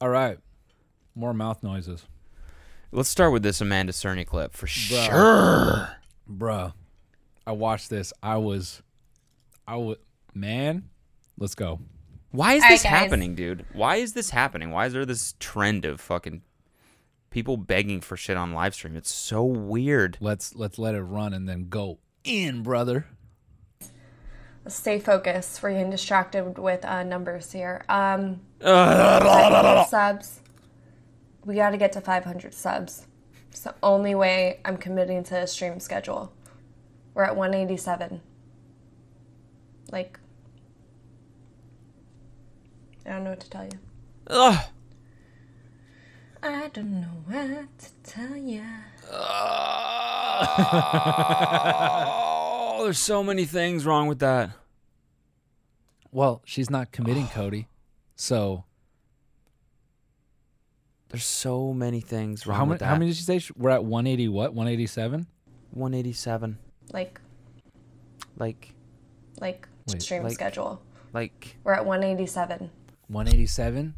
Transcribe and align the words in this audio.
All 0.00 0.08
right. 0.08 0.38
More 1.14 1.34
mouth 1.34 1.62
noises. 1.62 2.06
Let's 2.92 3.08
start 3.08 3.32
with 3.32 3.42
this 3.42 3.60
Amanda 3.60 3.92
Cerny 3.92 4.24
clip 4.26 4.54
for 4.54 4.66
Bruh. 4.66 5.06
sure. 5.08 5.88
Bruh. 6.30 6.72
I 7.46 7.52
watched 7.52 7.90
this. 7.90 8.12
I 8.22 8.36
was 8.36 8.82
I 9.66 9.76
would 9.76 9.98
man, 10.34 10.88
let's 11.38 11.54
go. 11.54 11.80
Why 12.30 12.54
is 12.54 12.62
All 12.62 12.68
right, 12.68 12.74
this 12.74 12.82
guys. 12.82 12.90
happening, 12.90 13.34
dude? 13.34 13.64
Why 13.72 13.96
is 13.96 14.12
this 14.12 14.30
happening? 14.30 14.70
Why 14.70 14.86
is 14.86 14.92
there 14.92 15.06
this 15.06 15.34
trend 15.40 15.84
of 15.84 16.00
fucking 16.00 16.42
people 17.30 17.56
begging 17.56 18.00
for 18.00 18.16
shit 18.16 18.36
on 18.36 18.52
live 18.52 18.74
stream? 18.74 18.96
It's 18.96 19.12
so 19.12 19.44
weird. 19.44 20.16
Let's 20.20 20.54
let's 20.54 20.78
let 20.78 20.94
it 20.94 21.02
run 21.02 21.32
and 21.34 21.48
then 21.48 21.68
go 21.68 21.98
in, 22.24 22.62
brother. 22.62 23.06
Stay 24.68 24.98
focused. 24.98 25.62
We're 25.62 25.72
getting 25.72 25.90
distracted 25.90 26.58
with 26.58 26.84
uh, 26.84 27.02
numbers 27.02 27.52
here. 27.52 27.84
Um, 27.88 28.40
subs. 28.60 30.40
We 31.44 31.54
got 31.54 31.70
to 31.70 31.76
get 31.76 31.92
to 31.92 32.00
500 32.00 32.52
subs. 32.54 33.06
It's 33.50 33.60
the 33.60 33.74
only 33.82 34.14
way 34.14 34.60
I'm 34.64 34.76
committing 34.76 35.24
to 35.24 35.42
a 35.42 35.46
stream 35.46 35.80
schedule. 35.80 36.32
We're 37.14 37.24
at 37.24 37.36
187. 37.36 38.20
Like, 39.90 40.20
I 43.06 43.10
don't 43.10 43.24
know 43.24 43.30
what 43.30 43.40
to 43.40 43.50
tell 43.50 43.64
you. 43.64 43.78
Ugh. 44.28 44.64
I 46.42 46.68
don't 46.68 47.00
know 47.00 47.22
what 47.26 47.78
to 47.78 47.90
tell 48.04 48.36
you. 48.36 48.62
Oh, 52.78 52.84
there's 52.84 52.98
so 52.98 53.24
many 53.24 53.44
things 53.44 53.84
wrong 53.84 54.06
with 54.06 54.20
that. 54.20 54.50
Well, 56.12 56.42
she's 56.44 56.70
not 56.70 56.92
committing 56.92 57.26
Cody. 57.34 57.66
So 58.14 58.64
There's 61.08 61.24
so 61.24 61.72
many 61.72 62.00
things 62.00 62.46
wrong 62.46 62.56
how 62.56 62.64
many 62.64 62.70
with 62.74 62.78
that. 62.80 62.86
how 62.86 62.94
many 62.94 63.06
did 63.08 63.16
she 63.16 63.22
say? 63.24 63.38
Sh- 63.40 63.50
We're 63.56 63.70
at 63.70 63.84
180 63.84 64.28
what? 64.28 64.54
187? 64.54 65.26
187. 65.72 66.58
Like, 66.92 67.20
Like, 68.36 68.74
like 69.40 69.68
Wait, 69.88 70.00
stream 70.02 70.22
like- 70.22 70.32
schedule. 70.34 70.80
like. 71.12 71.56
We're 71.64 71.72
at 71.74 71.84
187. 71.84 72.70
187? 73.08 73.94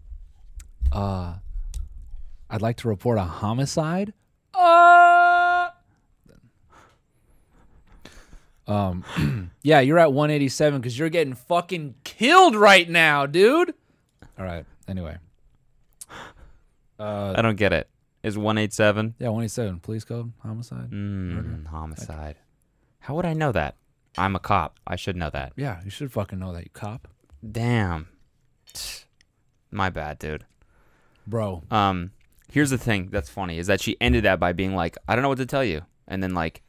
Uh 0.92 1.34
I'd 2.48 2.62
like 2.62 2.78
to 2.78 2.88
report 2.88 3.18
a 3.18 3.22
homicide. 3.24 4.12
Uh 4.54 5.59
Um 8.70 9.50
yeah, 9.62 9.80
you're 9.80 9.98
at 9.98 10.12
187 10.12 10.80
cuz 10.82 10.98
you're 10.98 11.08
getting 11.10 11.34
fucking 11.34 11.94
killed 12.04 12.54
right 12.54 12.88
now, 12.88 13.26
dude. 13.26 13.74
All 14.38 14.44
right. 14.44 14.64
Anyway. 14.88 15.18
Uh 16.98 17.34
I 17.36 17.42
don't 17.42 17.56
get 17.56 17.72
it. 17.72 17.88
Is 18.22 18.36
187? 18.36 19.14
yeah, 19.18 19.28
187 19.28 19.80
police 19.80 20.04
code 20.04 20.32
homicide. 20.40 20.90
Mm, 20.90 21.66
homicide. 21.66 22.36
How 23.00 23.14
would 23.14 23.24
I 23.24 23.32
know 23.32 23.50
that? 23.52 23.76
I'm 24.18 24.36
a 24.36 24.38
cop. 24.38 24.78
I 24.86 24.96
should 24.96 25.16
know 25.16 25.30
that. 25.30 25.52
Yeah, 25.56 25.80
you 25.84 25.90
should 25.90 26.12
fucking 26.12 26.38
know 26.38 26.52
that, 26.52 26.64
you 26.64 26.70
cop. 26.72 27.08
Damn. 27.50 28.08
My 29.70 29.88
bad, 29.88 30.18
dude. 30.18 30.44
Bro, 31.26 31.62
Um, 31.70 32.10
here's 32.52 32.70
the 32.70 32.76
thing 32.78 33.08
that's 33.10 33.30
funny 33.30 33.56
is 33.58 33.68
that 33.68 33.80
she 33.80 33.96
ended 34.00 34.24
that 34.24 34.38
by 34.40 34.52
being 34.52 34.74
like, 34.74 34.96
I 35.08 35.14
don't 35.14 35.22
know 35.22 35.28
what 35.28 35.38
to 35.38 35.46
tell 35.46 35.64
you. 35.64 35.82
And 36.08 36.22
then 36.22 36.34
like, 36.34 36.60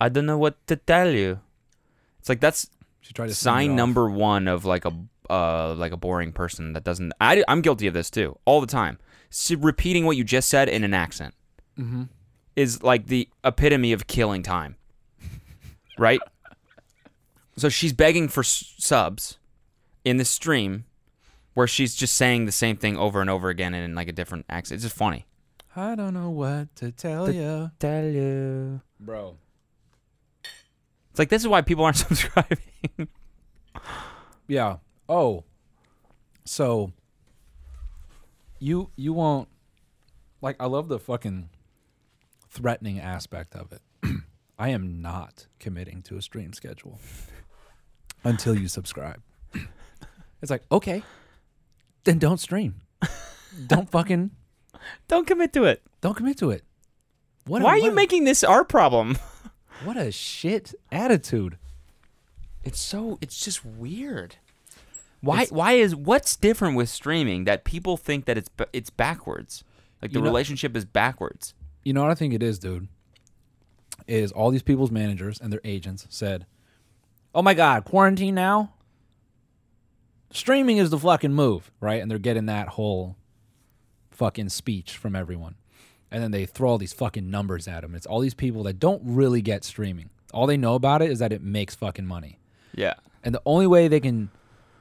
I 0.00 0.08
don't 0.08 0.26
know 0.26 0.38
what 0.38 0.64
to 0.68 0.76
tell 0.76 1.10
you. 1.10 1.40
It's 2.20 2.28
like 2.28 2.40
that's 2.40 2.68
she 3.00 3.12
tried 3.12 3.28
to 3.28 3.34
sign 3.34 3.74
number 3.76 4.08
one 4.10 4.48
of 4.48 4.64
like 4.64 4.84
a 4.84 4.92
uh 5.30 5.74
like 5.74 5.92
a 5.92 5.96
boring 5.96 6.32
person 6.32 6.72
that 6.72 6.84
doesn't 6.84 7.12
I, 7.20 7.44
i'm 7.48 7.60
guilty 7.60 7.86
of 7.86 7.92
this 7.94 8.10
too 8.10 8.38
all 8.46 8.60
the 8.62 8.66
time 8.66 8.98
S 9.30 9.50
repeating 9.50 10.06
what 10.06 10.16
you 10.16 10.24
just 10.24 10.48
said 10.48 10.68
in 10.70 10.84
an 10.84 10.94
accent 10.94 11.34
Mm-hmm. 11.78 12.04
is 12.56 12.82
like 12.82 13.06
the 13.06 13.28
epitome 13.44 13.92
of 13.92 14.06
killing 14.06 14.42
time 14.42 14.76
right 15.98 16.20
so 17.56 17.68
she's 17.68 17.92
begging 17.92 18.26
for 18.28 18.40
s- 18.40 18.74
subs 18.78 19.38
in 20.04 20.16
the 20.16 20.24
stream 20.24 20.84
where 21.54 21.66
she's 21.66 21.94
just 21.94 22.14
saying 22.14 22.46
the 22.46 22.52
same 22.52 22.76
thing 22.76 22.96
over 22.96 23.20
and 23.20 23.28
over 23.30 23.48
again 23.50 23.74
in 23.74 23.94
like 23.94 24.08
a 24.08 24.12
different 24.12 24.46
accent 24.48 24.76
it's 24.76 24.84
just 24.84 24.96
funny 24.96 25.26
I 25.76 25.94
don't 25.94 26.14
know 26.14 26.30
what 26.30 26.74
to 26.76 26.90
tell 26.90 27.30
you. 27.32 27.70
tell 27.78 28.04
you 28.04 28.80
Bro. 28.98 29.36
It's 31.18 31.20
like 31.20 31.30
this 31.30 31.42
is 31.42 31.48
why 31.48 31.62
people 31.62 31.84
aren't 31.84 31.96
subscribing 32.08 33.08
Yeah. 34.46 34.76
Oh. 35.08 35.42
So 36.44 36.92
you 38.60 38.90
you 38.94 39.12
won't 39.12 39.48
like 40.40 40.54
I 40.60 40.66
love 40.66 40.86
the 40.86 41.00
fucking 41.00 41.48
threatening 42.48 43.00
aspect 43.00 43.56
of 43.56 43.72
it. 43.72 43.82
I 44.60 44.68
am 44.68 45.02
not 45.02 45.48
committing 45.58 46.02
to 46.02 46.16
a 46.16 46.22
stream 46.22 46.52
schedule 46.52 47.00
until 48.22 48.56
you 48.56 48.68
subscribe. 48.68 49.20
It's 50.40 50.52
like, 50.52 50.62
okay. 50.70 51.02
Then 52.04 52.20
don't 52.20 52.38
stream. 52.38 52.82
don't 53.66 53.90
fucking 53.90 54.30
don't 55.08 55.26
commit 55.26 55.52
to 55.54 55.64
it 55.64 55.82
don't 56.00 56.14
commit 56.14 56.38
to 56.38 56.52
it. 56.52 56.62
What 57.44 57.62
why 57.62 57.70
are 57.70 57.78
what 57.78 57.84
you 57.84 57.90
making 57.90 58.22
this 58.22 58.44
our 58.44 58.62
problem 58.62 59.18
what 59.84 59.96
a 59.96 60.10
shit 60.12 60.74
attitude. 60.92 61.56
It's 62.64 62.80
so 62.80 63.18
it's 63.20 63.42
just 63.44 63.64
weird. 63.64 64.36
Why 65.20 65.46
why 65.46 65.72
is 65.72 65.94
what's 65.94 66.36
different 66.36 66.76
with 66.76 66.88
streaming 66.88 67.44
that 67.44 67.64
people 67.64 67.96
think 67.96 68.24
that 68.26 68.38
it's 68.38 68.48
ba- 68.48 68.68
it's 68.72 68.90
backwards? 68.90 69.64
Like 70.02 70.12
the 70.12 70.18
You 70.18 70.24
know- 70.24 70.28
relationship 70.30 70.76
is 70.76 70.84
backwards. 70.84 71.54
You 71.84 71.92
know 71.92 72.02
what 72.02 72.10
I 72.10 72.14
think 72.14 72.34
it 72.34 72.42
is, 72.42 72.58
dude? 72.58 72.88
Is 74.06 74.32
all 74.32 74.50
these 74.50 74.62
people's 74.62 74.90
managers 74.90 75.40
and 75.40 75.52
their 75.52 75.60
agents 75.64 76.06
said, 76.08 76.46
"Oh 77.34 77.42
my 77.42 77.54
God, 77.54 77.84
quarantine 77.84 78.34
now? 78.34 78.72
Streaming 80.30 80.76
is 80.76 80.90
the 80.90 80.98
fucking 80.98 81.32
move, 81.32 81.70
right?" 81.80 82.00
And 82.00 82.10
they're 82.10 82.18
getting 82.18 82.46
that 82.46 82.68
whole 82.68 83.16
fucking 84.10 84.48
speech 84.50 84.96
from 84.96 85.14
everyone, 85.16 85.54
and 86.10 86.22
then 86.22 86.30
they 86.30 86.46
throw 86.46 86.70
all 86.70 86.78
these 86.78 86.92
fucking 86.92 87.30
numbers 87.30 87.66
at 87.68 87.82
them. 87.82 87.94
It's 87.94 88.06
all 88.06 88.20
these 88.20 88.34
people 88.34 88.62
that 88.64 88.78
don't 88.78 89.02
really 89.04 89.42
get 89.42 89.64
streaming. 89.64 90.10
All 90.32 90.46
they 90.46 90.56
know 90.56 90.74
about 90.74 91.02
it 91.02 91.10
is 91.10 91.18
that 91.20 91.32
it 91.32 91.42
makes 91.42 91.74
fucking 91.74 92.06
money, 92.06 92.38
Yeah. 92.74 92.94
and 93.24 93.34
the 93.34 93.42
only 93.46 93.66
way 93.66 93.88
they 93.88 94.00
can 94.00 94.30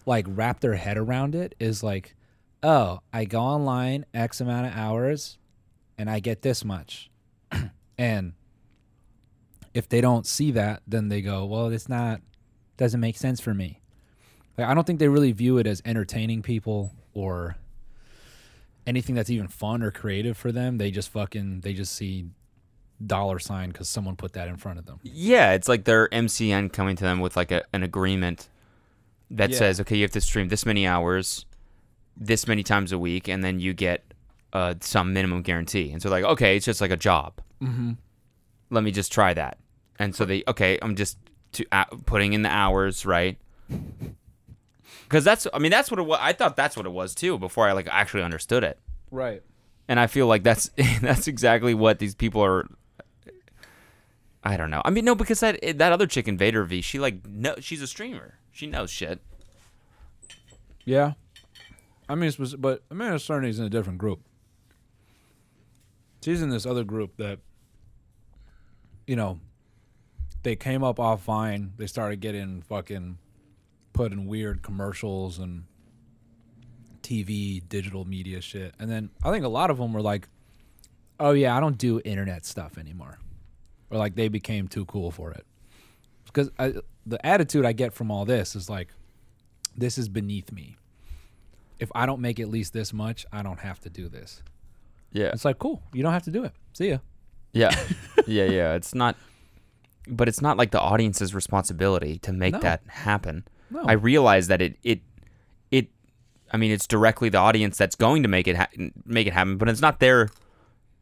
like 0.05 0.25
wrap 0.27 0.59
their 0.61 0.75
head 0.75 0.97
around 0.97 1.35
it 1.35 1.55
is 1.59 1.83
like, 1.83 2.15
"Oh, 2.63 2.99
I 3.13 3.25
go 3.25 3.39
online 3.41 4.05
X 4.13 4.39
amount 4.41 4.67
of 4.67 4.73
hours." 4.73 5.38
and 5.99 6.11
I 6.11 6.19
get 6.19 6.43
this 6.43 6.63
much. 6.63 7.09
and 7.97 8.33
if 9.73 9.89
they 9.89 9.99
don't 9.99 10.27
see 10.27 10.51
that, 10.51 10.83
then 10.88 11.09
they 11.09 11.23
go, 11.23 11.44
well, 11.45 11.69
it's 11.69 11.89
not, 11.89 12.21
doesn't 12.77 12.99
make 12.99 13.17
sense 13.17 13.39
for 13.39 13.53
me. 13.53 13.81
Like, 14.59 14.67
I 14.67 14.75
don't 14.75 14.85
think 14.85 14.99
they 14.99 15.07
really 15.07 15.31
view 15.31 15.57
it 15.57 15.65
as 15.65 15.81
entertaining 15.85 16.44
people 16.44 16.94
or 17.15 17.55
anything 18.87 19.13
that's 19.13 19.29
even 19.29 19.47
fun 19.47 19.83
or 19.83 19.91
creative 19.91 20.35
for 20.37 20.51
them. 20.51 20.77
They 20.79 20.89
just 20.89 21.09
fucking, 21.09 21.59
they 21.61 21.73
just 21.73 21.93
see 21.93 22.25
dollar 23.05 23.37
sign 23.37 23.69
because 23.69 23.87
someone 23.87 24.15
put 24.15 24.33
that 24.33 24.47
in 24.47 24.57
front 24.57 24.79
of 24.79 24.85
them. 24.87 24.99
Yeah, 25.03 25.51
it's 25.53 25.67
like 25.67 25.83
their 25.83 26.07
MCN 26.09 26.73
coming 26.73 26.95
to 26.95 27.03
them 27.03 27.19
with 27.19 27.35
like 27.37 27.51
a, 27.51 27.63
an 27.73 27.83
agreement 27.83 28.49
that 29.29 29.51
Yeah. 29.51 29.57
says, 29.57 29.79
okay, 29.81 29.95
you 29.97 30.01
have 30.03 30.11
to 30.11 30.21
stream 30.21 30.47
this 30.47 30.65
many 30.65 30.87
hours, 30.87 31.45
this 32.15 32.47
many 32.47 32.63
times 32.63 32.91
a 32.91 32.97
week, 32.97 33.27
and 33.27 33.43
then 33.43 33.59
you 33.59 33.73
get 33.73 34.03
uh, 34.53 34.73
some 34.79 35.13
minimum 35.13 35.41
guarantee. 35.43 35.91
And 35.91 36.01
so 36.01 36.09
like, 36.09 36.23
okay, 36.23 36.55
it's 36.55 36.65
just 36.65 36.81
like 36.81 36.89
a 36.91 36.97
job. 36.97 37.33
Mm-hmm. 37.61 37.91
Let 38.71 38.83
me 38.83 38.91
just 38.91 39.11
try 39.11 39.33
that. 39.33 39.57
And 39.99 40.15
so 40.15 40.25
they, 40.25 40.43
okay, 40.47 40.79
I'm 40.81 40.95
just 40.95 41.17
to, 41.53 41.65
uh, 41.71 41.85
putting 42.05 42.33
in 42.33 42.41
the 42.43 42.49
hours, 42.49 43.05
right? 43.05 43.37
Because 45.07 45.23
that's, 45.23 45.48
I 45.54 45.59
mean, 45.59 45.71
that's 45.71 45.89
what 45.89 46.00
it 46.00 46.04
was. 46.04 46.19
I 46.21 46.33
thought 46.33 46.57
that's 46.57 46.75
what 46.75 46.86
it 46.86 46.92
was 46.92 47.15
too 47.15 47.38
before 47.38 47.65
I 47.68 47.71
like 47.71 47.88
actually 47.89 48.24
understood 48.24 48.63
it. 48.63 48.77
Right. 49.09 49.42
and 49.88 50.00
I 50.00 50.07
feel 50.07 50.27
like 50.27 50.44
that's 50.44 50.69
that's 51.01 51.27
exactly 51.27 51.74
what 51.74 52.00
these 52.00 52.13
people 52.13 52.44
are. 52.44 52.68
I 54.44 54.57
don't 54.57 54.69
know. 54.69 54.81
I 54.83 54.89
mean, 54.89 55.06
no, 55.06 55.15
because 55.15 55.39
that 55.39 55.59
eh, 55.63 55.74
that 55.74 55.92
other 55.92 56.07
chick 56.07 56.25
InvaderVie, 56.25 56.83
she 56.83 57.00
like 57.00 57.25
no, 57.25 57.56
she's 57.59 57.81
a 57.81 57.88
streamer. 57.88 58.36
She 58.51 58.68
knows 58.68 58.89
shit. 58.89 59.21
Yeah. 60.83 61.13
I 62.10 62.15
mean, 62.15 62.30
it's, 62.30 62.56
but 62.56 62.83
Amanda 62.89 63.18
Cerny's 63.18 63.60
in 63.60 63.65
a 63.65 63.69
different 63.69 64.00
group. 64.00 64.21
She's 66.24 66.42
in 66.42 66.50
this 66.50 66.65
other 66.65 66.83
group 66.83 67.18
that, 67.18 67.39
you 69.06 69.15
know, 69.15 69.39
they 70.44 70.56
came 70.56 70.83
up 70.83 71.00
off 71.00 71.24
Vine. 71.24 71.74
They 71.77 71.88
started 71.88 72.21
getting 72.21 72.62
fucking 72.62 73.18
put 73.97 74.11
in 74.11 74.27
weird 74.27 74.61
commercials 74.61 75.39
and 75.39 75.63
TV, 77.01 77.61
digital 77.67 78.05
media 78.05 78.41
shit. 78.41 78.73
And 78.79 78.89
then 78.89 79.09
I 79.23 79.31
think 79.31 79.44
a 79.45 79.49
lot 79.49 79.69
of 79.71 79.77
them 79.77 79.94
were 79.94 80.01
like, 80.01 80.27
oh, 81.19 81.31
yeah, 81.31 81.55
I 81.55 81.59
don't 81.59 81.77
do 81.77 81.99
internet 82.05 82.45
stuff 82.45 82.77
anymore. 82.77 83.17
Or 83.89 83.97
like 83.97 84.15
they 84.15 84.27
became 84.27 84.67
too 84.67 84.85
cool 84.85 85.11
for 85.11 85.31
it. 85.31 85.45
Because 86.25 86.51
I, 86.59 86.73
the 87.05 87.25
attitude 87.25 87.65
I 87.65 87.71
get 87.71 87.94
from 87.94 88.11
all 88.11 88.25
this 88.25 88.55
is 88.55 88.69
like, 88.69 88.89
this 89.75 89.97
is 89.97 90.09
beneath 90.09 90.51
me. 90.51 90.77
if 91.79 91.91
I 91.95 92.05
don't 92.05 92.19
make 92.21 92.39
at 92.39 92.50
least 92.50 92.73
this 92.73 92.91
much, 92.91 93.25
I 93.31 93.43
don't 93.43 93.59
have 93.59 93.79
to 93.81 93.89
do 93.89 94.09
this. 94.09 94.41
Yeah. 95.13 95.27
It's 95.27 95.45
like 95.45 95.59
cool. 95.59 95.81
You 95.93 96.03
don't 96.03 96.13
have 96.13 96.23
to 96.23 96.31
do 96.31 96.43
it. 96.43 96.51
See 96.73 96.89
ya. 96.89 96.97
Yeah. 97.53 97.69
yeah, 98.27 98.45
yeah. 98.45 98.73
It's 98.73 98.93
not 98.93 99.15
but 100.09 100.27
it's 100.29 100.41
not 100.41 100.55
like 100.57 100.71
the 100.71 100.79
audience's 100.79 101.33
responsibility 101.35 102.17
to 102.19 102.31
make 102.31 102.53
No. 102.53 102.59
that 102.59 102.81
happen. 102.88 103.43
No. 103.69 103.83
I 103.85 103.93
realize 103.93 104.47
that 104.47 104.61
it 104.61 104.77
it 104.83 105.01
it 105.71 105.87
I 106.51 106.57
mean, 106.57 106.71
it's 106.71 106.87
directly 106.87 107.29
the 107.29 107.37
audience 107.39 107.77
that's 107.77 107.95
going 107.95 108.23
to 108.23 108.29
make 108.29 108.47
it 108.47 108.55
ha- 108.55 108.69
make 109.05 109.27
it 109.27 109.33
happen, 109.33 109.57
but 109.57 109.67
it's 109.69 109.81
not 109.81 109.99
their 109.99 110.29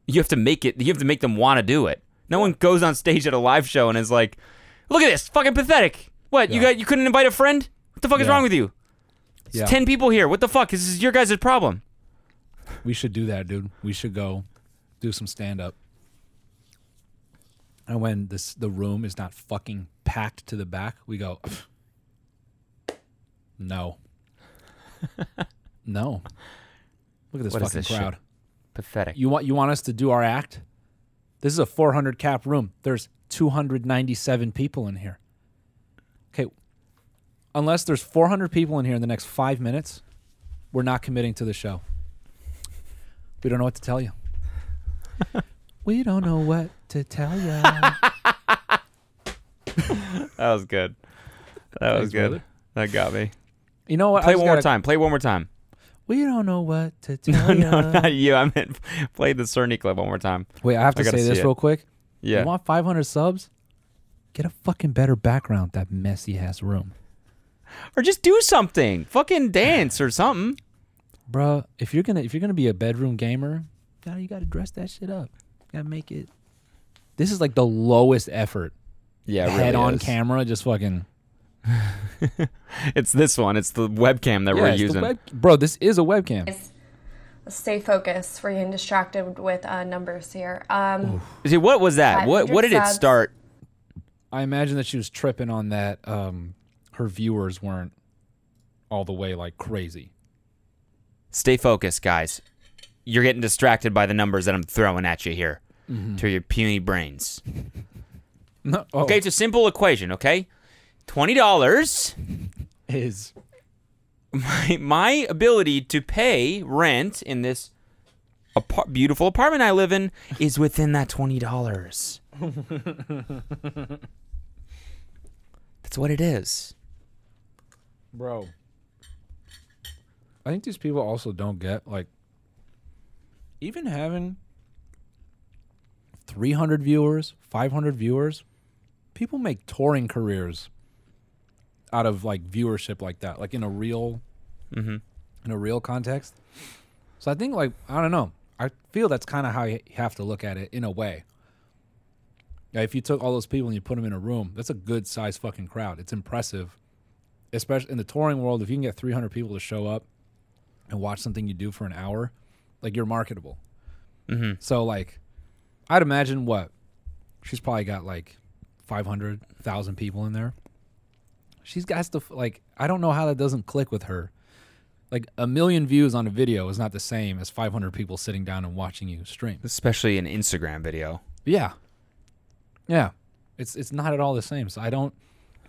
you 0.07 0.19
have 0.19 0.27
to 0.29 0.35
make 0.35 0.65
it 0.65 0.79
you 0.79 0.88
have 0.88 0.97
to 0.97 1.06
make 1.06 1.21
them 1.21 1.35
want 1.35 1.57
to 1.57 1.63
do 1.63 1.88
it. 1.88 2.01
No 2.29 2.39
one 2.39 2.53
goes 2.53 2.81
on 2.83 2.95
stage 2.95 3.27
at 3.27 3.33
a 3.33 3.38
live 3.38 3.67
show 3.69 3.88
and 3.89 3.97
is 3.97 4.09
like, 4.09 4.38
"Look 4.89 5.01
at 5.03 5.09
this, 5.09 5.27
fucking 5.29 5.53
pathetic. 5.53 6.12
What? 6.31 6.50
You 6.50 6.59
got 6.62 6.77
you 6.79 6.85
couldn't 6.85 7.06
invite 7.06 7.27
a 7.27 7.31
friend? 7.31 7.67
What 7.94 8.01
the 8.01 8.09
fuck 8.09 8.19
is 8.19 8.27
wrong 8.27 8.44
with 8.44 8.53
you? 8.53 8.71
It's 9.45 9.56
Yeah. 9.57 9.65
10 9.65 9.85
people 9.85 10.09
here. 10.09 10.27
What 10.27 10.41
the 10.41 10.47
fuck? 10.50 10.71
This 10.71 10.88
is 10.88 11.01
your 11.01 11.12
guys' 11.12 11.35
problem." 11.38 11.81
We 12.83 12.94
should 12.94 13.13
do 13.13 13.27
that, 13.27 13.47
dude. 13.47 13.69
We 13.83 13.94
should 13.94 14.13
go 14.15 14.44
do 15.00 15.12
some 15.12 15.27
stand 15.27 15.62
up. 15.62 15.75
And 17.88 18.01
when 18.01 18.27
this 18.27 18.53
the 18.56 18.69
room 18.69 19.06
is 19.06 19.17
not 19.17 19.33
fucking 19.33 19.88
packed 20.03 20.47
to 20.47 20.56
the 20.56 20.65
back, 20.65 20.95
we 21.06 21.17
go 21.17 21.39
No. 23.57 23.98
no. 25.86 26.22
Look 27.31 27.42
at 27.42 27.44
this 27.44 27.54
What 27.54 27.63
fucking 27.63 27.80
this 27.80 27.88
shit? 27.88 27.98
crowd. 27.98 28.18
Pathetic. 28.74 29.18
You 29.18 29.30
want 29.30 29.46
you 29.46 29.56
want 29.56 29.72
us 29.72 29.81
to 29.84 29.94
do 29.94 30.12
our 30.12 30.24
act? 30.24 30.62
This 31.42 31.54
is 31.54 31.60
a 31.60 31.66
400 31.66 32.18
cap 32.18 32.46
room. 32.46 32.74
There's 32.84 33.07
297 33.30 34.52
people 34.52 34.88
in 34.88 34.98
here. 34.98 35.19
Okay. 36.34 36.50
Unless 37.54 37.86
there's 37.86 38.02
400 38.02 38.52
people 38.52 38.80
in 38.80 38.86
here 38.86 38.96
in 38.96 39.02
the 39.02 39.07
next 39.07 39.25
5 39.25 39.62
minutes, 39.62 40.01
we're 40.72 40.84
not 40.84 41.01
committing 41.01 41.34
to 41.36 41.46
the 41.46 41.54
show. 41.54 41.81
We 43.44 43.50
don't 43.50 43.60
know 43.60 43.66
what 43.66 43.75
to 43.75 43.81
tell 43.81 44.01
you. 44.01 44.12
we 45.86 46.04
don't 46.04 46.25
know 46.25 46.40
what 46.40 46.69
to 46.90 47.04
tell 47.04 47.38
you. 47.38 47.62
That 50.38 50.54
was 50.54 50.66
good. 50.66 50.96
That 51.80 52.00
was 52.00 52.12
good. 52.12 52.30
brother. 52.30 52.44
That 52.74 52.92
got 52.92 53.13
me. 53.13 53.31
You 53.88 53.98
know 53.98 54.12
what? 54.12 54.24
Play 54.24 54.36
one 54.36 54.46
more 54.46 54.56
gotta- 54.56 54.62
time. 54.64 54.82
Play 54.82 54.98
one 54.98 55.10
more 55.10 55.20
time. 55.20 55.50
We 56.08 56.22
don't 56.22 56.46
know 56.46 56.62
what 56.62 57.00
to 57.04 57.18
do. 57.18 57.32
No, 57.34 57.48
tell 57.48 57.56
no, 57.56 57.92
not 57.92 58.14
you. 58.14 58.36
I 58.36 58.52
meant 58.56 58.80
play 59.14 59.34
the 59.34 59.44
Cerny 59.44 59.80
clip 59.80 59.98
one 59.98 60.06
more 60.08 60.20
time. 60.20 60.46
Wait, 60.64 60.78
I 60.78 60.82
have 60.82 60.94
to 60.96 61.04
gotta 61.04 61.18
say 61.18 61.24
this 61.28 61.40
real 61.44 61.56
quick. 61.56 61.86
Yeah. 62.22 62.42
You 62.42 62.46
want 62.46 62.66
500 62.66 63.04
subs? 63.04 63.50
Get 64.34 64.46
a 64.46 64.50
fucking 64.50 64.92
better 64.92 65.16
background 65.16 65.72
that 65.74 65.90
messy 65.92 66.38
ass 66.38 66.62
room. 66.62 66.92
or 67.96 68.04
just 68.04 68.22
do 68.22 68.40
something. 68.42 69.06
Fucking 69.06 69.52
dance 69.52 70.00
or 70.00 70.12
something. 70.12 70.60
Bro, 71.28 71.64
if 71.80 71.94
you're 71.94 72.04
gonna 72.04 72.20
if 72.22 72.34
you're 72.34 72.42
gonna 72.42 72.54
be 72.54 72.68
a 72.68 72.74
bedroom 72.74 73.16
gamer, 73.16 73.64
gotta 74.04 74.22
you 74.22 74.28
gotta 74.28 74.46
dress 74.46 74.70
that 74.72 74.92
shit 74.92 75.10
up. 75.10 75.30
gotta 75.72 75.86
make 75.90 76.12
it. 76.12 76.30
This 77.18 77.32
is 77.32 77.42
like 77.42 77.56
the 77.56 77.66
lowest 77.66 78.30
effort. 78.32 78.74
Yeah, 79.26 79.48
Head 79.50 79.74
really 79.74 79.76
on 79.76 79.94
is. 79.96 80.02
camera, 80.04 80.46
just 80.46 80.64
fucking. 80.64 81.06
It's 82.95 83.12
this 83.13 83.38
one. 83.38 83.56
It's 83.57 83.71
the 83.71 83.88
webcam 83.88 84.45
that 84.45 84.56
Yeah, 84.56 84.62
we're 84.62 84.73
using. 84.75 85.01
web- 85.01 85.19
bro, 85.31 85.56
this 85.56 85.77
is 85.79 85.97
a 85.97 86.01
webcam. 86.01 86.45
Guys, 86.47 86.71
Stay 87.47 87.79
focused. 87.79 88.41
We're 88.44 88.53
getting 88.53 88.71
distracted 88.71 89.38
with 89.39 89.65
uh, 89.65 89.83
numbers 89.83 90.33
here. 90.33 90.65
Um, 90.69 91.21
See, 91.45 91.57
what 91.57 91.79
was 91.79 91.95
that? 91.97 92.27
What 92.27 92.50
what 92.50 92.63
did 92.63 92.73
it 92.73 92.85
start? 92.88 93.31
I 94.31 94.41
imagine 94.41 94.75
that 94.77 94.85
she 94.88 94.97
was 94.97 95.09
tripping 95.09 95.50
on 95.50 95.69
that. 95.69 96.00
Um, 96.06 96.56
her 96.94 97.07
viewers 97.07 97.62
weren't 97.62 97.94
all 98.89 99.06
the 99.06 99.13
way 99.13 99.35
like 99.35 99.57
crazy. 99.57 100.12
Stay 101.31 101.56
focused, 101.57 102.01
guys. 102.01 102.41
You're 103.06 103.23
getting 103.23 103.41
distracted 103.41 103.94
by 103.94 104.06
the 104.07 104.13
numbers 104.13 104.45
that 104.45 104.56
I'm 104.56 104.63
throwing 104.63 105.06
at 105.06 105.25
you 105.25 105.33
here 105.33 105.62
to 106.17 106.27
your 106.27 106.41
puny 106.41 106.79
brains. 106.79 107.41
No, 108.67 108.83
oh, 108.95 109.01
Okay, 109.01 109.17
it's 109.19 109.27
a 109.27 109.31
simple 109.31 109.67
equation, 109.67 110.12
okay? 110.13 110.47
$20 111.07 112.50
is 112.90 113.34
my, 114.31 114.78
my 114.80 115.12
ability 115.30 115.81
to 115.81 116.02
pay 116.02 116.62
rent 116.63 117.22
in 117.22 117.42
this 117.42 117.72
apar- 118.56 118.92
beautiful 118.92 119.28
apartment 119.28 119.62
I 119.63 119.72
live 119.72 119.92
in 119.92 120.12
is 120.40 120.60
within 120.60 120.92
that 120.94 121.10
twenty 121.10 121.40
dollars. 121.40 122.19
That's 125.84 125.98
what 125.98 126.12
it 126.12 126.19
is. 126.19 126.74
bro. 128.13 128.50
I 130.46 130.51
think 130.51 130.63
these 130.63 130.78
people 130.78 131.00
also 131.01 131.31
don't 131.31 131.58
get 131.60 131.88
like 131.88 132.08
even 133.62 133.86
having 133.88 134.36
300 136.28 136.84
viewers, 136.84 137.34
500 137.40 137.96
viewers, 137.96 138.44
people 139.13 139.40
make 139.40 139.66
touring 139.66 140.08
careers 140.08 140.69
out 141.94 142.06
of 142.06 142.24
like 142.24 142.50
viewership 142.50 143.02
like 143.02 143.20
that, 143.20 143.40
like 143.40 143.54
in 143.54 143.64
a 143.64 143.70
real 143.70 144.22
Mm-hmm. 144.76 144.96
in 145.46 145.52
a 145.52 145.58
real 145.58 145.80
context. 145.80 146.34
So 147.20 147.32
I 147.32 147.36
think 147.36 147.54
like 147.56 147.72
I 147.88 148.02
don't 148.02 148.12
know. 148.12 148.32
I 148.60 148.72
feel 148.92 149.08
that's 149.08 149.26
kind 149.26 149.46
of 149.48 149.54
how 149.54 149.64
you 149.64 149.80
have 149.94 150.16
to 150.16 150.24
look 150.24 150.44
at 150.44 150.58
it 150.58 150.70
in 150.72 150.84
a 150.84 150.92
way. 150.92 151.24
If 152.74 152.94
you 152.94 153.02
took 153.02 153.24
all 153.24 153.32
those 153.32 153.46
people 153.46 153.68
and 153.68 153.76
you 153.76 153.80
put 153.82 153.96
them 153.96 154.06
in 154.06 154.12
a 154.12 154.20
room, 154.20 154.52
that's 154.56 154.70
a 154.70 154.74
good 154.74 155.08
size 155.08 155.38
fucking 155.38 155.68
crowd. 155.68 156.00
It's 156.00 156.12
impressive, 156.12 156.78
especially 157.54 157.92
in 157.92 157.98
the 157.98 158.04
touring 158.04 158.42
world. 158.42 158.62
If 158.62 158.70
you 158.70 158.76
can 158.76 158.82
get 158.82 158.96
300 158.96 159.30
people 159.30 159.54
to 159.54 159.60
show 159.60 159.88
up 159.88 160.04
and 160.90 161.00
watch 161.00 161.20
something 161.20 161.48
you 161.48 161.54
do 161.54 161.72
for 161.72 161.86
an 161.86 161.94
hour, 161.94 162.32
like 162.82 162.96
you're 162.96 163.06
marketable. 163.06 163.58
Mm-hmm. 164.28 164.54
So 164.60 164.84
like, 164.84 165.20
I'd 165.90 166.02
imagine 166.02 166.46
what 166.46 166.72
she's 167.44 167.60
probably 167.62 167.86
got 167.86 168.04
like 168.04 168.38
500,000 168.88 169.96
people 169.96 170.26
in 170.26 170.34
there. 170.34 170.54
She's 171.65 171.83
got 171.83 172.03
to 172.06 172.21
like 172.29 172.62
I 172.77 172.88
don't 172.88 173.01
know 173.01 173.12
how 173.12 173.25
that 173.25 173.38
doesn't 173.38 173.65
click 173.65 173.91
with 173.91 174.03
her. 174.03 174.31
Like 175.12 175.27
a 175.38 175.47
million 175.47 175.88
views 175.88 176.13
on 176.13 176.27
a 176.27 176.29
video 176.29 176.69
is 176.69 176.77
not 176.77 176.91
the 176.91 177.00
same 177.00 177.39
as 177.39 177.50
500 177.50 177.91
people 177.91 178.17
sitting 178.17 178.44
down 178.44 178.65
and 178.65 178.75
watching 178.75 179.07
you 179.07 179.25
stream. 179.25 179.59
Especially 179.63 180.17
an 180.17 180.25
Instagram 180.25 180.81
video. 180.81 181.21
Yeah. 181.44 181.73
Yeah. 182.88 183.12
It's 183.57 183.75
it's 183.75 183.91
not 183.91 184.13
at 184.13 184.19
all 184.19 184.35
the 184.35 184.41
same. 184.41 184.69
So 184.69 184.79
I 184.79 184.89
don't 184.89 185.13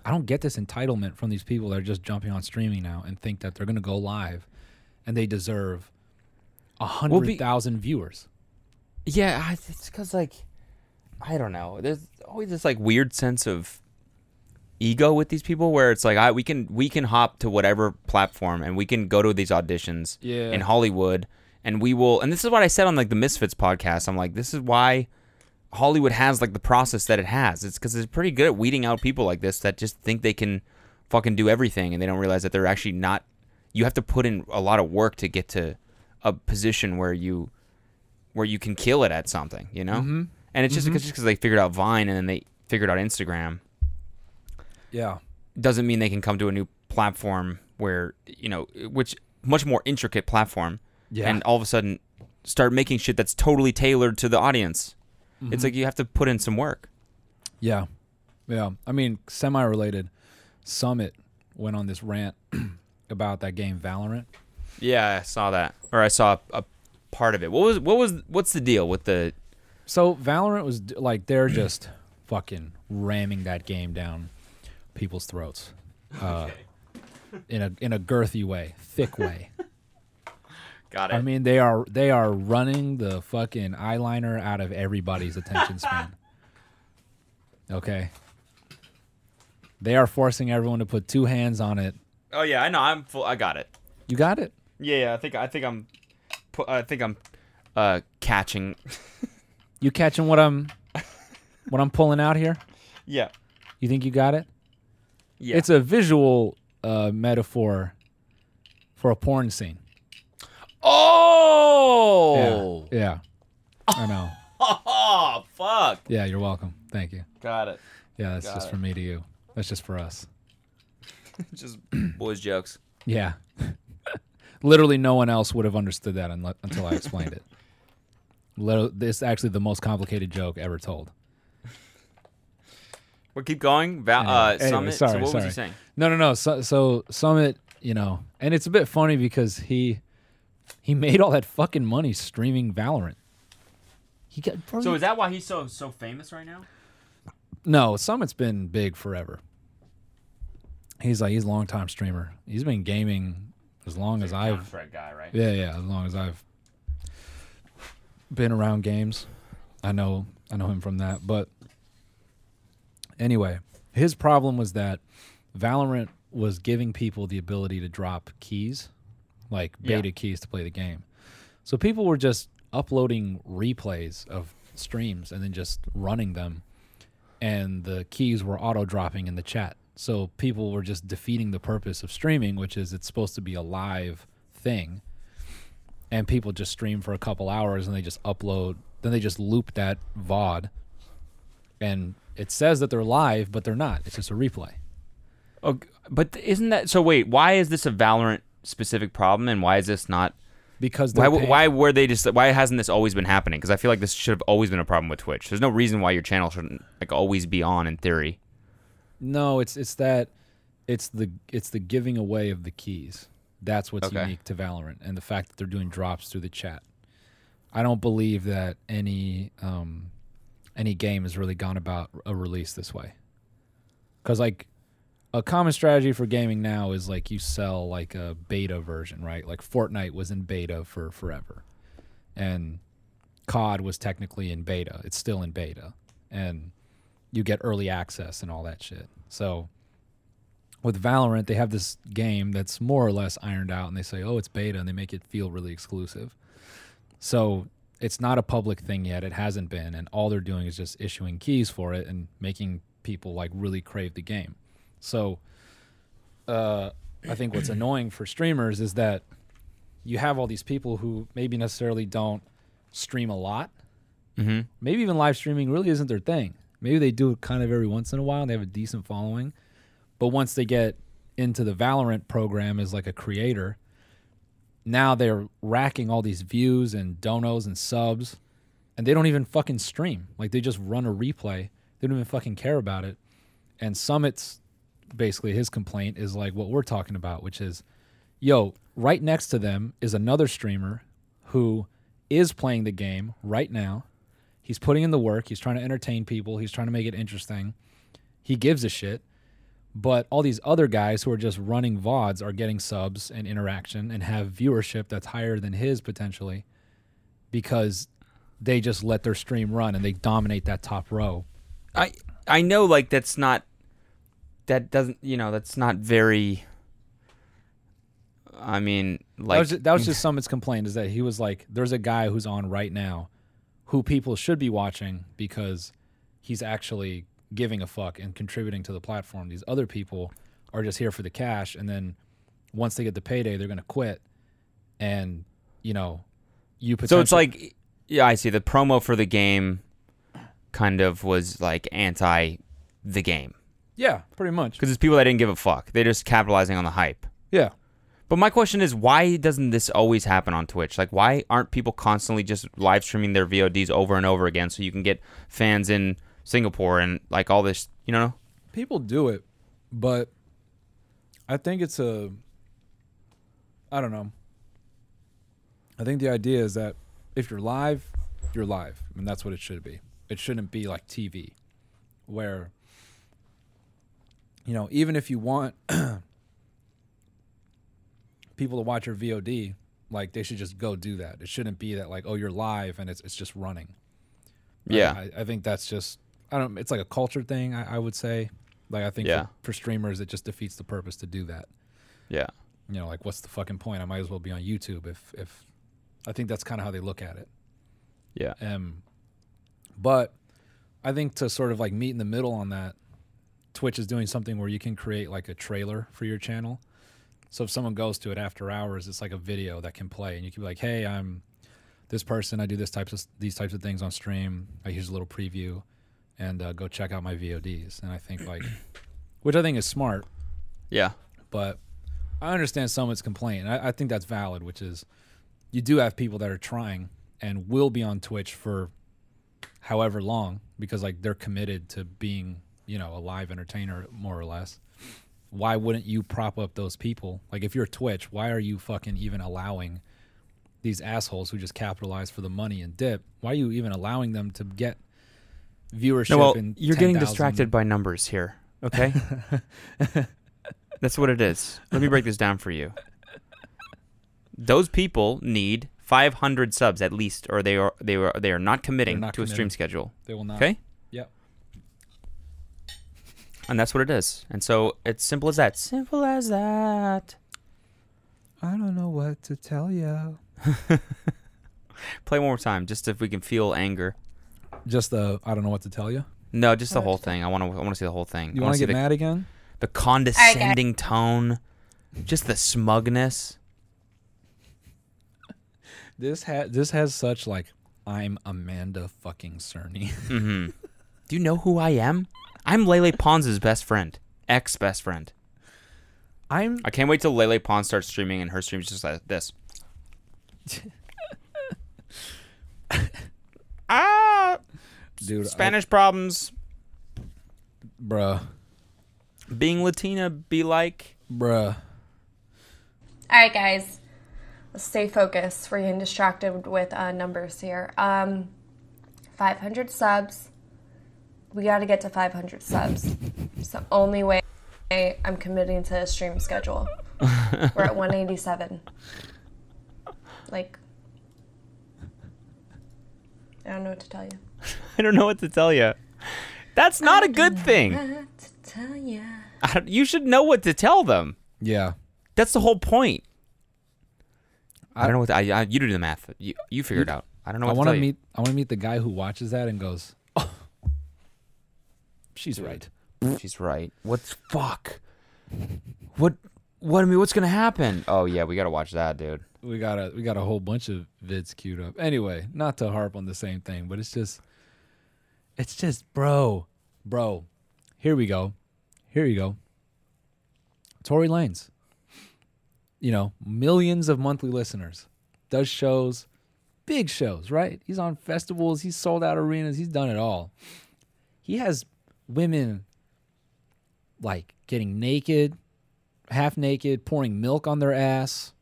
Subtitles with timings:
[0.04, 3.02] I don't get this entitlement from these people that are just jumping on streaming now
[3.06, 4.46] and think that they're gonna go live
[5.06, 5.90] and they deserve
[6.78, 8.28] a hundred thousand viewers.
[9.06, 10.34] Yeah, it's because like
[11.22, 11.80] I don't know.
[11.80, 13.80] There's always this like weird sense of
[14.80, 17.92] ego with these people where it's like I we can we can hop to whatever
[18.06, 20.50] platform and we can go to these auditions Yeah.
[20.52, 21.26] in Hollywood
[21.64, 24.08] and we will and this is what I said on like the Misfits podcast.
[24.08, 25.08] I'm like this is why
[25.72, 27.64] Hollywood has like the process that it has.
[27.64, 30.34] It's because it's pretty good at weeding out people like this that just think they
[30.34, 30.60] can
[31.10, 33.24] fucking do everything and they don't realize that they're actually not.
[33.72, 35.76] You have to put in a lot of work to get to
[36.22, 37.50] a position where you
[38.32, 39.94] where you can kill it at something, you know.
[40.00, 40.22] Mm-hmm.
[40.54, 43.60] And it's just just because they figured out Vine and then they figured out Instagram
[44.96, 45.18] Yeah.
[45.60, 48.66] doesn't mean they can come to a new platform where you know
[48.98, 51.28] which much more intricate platform Yeah.
[51.28, 51.98] and all of a sudden
[52.44, 54.94] start making shit that's totally tailored to the audience.
[55.42, 55.52] Mm-hmm.
[55.52, 56.88] It's like you have to put in some work.
[57.60, 57.86] Yeah.
[58.48, 58.70] Yeah.
[58.86, 60.08] I mean, semi related.
[60.64, 61.14] Summit
[61.56, 62.34] went on this rant
[63.10, 64.24] about that game Valorant.
[64.80, 66.64] Yeah, I saw that, or I saw a, a
[67.10, 67.50] part of it.
[67.52, 69.32] What was what was what's the deal with the?
[69.86, 71.88] So Valorant was like they're just
[72.26, 74.28] fucking ramming that game down
[74.96, 75.72] people's throats,
[76.20, 76.50] uh,
[77.48, 79.50] in a in a girthy way, thick way.
[80.90, 81.14] Got it.
[81.14, 86.14] I mean, they are they are running the fucking eyeliner out of everybody's attention span.
[87.68, 88.10] Okay.
[89.80, 91.96] They are forcing everyone to put two hands on it.
[92.32, 92.78] oh yeah, I know.
[92.78, 93.24] I'm full.
[93.24, 93.68] I got it.
[94.06, 94.52] You got it.
[94.78, 95.14] Yeah, yeah.
[95.14, 95.88] I think I think I'm,
[96.68, 97.16] I think I'm,
[97.74, 98.76] uh, catching.
[99.80, 100.68] You catching what I'm
[101.68, 102.56] what I'm pulling out here?
[103.08, 103.28] Yeah.
[103.80, 104.46] You think you got it?
[105.38, 105.56] Yeah.
[105.56, 107.94] It's a visual uh, metaphor
[108.94, 109.78] for a porn scene.
[110.82, 112.86] oh.
[112.90, 112.98] Yeah.
[112.98, 113.18] Yeah.
[113.88, 114.30] I know.
[114.58, 116.00] Oh fuck.
[116.08, 116.74] Yeah, you're welcome.
[116.90, 117.24] Thank you.
[117.40, 117.80] Got it.
[118.18, 118.70] Yeah, that's Got just it.
[118.70, 119.24] from me to you.
[119.54, 120.26] That's just for us.
[121.54, 121.76] Just
[122.16, 122.78] boys jokes.
[123.04, 123.34] Yeah.
[124.62, 127.42] Literally, no one else would have understood that unle- until I explained it.
[128.56, 131.10] Literally, this is actually the most complicated joke ever told.
[133.36, 134.02] Well, keep going.
[134.02, 134.92] Val- Anyway, uh, anyway, Summit.
[134.94, 135.44] sorry, so what was sorry.
[135.44, 135.74] he saying?
[135.94, 136.32] No, no, no.
[136.32, 140.00] So, so Summit, you know, and it's a bit funny because he
[140.80, 143.16] he made all that fucking money streaming Valorant.
[144.26, 146.62] He got bro, So is that why he's so so famous right now?
[147.66, 149.40] no Summit's been big forever.
[151.02, 152.32] He's like he's a long time streamer.
[152.48, 153.52] He's been gaming
[153.86, 155.30] as long as I've Counter-Strike guy, right?
[155.34, 155.76] Yeah, yeah.
[155.76, 156.42] As long as I've
[158.32, 159.26] been around games,
[159.84, 161.26] I know I know him from that.
[161.26, 161.48] But
[163.18, 163.58] anyway,
[163.92, 165.00] his problem was that
[165.58, 168.90] Valorant was giving people the ability to drop keys,
[169.50, 169.96] like Yeah.
[169.96, 171.02] beta keys to play the game.
[171.64, 176.62] So people were just uploading replays of streams and then just running them,
[177.40, 179.76] and the keys were auto dropping in the chat.
[179.94, 183.54] So people were just defeating the purpose of streaming, which is it's supposed to be
[183.54, 185.00] a live thing.
[186.10, 189.38] And people just stream for a couple hours and they just upload, then they just
[189.38, 190.68] loop that VOD.
[191.80, 194.02] And it says that they're live, but they're not.
[194.04, 194.72] It's just a replay.
[195.62, 195.78] Oh,
[196.10, 197.00] but isn't that so?
[197.02, 200.34] Wait, why is this a Valorant specific problem, and why is this not?
[200.78, 202.30] Because Why, paying- why were they just?
[202.32, 203.58] Why hasn't this always been happening?
[203.58, 205.48] Because I feel like this should have always been a problem with Twitch.
[205.48, 208.38] There's no reason why your channel shouldn't like always be on in theory.
[209.18, 210.28] No, it's it's that
[210.86, 213.28] it's the it's the giving away of the keys.
[213.62, 214.20] That's what's Okay.
[214.20, 216.82] unique to Valorant, and the fact that they're doing drops through the chat.
[217.72, 220.10] I don't believe that any um,
[220.76, 223.14] any game has really gone about a release this way.
[224.22, 224.66] Because like
[225.32, 229.46] a common strategy for gaming now is like you sell like a beta version, right?
[229.46, 231.64] Like Fortnite was in beta for forever,
[232.34, 232.78] and
[233.46, 235.00] COD was technically in beta.
[235.04, 235.94] It's still in beta,
[236.30, 236.70] and
[237.32, 239.08] you get early access and all that shit.
[239.28, 239.68] So
[240.82, 244.22] with Valorant, they have this game that's more or less ironed out, and they say,
[244.22, 246.34] "Oh, it's beta," and they make it feel really exclusive.
[247.18, 247.66] So
[248.00, 249.24] it's not a public thing yet.
[249.24, 252.82] It hasn't been, and all they're doing is just issuing keys for it and making
[253.02, 254.54] people like really crave the game.
[255.00, 255.38] So
[256.48, 256.90] uh,
[257.28, 259.22] I think what's annoying for streamers is that
[260.04, 262.42] you have all these people who maybe necessarily don't
[262.92, 263.70] stream a lot.
[264.36, 264.62] Mm-hmm.
[264.80, 266.54] Maybe even live streaming really isn't their thing.
[266.80, 268.66] Maybe they do it kind of every once in a while and they have a
[268.66, 269.52] decent following.
[270.18, 270.96] But once they get
[271.36, 273.78] into the Valorant program as like a creator,
[274.86, 278.36] now they're racking all these views and donos and subs
[278.96, 280.28] and they don't even fucking stream.
[280.38, 281.68] Like they just run a replay.
[281.98, 283.18] They don't even fucking care about it.
[283.80, 284.60] And Summit's
[285.14, 287.82] basically his complaint is like what we're talking about, which is
[288.40, 291.02] yo, right next to them is another streamer
[291.46, 291.86] who
[292.30, 294.04] is playing the game right now.
[294.62, 295.48] He's putting in the work.
[295.48, 296.58] He's trying to entertain people.
[296.58, 297.74] He's trying to make it interesting.
[298.42, 299.22] He gives a shit.
[299.98, 304.10] But all these other guys who are just running VODs are getting subs and interaction
[304.10, 306.66] and have viewership that's higher than his potentially
[307.50, 308.06] because
[308.60, 311.46] they just let their stream run and they dominate that top row.
[311.94, 312.12] I
[312.46, 313.64] I know like that's not
[314.66, 316.64] that doesn't you know that's not very.
[318.58, 321.40] I mean, that like was just, that was just Summit's complaint is that he was
[321.40, 323.30] like, there's a guy who's on right now
[323.86, 325.92] who people should be watching because
[326.42, 327.24] he's actually
[327.54, 329.48] giving a fuck and contributing to the platform.
[329.48, 330.32] These other people
[330.72, 332.16] are just here for the cash, and then
[332.74, 334.20] once they get the payday, they're gonna quit.
[334.98, 335.44] And
[335.82, 336.24] you know,
[336.78, 337.74] you so it's like
[338.08, 339.80] yeah, I see the promo for the game
[340.72, 342.56] kind of was like anti
[343.04, 343.54] the game
[343.96, 344.72] yeah, pretty much.
[344.72, 345.90] because it's people that didn't give a fuck.
[345.92, 347.26] They're just capitalizing on the hype.
[347.50, 347.70] Yeah,
[348.28, 350.98] But my question is, why doesn't this always happen on Twitch?
[350.98, 354.82] Like, why aren't people constantly just live streaming their VODs over and over again so
[354.82, 358.32] you can get fans in Singapore and like all this, you know?
[358.76, 359.42] people do it,
[359.90, 360.28] but
[361.48, 362.30] I think it's a.
[363.90, 364.30] I don't know.
[365.98, 366.94] I think the idea is that
[367.34, 368.12] if you're live,
[368.52, 370.00] you're live, and that's what it should be.
[370.28, 371.52] It shouldn't be like TV,
[372.26, 372.70] where.
[374.66, 375.74] You know, even if you want
[378.56, 379.74] people to watch your VOD,
[380.10, 381.36] like they should just go do that.
[381.40, 383.88] It shouldn't be that like, oh, you're live and it's it's just running.
[384.88, 385.12] Yeah.
[385.12, 386.18] I, I think that's just
[386.52, 386.76] I don't.
[386.78, 387.74] It's like a culture thing.
[387.74, 388.50] I, I would say.
[388.88, 389.46] Like I think Yeah.
[389.46, 391.66] for, for streamers, it just defeats the purpose to do that.
[392.28, 392.46] Yeah.
[392.88, 394.00] you know, like what's the fucking point?
[394.00, 395.66] I might as well be on YouTube if if
[396.26, 397.48] I think that's kind of how they look at it.
[398.34, 398.54] Yeah.
[398.60, 399.02] Um,
[399.98, 400.34] but
[401.04, 402.94] I think to sort of like meet in the middle on that,
[403.74, 406.80] Twitch is doing something where you can create like a trailer for your channel.
[407.50, 410.36] So if someone goes to it after hours, it's like a video that can play,
[410.36, 411.42] and you can be like, "Hey, I'm
[412.08, 412.60] this person.
[412.60, 414.68] I do this types of these types of things on stream.
[414.84, 415.82] I here's a little preview,
[416.38, 418.62] and uh, go check out my VODs." And I think like,
[419.42, 420.24] which I think is smart,
[420.90, 421.12] Yeah.
[421.50, 421.78] but
[422.40, 423.66] I understand someone's complaint.
[423.68, 425.06] I, I think that's valid, which is
[425.70, 427.08] you do have people that are trying
[427.40, 428.90] and will be on Twitch for
[429.80, 434.44] however long because like they're committed to being, you know, a live entertainer more or
[434.44, 434.78] less.
[435.50, 437.40] Why wouldn't you prop up those people?
[437.52, 440.00] Like if you're Twitch, why are you fucking even allowing
[440.82, 443.22] these assholes who just capitalize for the money and dip?
[443.40, 444.98] Why are you even allowing them to get
[445.94, 448.56] viewership No, well, and you're getting 10,000 distracted by numbers here.
[448.82, 449.12] Okay.
[451.00, 451.80] That's what it is.
[451.92, 452.92] Let me break this down for you.
[454.56, 458.82] Those people need 500 subs at least, or they are they are they are not
[458.82, 460.14] committing not to a stream schedule.
[460.24, 460.56] They will not.
[460.56, 460.78] Okay,
[461.10, 461.30] Yep.
[463.68, 464.46] and that's what it is.
[464.48, 465.76] And so it's simple as that.
[465.76, 467.34] Simple as that.
[468.62, 470.38] I don't know what to tell you.
[472.24, 474.16] Play one more time, just if we can feel anger.
[474.86, 476.24] Just the I don't know what to tell you.
[476.52, 477.42] No, just the whole thing.
[477.44, 477.70] I want to.
[477.70, 478.54] I want to see the whole thing.
[478.54, 479.46] You want to get the, mad again?
[479.80, 481.58] the condescending tone,
[482.24, 483.58] just the smugness.
[486.18, 487.66] This has this has such like
[488.06, 490.08] I'm Amanda fucking Cerny.
[490.28, 490.70] Mm-hmm.
[491.28, 492.26] Do you know who I am?
[492.64, 495.30] I'm Lele Pons' best friend, ex best friend.
[496.48, 499.52] I'm I can't wait till Lele Pons starts streaming and her stream's just like this.
[503.90, 504.58] ah,
[505.16, 506.52] dude, Spanish problems.
[507.18, 507.22] I,
[508.02, 508.40] bruh,
[509.56, 511.16] Being Latina be like.
[511.32, 511.76] bruh.
[513.28, 514.00] All right, guys,
[514.72, 515.70] let's stay focused.
[515.70, 517.92] We're getting distracted with uh, numbers here.
[517.98, 518.48] Um,
[519.36, 520.50] 500 subs.
[521.52, 523.16] We got to get to 500 subs.
[523.56, 524.42] It's the only way
[524.90, 526.86] I'm committing to a stream schedule.
[527.20, 528.80] We're at 187.
[530.52, 530.78] Like,
[533.64, 534.30] I don't know what to tell you.
[534.98, 535.92] I don't know what to tell you.
[536.74, 537.94] That's not a good thing.
[537.94, 539.22] What to tell you?
[539.62, 541.36] I don't- You should know what to tell them.
[541.60, 541.92] Yeah,
[542.34, 543.24] That's the whole point.
[544.94, 546.30] I, don't know what to, I, I you do the math.
[546.38, 547.24] You you figure it out.
[547.44, 548.12] I don't know I what want to to tell you.
[548.12, 548.16] meet.
[548.34, 550.50] I want to meet the guy who watches that and goes, "Oh,
[552.34, 552.88] she's right."
[553.38, 553.92] She's right.
[554.02, 555.00] What's fuck?
[556.16, 556.34] What?
[556.80, 557.02] What?
[557.02, 558.04] I mean, what's gonna happen?
[558.08, 559.40] Oh yeah, we gotta watch that, dude.
[559.62, 561.94] We got a we got a whole bunch of vids queued up.
[561.98, 564.40] Anyway, not to harp on the same thing, but it's just,
[565.56, 566.66] it's just, bro,
[567.04, 567.44] bro.
[567.98, 568.52] Here we go.
[569.08, 569.56] Here you go.
[571.02, 571.70] Tory Lanez.
[573.00, 575.06] You know, millions of monthly listeners.
[575.50, 576.26] Does shows,
[576.86, 577.80] big shows, right?
[577.86, 578.82] He's on festivals.
[578.82, 579.78] He's sold out arenas.
[579.78, 580.50] He's done it all.
[581.40, 581.84] He has
[582.28, 582.84] women
[584.20, 585.56] like getting naked,
[586.30, 588.52] half naked, pouring milk on their ass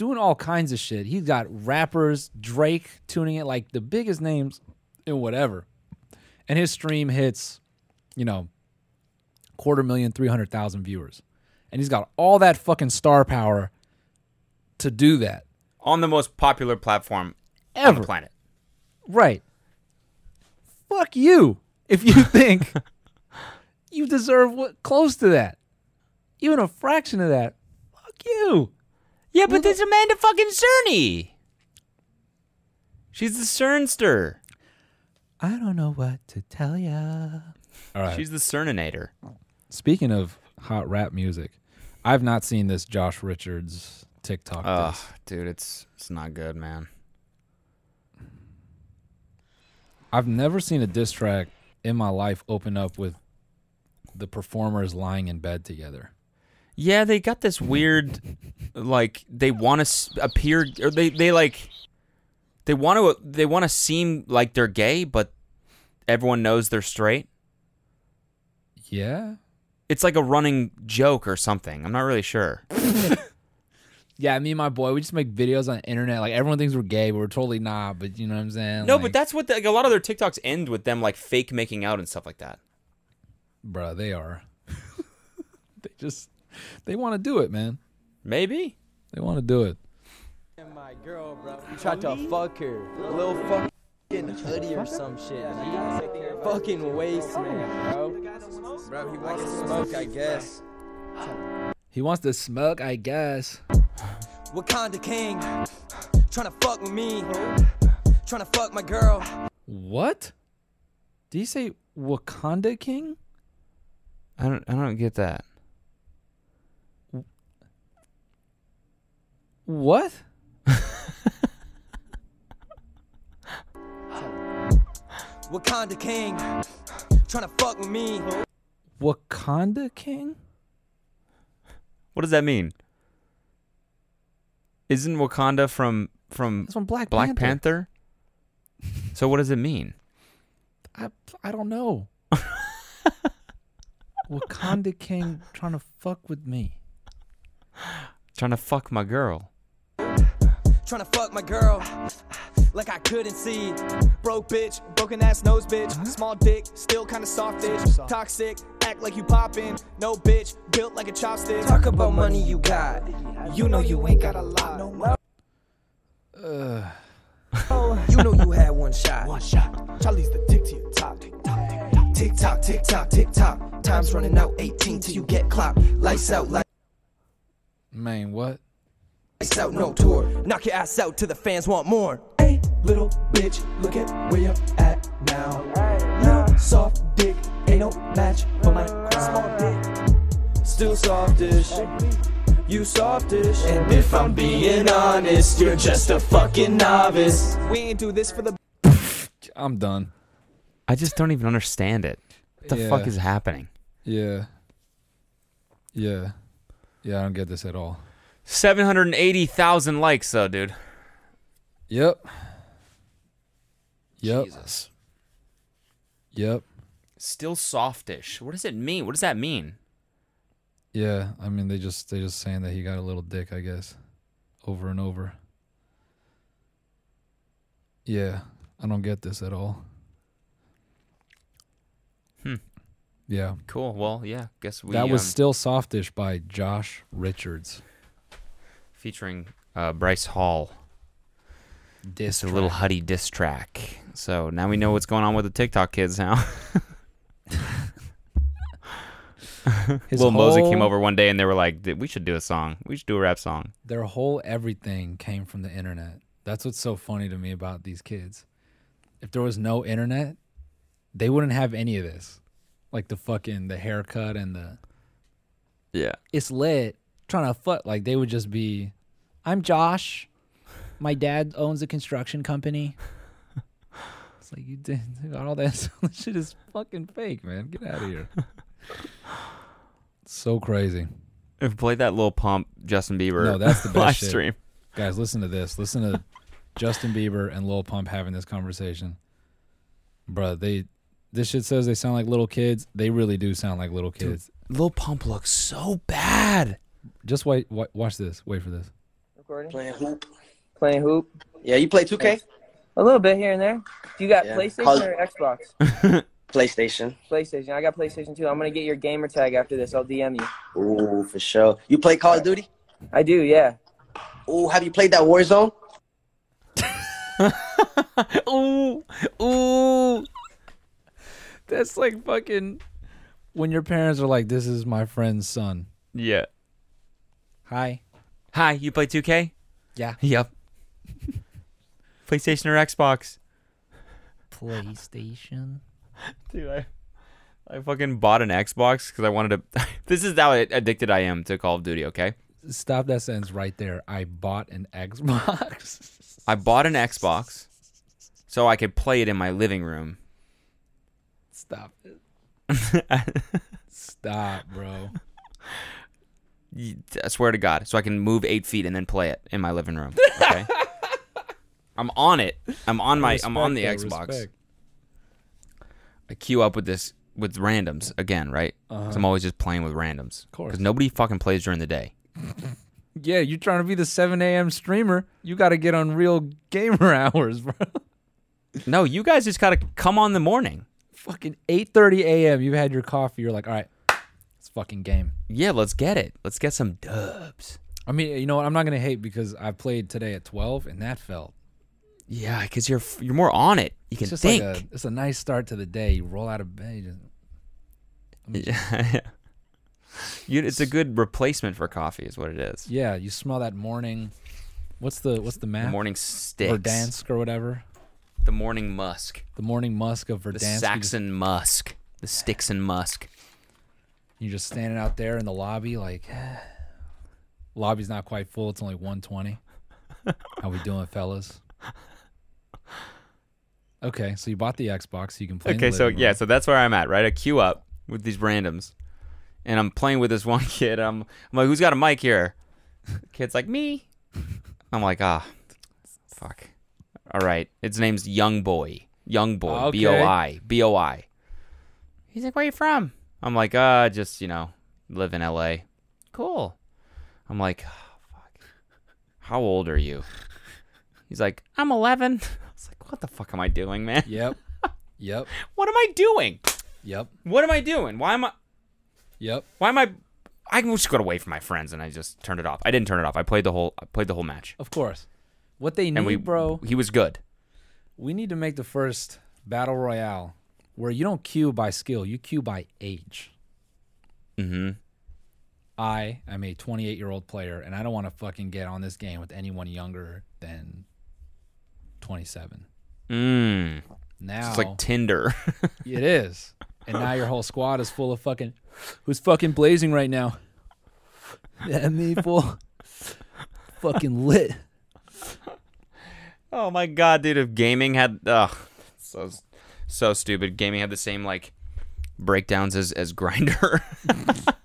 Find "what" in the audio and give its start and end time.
24.54-24.82, 35.92-36.26, 78.34-78.42, 79.32-79.46, 109.66-110.32, 119.70-120.12, 132.14-132.22, 139.28-139.36, 178.32-178.58, 202.58-202.68, 218.40-218.50, 219.06-219.12, 388.56-388.66, 402.36-402.50, 453.10-453.20, 455.74-455.86, 457.44-457.62, 465.76-465.94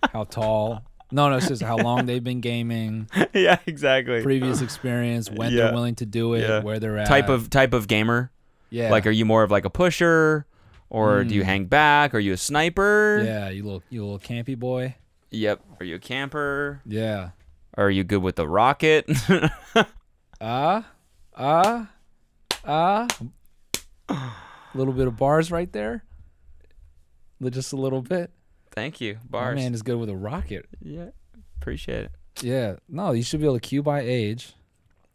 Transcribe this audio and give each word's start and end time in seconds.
How 0.13 0.23
tall? 0.25 0.83
No, 1.11 1.29
no, 1.29 1.37
it's 1.37 1.47
just 1.47 1.61
how 1.61 1.77
long 1.77 2.07
they've 2.07 2.23
been 2.23 2.41
gaming, 2.41 3.07
yeah, 3.33 3.59
exactly. 3.67 4.23
previous 4.23 4.61
experience, 4.61 5.29
when 5.29 5.51
Yeah. 5.51 5.65
they're 5.65 5.73
willing 5.73 5.95
to 5.95 6.05
do 6.05 6.33
it, 6.33 6.41
Yeah. 6.41 6.61
where 6.61 6.79
they're 6.79 6.97
at. 6.97 7.07
type 7.07 7.29
of 7.29 7.49
type 7.51 7.73
of 7.73 7.87
gamer. 7.87 8.31
yeah, 8.71 8.89
Like, 8.89 9.05
are 9.05 9.11
you 9.11 9.23
more 9.23 9.43
of 9.43 9.51
like 9.51 9.65
a 9.65 9.69
pusher, 9.69 10.47
or 10.89 11.23
do 11.23 11.35
you 11.35 11.41
Mm. 11.43 11.45
hang 11.45 11.65
back? 11.65 12.15
Are 12.15 12.19
you 12.19 12.33
a 12.33 12.37
sniper? 12.37 13.21
yeah, 13.23 13.49
you 13.49 13.63
little 13.63 13.83
you 13.89 14.03
little 14.03 14.19
campy 14.19 14.57
boy. 14.57 14.95
Yep. 15.29 15.61
Are 15.79 15.85
you 15.85 15.95
a 15.95 15.99
camper? 15.99 16.81
Yeah. 16.85 17.29
Are 17.77 17.91
you 17.91 18.03
good 18.03 18.23
with 18.23 18.35
the 18.35 18.47
rocket? 18.47 19.05
Ah, 20.41 20.85
ah, 21.37 21.87
ah. 22.65 23.07
A 24.75 24.77
little 24.77 24.93
bit 24.93 25.07
of 25.07 25.15
bars 25.17 25.51
right 25.51 25.71
there. 25.71 26.03
Just 27.49 27.71
a 27.73 27.77
little 27.77 28.01
bit. 28.01 28.31
Thank 28.71 28.99
you. 28.99 29.15
My 29.29 29.39
Bars. 29.39 29.55
man 29.55 29.73
is 29.73 29.81
good 29.83 29.97
with 29.97 30.09
a 30.09 30.15
rocket. 30.15 30.65
Yeah. 30.81 31.09
Appreciate 31.61 32.05
it. 32.05 32.11
Yeah. 32.41 32.75
No, 32.89 33.13
you 33.13 33.23
should 33.23 33.39
be 33.39 33.45
able 33.45 33.55
to 33.55 33.59
queue 33.61 33.81
by 33.83 34.01
age. 34.01 34.53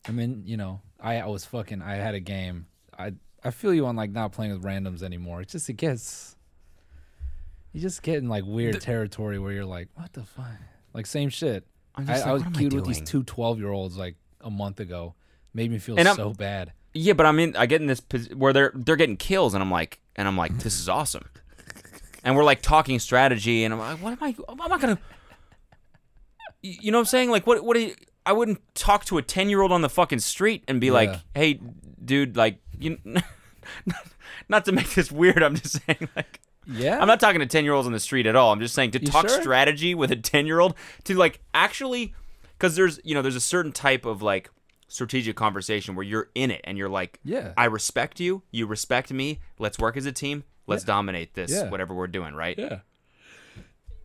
I 0.08 0.12
mean, 0.12 0.42
you 0.46 0.56
know, 0.56 0.80
I, 0.98 1.16
I 1.20 1.26
was 1.26 1.44
fucking. 1.44 1.82
I 1.82 1.96
had 1.96 2.14
a 2.14 2.20
game. 2.20 2.66
I 2.98 3.12
I 3.44 3.50
feel 3.50 3.74
you 3.74 3.84
on 3.86 3.96
like 3.96 4.10
not 4.12 4.32
playing 4.32 4.52
with 4.52 4.62
randoms 4.62 5.02
anymore. 5.02 5.42
It's 5.42 5.52
just 5.52 5.68
it 5.68 5.74
gets. 5.74 6.36
You 7.72 7.80
just 7.80 8.02
get 8.02 8.16
in 8.18 8.28
like 8.28 8.44
weird 8.46 8.80
territory 8.80 9.38
where 9.38 9.52
you're 9.52 9.64
like, 9.66 9.88
what 9.94 10.12
the 10.12 10.24
fuck? 10.24 10.46
Like 10.94 11.06
same 11.06 11.28
shit. 11.28 11.66
I'm 11.94 12.04
I, 12.08 12.12
just 12.14 12.26
I 12.26 12.32
like, 12.32 12.44
was 12.46 12.56
queued 12.56 12.72
with 12.72 12.86
these 12.86 13.00
two 13.02 13.22
12 13.24 13.58
year 13.58 13.70
olds 13.70 13.96
like 13.96 14.16
a 14.40 14.50
month 14.50 14.80
ago. 14.80 15.14
Made 15.52 15.70
me 15.70 15.78
feel 15.78 15.98
And 15.98 16.08
I'm- 16.08 16.16
so 16.16 16.32
bad. 16.32 16.72
Yeah, 16.92 17.12
but 17.12 17.26
I'm 17.26 17.38
in. 17.38 17.56
I 17.56 17.66
get 17.66 17.80
in 17.80 17.86
this 17.86 18.00
pos- 18.00 18.28
where 18.34 18.52
they're 18.52 18.72
they're 18.74 18.96
getting 18.96 19.16
kills, 19.16 19.54
and 19.54 19.62
I'm 19.62 19.70
like, 19.70 20.00
and 20.16 20.26
I'm 20.26 20.36
like, 20.36 20.58
this 20.58 20.78
is 20.80 20.88
awesome. 20.88 21.24
And 22.24 22.36
we're 22.36 22.44
like 22.44 22.62
talking 22.62 22.98
strategy, 22.98 23.64
and 23.64 23.72
I'm 23.72 23.80
like, 23.80 23.98
what 24.02 24.12
am 24.12 24.18
I? 24.20 24.34
I'm 24.48 24.56
not 24.68 24.80
gonna. 24.80 24.98
You 26.62 26.90
know 26.92 26.98
what 26.98 27.02
I'm 27.02 27.06
saying? 27.06 27.30
Like, 27.30 27.46
what? 27.46 27.64
What? 27.64 27.74
Do 27.74 27.80
you, 27.80 27.94
I 28.26 28.32
wouldn't 28.32 28.60
talk 28.74 29.04
to 29.06 29.18
a 29.18 29.22
ten 29.22 29.48
year 29.48 29.62
old 29.62 29.72
on 29.72 29.82
the 29.82 29.88
fucking 29.88 30.18
street 30.18 30.64
and 30.68 30.80
be 30.80 30.88
Yeah. 30.88 30.92
like, 30.92 31.16
hey, 31.34 31.60
dude, 32.04 32.36
like, 32.36 32.58
you. 32.78 32.98
not 34.48 34.64
to 34.66 34.72
make 34.72 34.90
this 34.94 35.10
weird, 35.12 35.42
I'm 35.42 35.54
just 35.54 35.80
saying, 35.86 36.08
like, 36.16 36.40
Yeah. 36.66 36.98
I'm 37.00 37.06
not 37.08 37.20
talking 37.20 37.40
to 37.40 37.46
10 37.46 37.64
year 37.64 37.72
olds 37.72 37.86
on 37.86 37.92
the 37.92 38.00
street 38.00 38.26
at 38.26 38.36
all. 38.36 38.52
I'm 38.52 38.60
just 38.60 38.74
saying 38.74 38.90
to 38.92 39.00
You 39.00 39.06
talk 39.06 39.28
sure? 39.28 39.40
strategy 39.40 39.94
with 39.94 40.10
a 40.10 40.16
10 40.16 40.46
year 40.46 40.60
old 40.60 40.74
to 41.04 41.14
like 41.14 41.40
actually, 41.54 42.14
because 42.58 42.74
there's, 42.76 43.00
you 43.04 43.14
know, 43.14 43.22
there's 43.22 43.36
a 43.36 43.40
certain 43.40 43.72
type 43.72 44.04
of 44.04 44.22
like 44.22 44.50
strategic 44.90 45.36
conversation 45.36 45.94
where 45.94 46.04
you're 46.04 46.28
in 46.34 46.50
it 46.50 46.60
and 46.64 46.76
you're 46.76 46.88
like, 46.88 47.20
Yeah. 47.24 47.52
I 47.56 47.64
respect 47.66 48.20
you. 48.20 48.42
You 48.50 48.66
respect 48.66 49.10
me. 49.12 49.38
Let's 49.58 49.78
work 49.78 49.96
as 49.96 50.04
a 50.04 50.12
team. 50.12 50.44
Let's 50.66 50.84
dominate 50.84 51.34
this, 51.34 51.50
Yeah. 51.50 51.70
whatever 51.70 51.94
we're 51.94 52.06
doing, 52.08 52.34
right? 52.34 52.58
Yeah. 52.58 52.80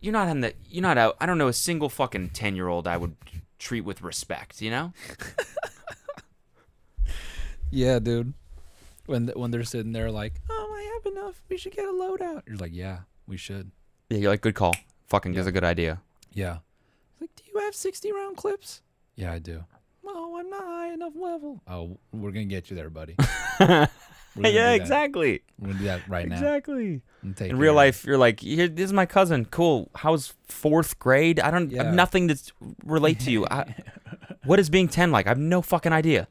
You're 0.00 0.12
not 0.12 0.28
in 0.28 0.40
the, 0.40 0.54
you're 0.68 0.82
not 0.82 0.96
out. 0.98 1.16
I 1.20 1.26
don't 1.26 1.38
know 1.38 1.48
a 1.48 1.52
single 1.52 1.88
fucking 1.88 2.30
10 2.30 2.54
year 2.56 2.68
old 2.68 2.86
I 2.86 2.96
would 2.96 3.16
treat 3.58 3.80
with 3.82 4.02
respect, 4.02 4.62
you 4.62 4.70
know? 4.70 4.92
Yeah, 7.70 7.98
dude. 7.98 8.32
When 9.06 9.28
when 9.28 9.50
they're 9.50 9.64
sitting 9.64 9.92
there 9.92 10.10
like, 10.10 10.34
oh, 10.48 10.72
I 10.76 10.82
have 11.04 11.12
enough. 11.12 11.42
We 11.48 11.56
should 11.58 11.72
get 11.74 11.84
a 11.84 11.92
loadout. 11.92 12.42
You're 12.46 12.56
like, 12.56 12.72
yeah, 12.74 13.00
we 13.26 13.36
should. 13.36 13.70
Yeah, 14.08 14.18
you're 14.18 14.30
like, 14.30 14.40
good 14.40 14.54
call. 14.54 14.74
Fucking 15.08 15.34
Yeah. 15.34 15.40
is 15.40 15.46
a 15.46 15.52
good 15.52 15.64
idea. 15.64 16.00
Yeah. 16.32 16.58
Like, 17.20 17.30
do 17.36 17.42
you 17.52 17.58
have 17.60 17.74
60 17.74 18.12
round 18.12 18.36
clips? 18.36 18.82
Yeah, 19.16 19.32
I 19.32 19.38
do. 19.40 19.64
No, 20.06 20.38
I'm 20.38 20.48
not 20.48 20.64
high 20.64 20.92
enough 20.92 21.14
level. 21.16 21.60
Oh, 21.66 21.98
we're 22.12 22.30
gonna 22.30 22.44
get 22.44 22.70
you 22.70 22.76
there, 22.76 22.90
buddy. 22.90 23.16
We're 24.36 24.42
gonna 24.42 24.52
do 24.52 24.58
yeah, 24.58 24.72
exactly. 24.72 25.42
We're 25.58 25.68
gonna 25.68 25.78
do 25.78 25.84
that 25.86 26.06
right 26.08 26.28
now. 26.28 26.36
Exactly. 26.36 27.00
In 27.22 27.56
real 27.56 27.70
of 27.70 27.74
it. 27.74 27.76
life, 27.76 28.04
you're 28.04 28.18
like, 28.18 28.40
Here, 28.40 28.68
this 28.68 28.84
is 28.84 28.92
my 28.92 29.06
cousin. 29.06 29.46
Cool. 29.46 29.90
How's 29.94 30.34
fourth 30.46 30.98
grade? 30.98 31.40
I 31.40 31.50
don't 31.50 31.72
I 31.72 31.84
have 31.84 31.94
nothing 31.94 32.28
to 32.28 32.36
relate 32.84 33.18
to 33.20 33.30
you. 33.30 33.46
I, 33.46 33.74
what 34.44 34.60
is 34.60 34.68
being 34.68 34.88
10 34.88 35.10
like? 35.10 35.26
I 35.26 35.30
have 35.30 35.38
no 35.38 35.62
fucking 35.62 35.92
idea. 35.92 36.28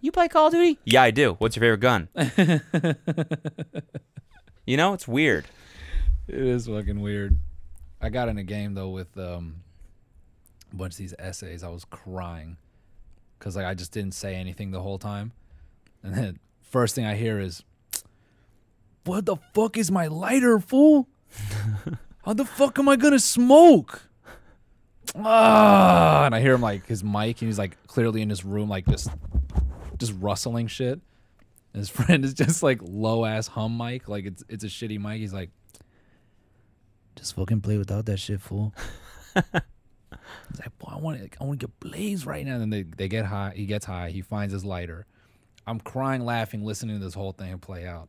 You 0.00 0.12
play 0.12 0.28
Call 0.28 0.46
of 0.46 0.52
Duty? 0.52 0.78
Yeah, 0.84 1.02
I 1.02 1.10
do. 1.10 1.34
What's 1.38 1.56
your 1.56 1.62
favorite 1.62 1.80
gun? 1.80 2.08
you 4.64 4.76
know, 4.76 4.94
it's 4.94 5.08
weird. 5.08 5.46
It 6.28 6.38
is 6.38 6.68
fucking 6.68 7.00
weird. 7.00 7.36
I 8.00 8.10
got 8.10 8.28
in 8.28 8.38
a 8.38 8.44
game 8.44 8.74
though 8.74 8.90
with 8.90 9.18
um, 9.18 9.64
a 10.72 10.76
bunch 10.76 10.94
of 10.94 10.98
these 10.98 11.14
essays. 11.18 11.64
I 11.64 11.68
was 11.68 11.84
crying 11.84 12.58
because 13.38 13.56
like 13.56 13.66
I 13.66 13.74
just 13.74 13.92
didn't 13.92 14.14
say 14.14 14.34
anything 14.34 14.70
the 14.70 14.80
whole 14.80 14.98
time, 14.98 15.32
and 16.02 16.14
then 16.14 16.38
first 16.62 16.94
thing 16.94 17.04
I 17.04 17.14
hear 17.14 17.38
is, 17.40 17.62
"What 19.04 19.26
the 19.26 19.36
fuck 19.54 19.76
is 19.76 19.90
my 19.90 20.06
lighter, 20.06 20.58
fool? 20.58 21.08
How 22.24 22.34
the 22.34 22.44
fuck 22.44 22.78
am 22.78 22.88
I 22.88 22.96
gonna 22.96 23.18
smoke?" 23.18 24.02
Ah, 25.14 26.26
and 26.26 26.34
I 26.34 26.40
hear 26.40 26.54
him 26.54 26.60
like 26.60 26.86
his 26.86 27.02
mic, 27.02 27.40
and 27.40 27.48
he's 27.48 27.58
like 27.58 27.76
clearly 27.86 28.22
in 28.22 28.28
his 28.28 28.44
room, 28.44 28.68
like 28.68 28.86
just, 28.86 29.08
just 29.96 30.12
rustling 30.18 30.66
shit. 30.66 31.00
And 31.72 31.80
his 31.80 31.88
friend 31.88 32.24
is 32.24 32.34
just 32.34 32.62
like 32.62 32.80
low 32.82 33.24
ass 33.24 33.46
hum 33.48 33.76
mic, 33.76 34.08
like 34.08 34.26
it's 34.26 34.44
it's 34.48 34.64
a 34.64 34.68
shitty 34.68 35.00
mic. 35.00 35.18
He's 35.18 35.32
like, 35.32 35.50
just 37.16 37.34
fucking 37.34 37.60
play 37.60 37.78
without 37.78 38.06
that 38.06 38.18
shit, 38.18 38.40
fool. 38.40 38.74
He's 40.50 40.60
like, 40.60 40.78
boy, 40.78 40.92
I 40.92 40.98
want 40.98 41.18
to, 41.18 41.38
I 41.40 41.44
want 41.44 41.60
to 41.60 41.66
get 41.66 41.80
blazed 41.80 42.26
right 42.26 42.44
now. 42.44 42.54
And 42.54 42.60
then 42.60 42.70
they, 42.70 42.82
they 42.82 43.08
get 43.08 43.26
high. 43.26 43.52
He 43.54 43.66
gets 43.66 43.86
high. 43.86 44.10
He 44.10 44.22
finds 44.22 44.52
his 44.52 44.64
lighter. 44.64 45.06
I'm 45.66 45.80
crying, 45.80 46.24
laughing, 46.24 46.64
listening 46.64 46.98
to 46.98 47.04
this 47.04 47.14
whole 47.14 47.32
thing 47.32 47.58
play 47.58 47.86
out. 47.86 48.08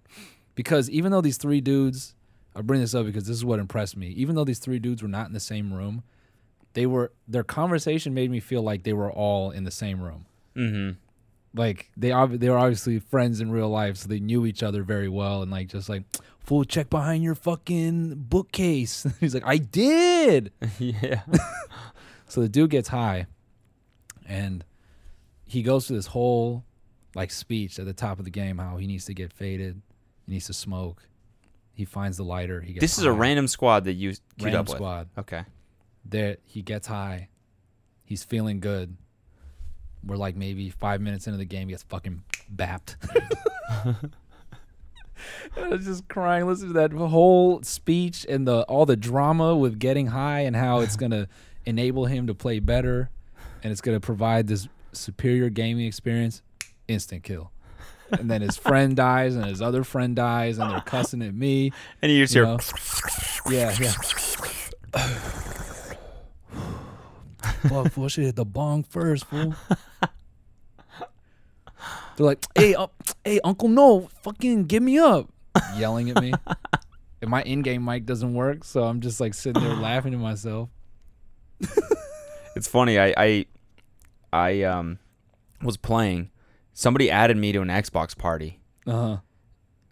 Because 0.55 0.89
even 0.89 1.11
though 1.11 1.21
these 1.21 1.37
three 1.37 1.61
dudes, 1.61 2.15
I 2.55 2.61
bring 2.61 2.81
this 2.81 2.95
up 2.95 3.05
because 3.05 3.25
this 3.25 3.35
is 3.35 3.45
what 3.45 3.59
impressed 3.59 3.97
me. 3.97 4.07
Even 4.09 4.35
though 4.35 4.45
these 4.45 4.59
three 4.59 4.79
dudes 4.79 5.01
were 5.01 5.09
not 5.09 5.27
in 5.27 5.33
the 5.33 5.39
same 5.39 5.73
room, 5.73 6.03
they 6.73 6.85
were 6.85 7.11
their 7.27 7.43
conversation 7.43 8.13
made 8.13 8.31
me 8.31 8.39
feel 8.39 8.61
like 8.61 8.83
they 8.83 8.93
were 8.93 9.11
all 9.11 9.51
in 9.51 9.63
the 9.63 9.71
same 9.71 10.01
room. 10.01 10.25
Mm-hmm. 10.55 10.97
Like 11.53 11.89
they 11.97 12.11
ob- 12.11 12.39
they 12.39 12.49
were 12.49 12.57
obviously 12.57 12.99
friends 12.99 13.41
in 13.41 13.51
real 13.51 13.69
life, 13.69 13.97
so 13.97 14.07
they 14.07 14.19
knew 14.19 14.45
each 14.45 14.63
other 14.63 14.83
very 14.83 15.09
well, 15.09 15.41
and 15.41 15.51
like 15.51 15.67
just 15.67 15.89
like, 15.89 16.03
fool, 16.39 16.63
check 16.63 16.89
behind 16.89 17.23
your 17.23 17.35
fucking 17.35 18.15
bookcase. 18.29 19.05
He's 19.19 19.33
like, 19.33 19.45
I 19.45 19.57
did. 19.57 20.51
yeah. 20.79 21.21
So 22.27 22.41
the 22.41 22.49
dude 22.49 22.69
gets 22.69 22.89
high, 22.89 23.25
and 24.27 24.63
he 25.47 25.63
goes 25.63 25.87
through 25.87 25.95
this 25.95 26.05
whole 26.05 26.63
like 27.15 27.31
speech 27.31 27.79
at 27.79 27.85
the 27.87 27.93
top 27.93 28.19
of 28.19 28.25
the 28.25 28.29
game 28.29 28.59
how 28.59 28.77
he 28.77 28.85
needs 28.85 29.05
to 29.05 29.15
get 29.15 29.33
faded, 29.33 29.81
he 30.27 30.33
needs 30.33 30.45
to 30.45 30.53
smoke. 30.53 31.01
He 31.73 31.85
finds 31.85 32.17
the 32.17 32.23
lighter. 32.23 32.61
He 32.61 32.73
gets 32.73 32.81
This 32.81 32.97
is 32.99 33.05
a 33.05 33.11
random 33.11 33.47
squad 33.47 33.85
that 33.85 33.93
you 33.93 34.09
queued 34.11 34.19
Random 34.53 34.59
up 34.59 34.67
with. 34.67 34.75
squad. 34.75 35.07
Okay. 35.17 35.43
There, 36.05 36.37
he 36.45 36.61
gets 36.61 36.85
high. 36.85 37.29
He's 38.05 38.23
feeling 38.23 38.59
good. 38.59 38.95
We're 40.05 40.17
like 40.17 40.35
maybe 40.35 40.69
five 40.69 41.01
minutes 41.01 41.27
into 41.27 41.37
the 41.37 41.45
game, 41.45 41.67
he 41.67 41.73
gets 41.73 41.83
fucking 41.83 42.23
bapped. 42.55 42.95
I 45.57 45.67
was 45.67 45.85
just 45.85 46.07
crying 46.07 46.47
Listen 46.47 46.67
to 46.67 46.73
that 46.73 46.93
whole 46.93 47.61
speech 47.63 48.25
and 48.29 48.47
the 48.47 48.61
all 48.63 48.85
the 48.85 48.95
drama 48.95 49.55
with 49.55 49.77
getting 49.79 50.07
high 50.07 50.41
and 50.41 50.55
how 50.55 50.79
it's 50.79 50.95
gonna 50.95 51.27
enable 51.65 52.05
him 52.05 52.27
to 52.27 52.33
play 52.33 52.59
better 52.59 53.09
and 53.61 53.71
it's 53.71 53.81
gonna 53.81 53.99
provide 53.99 54.47
this 54.47 54.67
superior 54.93 55.49
gaming 55.49 55.85
experience. 55.85 56.41
Instant 56.87 57.23
kill. 57.23 57.51
And 58.11 58.31
then 58.31 58.41
his 58.41 58.57
friend 58.57 58.95
dies 58.95 59.35
and 59.35 59.45
his 59.45 59.61
other 59.61 59.83
friend 59.83 60.15
dies 60.15 60.57
and 60.57 60.71
they're 60.71 60.81
cussing 60.81 61.21
at 61.21 61.35
me. 61.35 61.71
And 62.01 62.11
you 62.11 62.25
just 62.25 62.33
You 62.33 62.45
hear? 62.45 62.57
Yeah, 63.51 63.75
yeah. 63.79 63.93
Fuck, 67.67 67.91
fool, 67.91 68.05
I 68.05 68.07
should 68.07 68.23
hit 68.25 68.35
the 68.35 68.45
bong 68.45 68.83
first, 68.83 69.25
fool. 69.25 69.53
They're 72.15 72.25
like, 72.25 72.45
hey, 72.55 72.75
uh, 72.75 72.87
hey, 73.23 73.39
Uncle 73.43 73.69
No, 73.69 74.09
fucking 74.23 74.65
give 74.65 74.83
me 74.83 74.99
up. 74.99 75.29
Yelling 75.77 76.09
at 76.09 76.21
me. 76.21 76.33
and 77.21 77.29
my 77.29 77.41
in-game 77.43 77.83
mic 77.83 78.05
doesn't 78.05 78.33
work, 78.33 78.63
so 78.63 78.83
I'm 78.83 78.99
just 79.01 79.19
like 79.21 79.33
sitting 79.33 79.63
there 79.63 79.75
laughing 79.75 80.11
to 80.11 80.17
myself. 80.17 80.69
It's 82.55 82.67
funny. 82.67 82.99
I 82.99 83.13
I 83.15 83.45
I 84.33 84.63
um 84.63 84.97
was 85.61 85.77
playing. 85.77 86.29
Somebody 86.73 87.09
added 87.09 87.37
me 87.37 87.51
to 87.53 87.61
an 87.61 87.69
Xbox 87.69 88.17
party. 88.17 88.59
Uh-huh. 88.87 89.17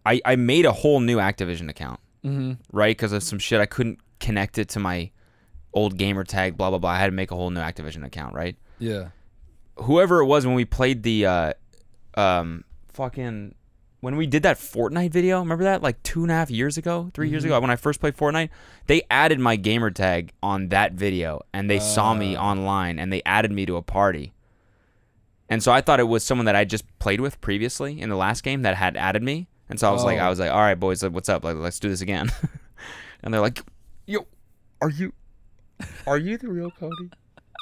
I 0.06 0.20
I 0.26 0.36
made 0.36 0.66
a 0.66 0.72
whole 0.74 1.00
new 1.00 1.18
Activision 1.18 1.70
account, 1.70 2.00
Mm-hmm. 2.26 2.54
right? 2.74 2.98
Because 2.98 3.14
of 3.14 3.24
some 3.24 3.40
shit 3.40 3.62
I 3.62 3.68
couldn't 3.68 4.00
connect 4.20 4.58
it 4.58 4.68
to 4.70 4.80
my 4.80 5.12
old 5.74 5.98
gamer 5.98 6.24
tag. 6.24 6.58
Blah 6.58 6.70
blah 6.70 6.80
blah. 6.80 6.92
I 6.92 7.00
had 7.00 7.08
to 7.08 7.12
make 7.12 7.32
a 7.32 7.36
whole 7.36 7.50
new 7.50 7.60
Activision 7.60 8.06
account, 8.06 8.34
right? 8.34 8.56
Yeah. 8.80 9.10
Whoever 9.78 10.22
it 10.22 10.26
was 10.26 10.46
when 10.46 10.56
we 10.56 10.66
played 10.66 11.04
the 11.04 11.26
uh 11.26 11.54
um 12.16 12.64
fucking 12.88 13.54
when 14.00 14.16
we 14.16 14.28
did 14.28 14.44
that 14.44 14.58
Fortnite 14.58 15.12
video, 15.12 15.40
remember 15.40 15.64
that 15.64 15.82
like 15.82 16.02
two 16.04 16.22
and 16.22 16.32
a 16.32 16.34
half 16.34 16.52
years 16.52 16.78
ago, 16.78 17.10
3 17.14 17.30
years 17.30 17.44
ago 17.44 17.60
when 17.60 17.72
I 17.72 17.76
first 17.76 18.00
played 18.00 18.16
Fortnite? 18.16 18.50
They 18.86 19.02
added 19.10 19.40
my 19.40 19.56
gamer 19.56 19.90
tag 19.90 20.32
on 20.44 20.70
that 20.70 20.94
video 20.94 21.42
and 21.52 21.70
they 21.70 21.80
saw 21.80 22.14
me 22.14 22.38
online 22.38 23.00
and 23.00 23.12
they 23.12 23.24
added 23.26 23.52
me 23.52 23.66
to 23.66 23.76
a 23.76 23.82
party. 23.82 24.34
And 25.50 25.64
so 25.64 25.72
I 25.72 25.82
thought 25.82 26.00
it 26.00 26.08
was 26.08 26.24
someone 26.24 26.46
that 26.46 26.56
I 26.56 26.66
just 26.66 26.86
played 27.00 27.22
with 27.22 27.42
previously 27.42 28.00
in 28.00 28.10
the 28.10 28.16
last 28.16 28.44
game 28.44 28.62
that 28.64 28.76
had 28.76 28.98
added 28.98 29.24
me. 29.24 29.48
And 29.70 29.80
so 29.80 29.90
I 29.90 29.92
was 29.92 30.04
like, 30.04 30.20
Oh. 30.20 30.26
I 30.26 30.30
was 30.30 30.40
like, 30.40 30.52
all 30.52 30.60
right, 30.60 30.80
boys, 30.80 31.04
what's 31.04 31.30
up? 31.30 31.44
Like, 31.44 31.56
let's 31.56 31.80
do 31.80 31.90
this 31.90 32.02
again. 32.02 32.30
and 33.24 33.34
they're 33.34 33.42
like, 33.42 33.62
yo, 34.06 34.28
are 34.82 34.90
you, 34.90 35.14
are 36.06 36.18
you 36.18 36.38
the 36.38 36.48
real 36.50 36.72
Cody? 36.72 37.10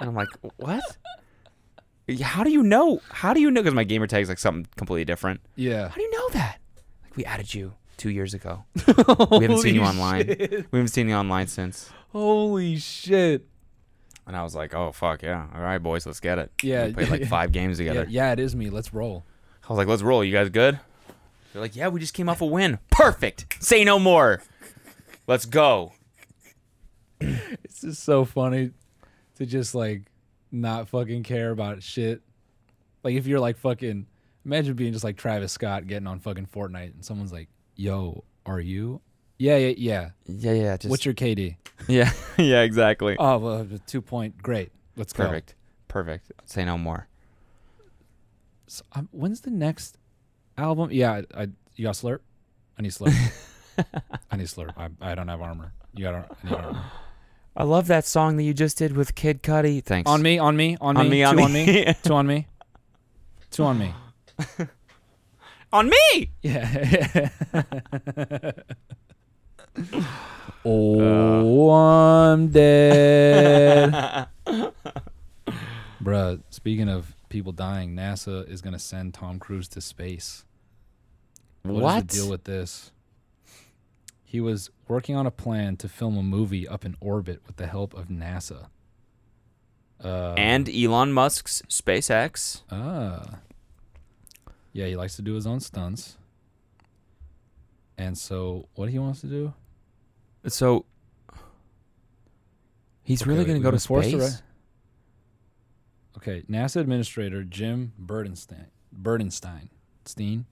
And 0.02 0.10
I'm 0.10 0.16
like, 0.16 0.28
what? 0.58 0.84
How 2.22 2.44
do 2.44 2.52
you 2.52 2.62
know? 2.62 3.02
How 3.10 3.34
do 3.34 3.42
you 3.42 3.50
know? 3.50 3.62
Because 3.62 3.74
my 3.74 3.84
gamer 3.84 4.08
tag 4.08 4.22
is 4.24 4.30
like 4.30 4.38
something 4.40 4.68
completely 4.76 5.06
different. 5.06 5.42
Yeah. 5.56 5.90
How 5.90 5.96
do 5.96 6.02
you 6.02 6.12
know 6.12 6.30
that? 6.34 6.60
Like 7.04 7.16
we 7.18 7.26
added 7.26 7.54
you 7.54 7.74
two 7.98 8.10
years 8.12 8.34
ago. 8.34 8.64
We 9.32 9.44
haven't 9.46 9.60
seen 9.60 9.76
you 9.76 9.82
online. 9.82 10.28
shit. 10.28 10.52
We 10.72 10.78
haven't 10.80 10.90
seen 10.90 11.10
you 11.10 11.16
online 11.16 11.48
since. 11.48 11.90
Holy 12.12 12.78
shit. 12.78 13.48
And 14.28 14.36
I 14.36 14.44
was 14.44 14.56
like, 14.56 14.74
oh 14.74 14.92
fuck 14.92 15.22
yeah, 15.24 15.48
all 15.54 15.62
right 15.62 15.78
boys, 15.78 16.06
let's 16.06 16.20
get 16.20 16.40
it. 16.40 16.52
Yeah, 16.64 16.88
we 16.88 16.94
played 16.94 17.10
like 17.10 17.26
five 17.28 17.52
games 17.52 17.80
Yeah, 17.80 17.90
together. 17.94 18.08
yeah, 18.10 18.32
it 18.32 18.40
is 18.40 18.56
me. 18.56 18.70
Let's 18.70 18.94
roll. 18.94 19.24
I 19.64 19.68
was 19.70 19.78
like, 19.78 19.88
let's 19.88 20.02
roll. 20.02 20.24
You 20.24 20.32
guys 20.32 20.50
good? 20.50 20.80
They're 21.54 21.62
like, 21.62 21.76
yeah, 21.76 21.88
we 21.90 22.00
just 22.00 22.14
came 22.14 22.28
off 22.30 22.42
a 22.42 22.46
win. 22.46 22.80
Perfect. 22.92 23.64
Say 23.64 23.84
no 23.84 23.98
more. 24.00 24.42
Let's 25.28 25.46
go. 25.46 25.94
It's 27.64 27.82
just 27.82 28.04
so 28.04 28.26
funny 28.26 28.72
to 29.36 29.46
just 29.46 29.76
like 29.76 30.04
not 30.52 30.88
fucking 30.90 31.24
care 31.24 31.52
about 31.52 31.84
shit. 31.84 32.22
Like 33.04 33.16
if 33.16 33.28
you're 33.28 33.40
like 33.40 33.58
fucking 33.58 34.08
imagine 34.46 34.76
being 34.76 34.94
just 34.94 35.04
like 35.04 35.18
Travis 35.18 35.52
Scott 35.52 35.88
getting 35.88 36.08
on 36.08 36.20
fucking 36.20 36.48
Fortnite 36.48 36.94
and 36.94 37.04
someone's 37.04 37.34
like, 37.34 37.50
"Yo, 37.76 38.24
are 38.46 38.60
you?" 38.60 39.02
Yeah, 39.38 39.58
yeah, 39.58 39.74
yeah. 39.78 40.10
Yeah, 40.26 40.54
yeah. 40.54 40.78
Just 40.78 40.90
What's 40.90 41.06
your 41.06 41.14
KD? 41.14 41.58
yeah, 41.88 42.12
yeah, 42.38 42.62
exactly. 42.62 43.18
Oh, 43.20 43.38
well, 43.38 43.68
two 43.86 44.02
point. 44.02 44.42
Great. 44.42 44.72
Let's 44.96 45.14
go. 45.14 45.26
Perfect. 45.26 45.56
Perfect. 45.88 46.32
Say 46.46 46.64
no 46.64 46.78
more. 46.78 47.08
So, 48.68 48.84
um, 48.94 49.10
when's 49.12 49.42
the 49.42 49.52
next 49.52 49.98
album? 50.58 50.90
Yeah, 50.92 51.22
I, 51.36 51.42
I 51.44 51.48
you 51.76 51.84
got 51.84 51.96
slurp. 51.96 52.20
I 52.78 52.82
need 52.82 52.92
slurp. 52.92 53.14
I 54.32 54.38
need 54.38 54.48
slurp. 54.48 54.74
I, 54.78 54.90
I 55.02 55.16
don't 55.16 55.28
have 55.28 55.42
armor. 55.42 55.74
You 55.94 56.04
got. 56.04 56.16
I 56.16 56.48
need 56.48 56.56
armor. 56.56 56.84
I 57.58 57.64
love 57.64 57.88
that 57.88 58.06
song 58.06 58.36
that 58.38 58.44
you 58.44 58.54
just 58.54 58.78
did 58.78 58.96
with 58.98 59.16
Kid 59.16 59.42
Cudi. 59.42 59.82
Thanks. 59.84 60.10
On 60.10 60.22
me, 60.22 60.38
on 60.38 60.58
me, 60.58 60.78
on 60.82 60.96
me, 60.96 61.02
On 61.02 61.10
me, 61.10 61.24
on 61.24 61.36
two 61.36 61.42
on 61.44 61.54
me. 61.54 61.66
me, 61.66 61.94
two 62.04 62.14
on 62.14 62.28
me, 62.28 62.48
two 63.52 63.64
on 63.64 63.80
me. 63.80 63.94
On 65.74 65.90
me. 65.90 66.30
Yeah. 66.42 67.30
Uh. 69.78 70.72
oh, 70.72 71.70
I'm 71.72 72.48
dead. 72.48 73.92
Bruh, 76.02 76.42
speaking 76.50 76.88
of 76.90 77.14
people 77.30 77.52
dying, 77.52 77.94
NASA 77.94 78.50
is 78.50 78.62
going 78.62 78.74
to 78.74 78.80
send 78.80 79.14
Tom 79.14 79.38
Cruise 79.38 79.68
to 79.70 79.82
space. 79.82 80.46
What? 81.64 81.82
What 81.82 81.98
is 81.98 82.04
the 82.04 82.24
deal 82.24 82.30
with 82.30 82.46
this? 82.46 82.92
He 84.36 84.42
was 84.42 84.70
working 84.90 85.16
on 85.16 85.26
a 85.26 85.32
plan 85.32 85.78
to 85.78 85.88
film 85.88 86.18
a 86.18 86.22
movie 86.22 86.68
up 86.68 86.84
in 86.84 86.98
orbit 87.00 87.40
with 87.48 87.56
the 87.56 87.68
help 87.68 87.94
of 87.94 88.10
NASA. 88.10 88.68
Uh, 90.04 90.34
and 90.34 90.68
Elon 90.68 91.14
Musk's 91.14 91.62
SpaceX. 91.70 92.64
Ah. 92.70 93.40
Yeah, 94.74 94.88
he 94.88 94.98
likes 94.98 95.16
to 95.16 95.22
do 95.22 95.36
his 95.36 95.48
own 95.48 95.62
stunts. 95.62 96.18
And 97.98 98.18
so, 98.18 98.68
what 98.76 98.90
he 98.90 99.00
wants 99.00 99.22
to 99.22 99.28
do? 99.28 99.54
So 100.48 100.84
he's 103.04 103.22
Okay, 103.22 103.32
really 103.32 103.46
going 103.46 103.58
to 103.58 103.64
go 103.64 103.72
to 103.72 103.80
space. 103.80 104.42
Okay, 106.18 106.44
NASA 106.50 106.82
Administrator 106.82 107.46
Jim 107.46 107.94
Burdenstein, 108.06 108.66
Burdenstein, 108.94 109.70
Steen, 110.04 110.46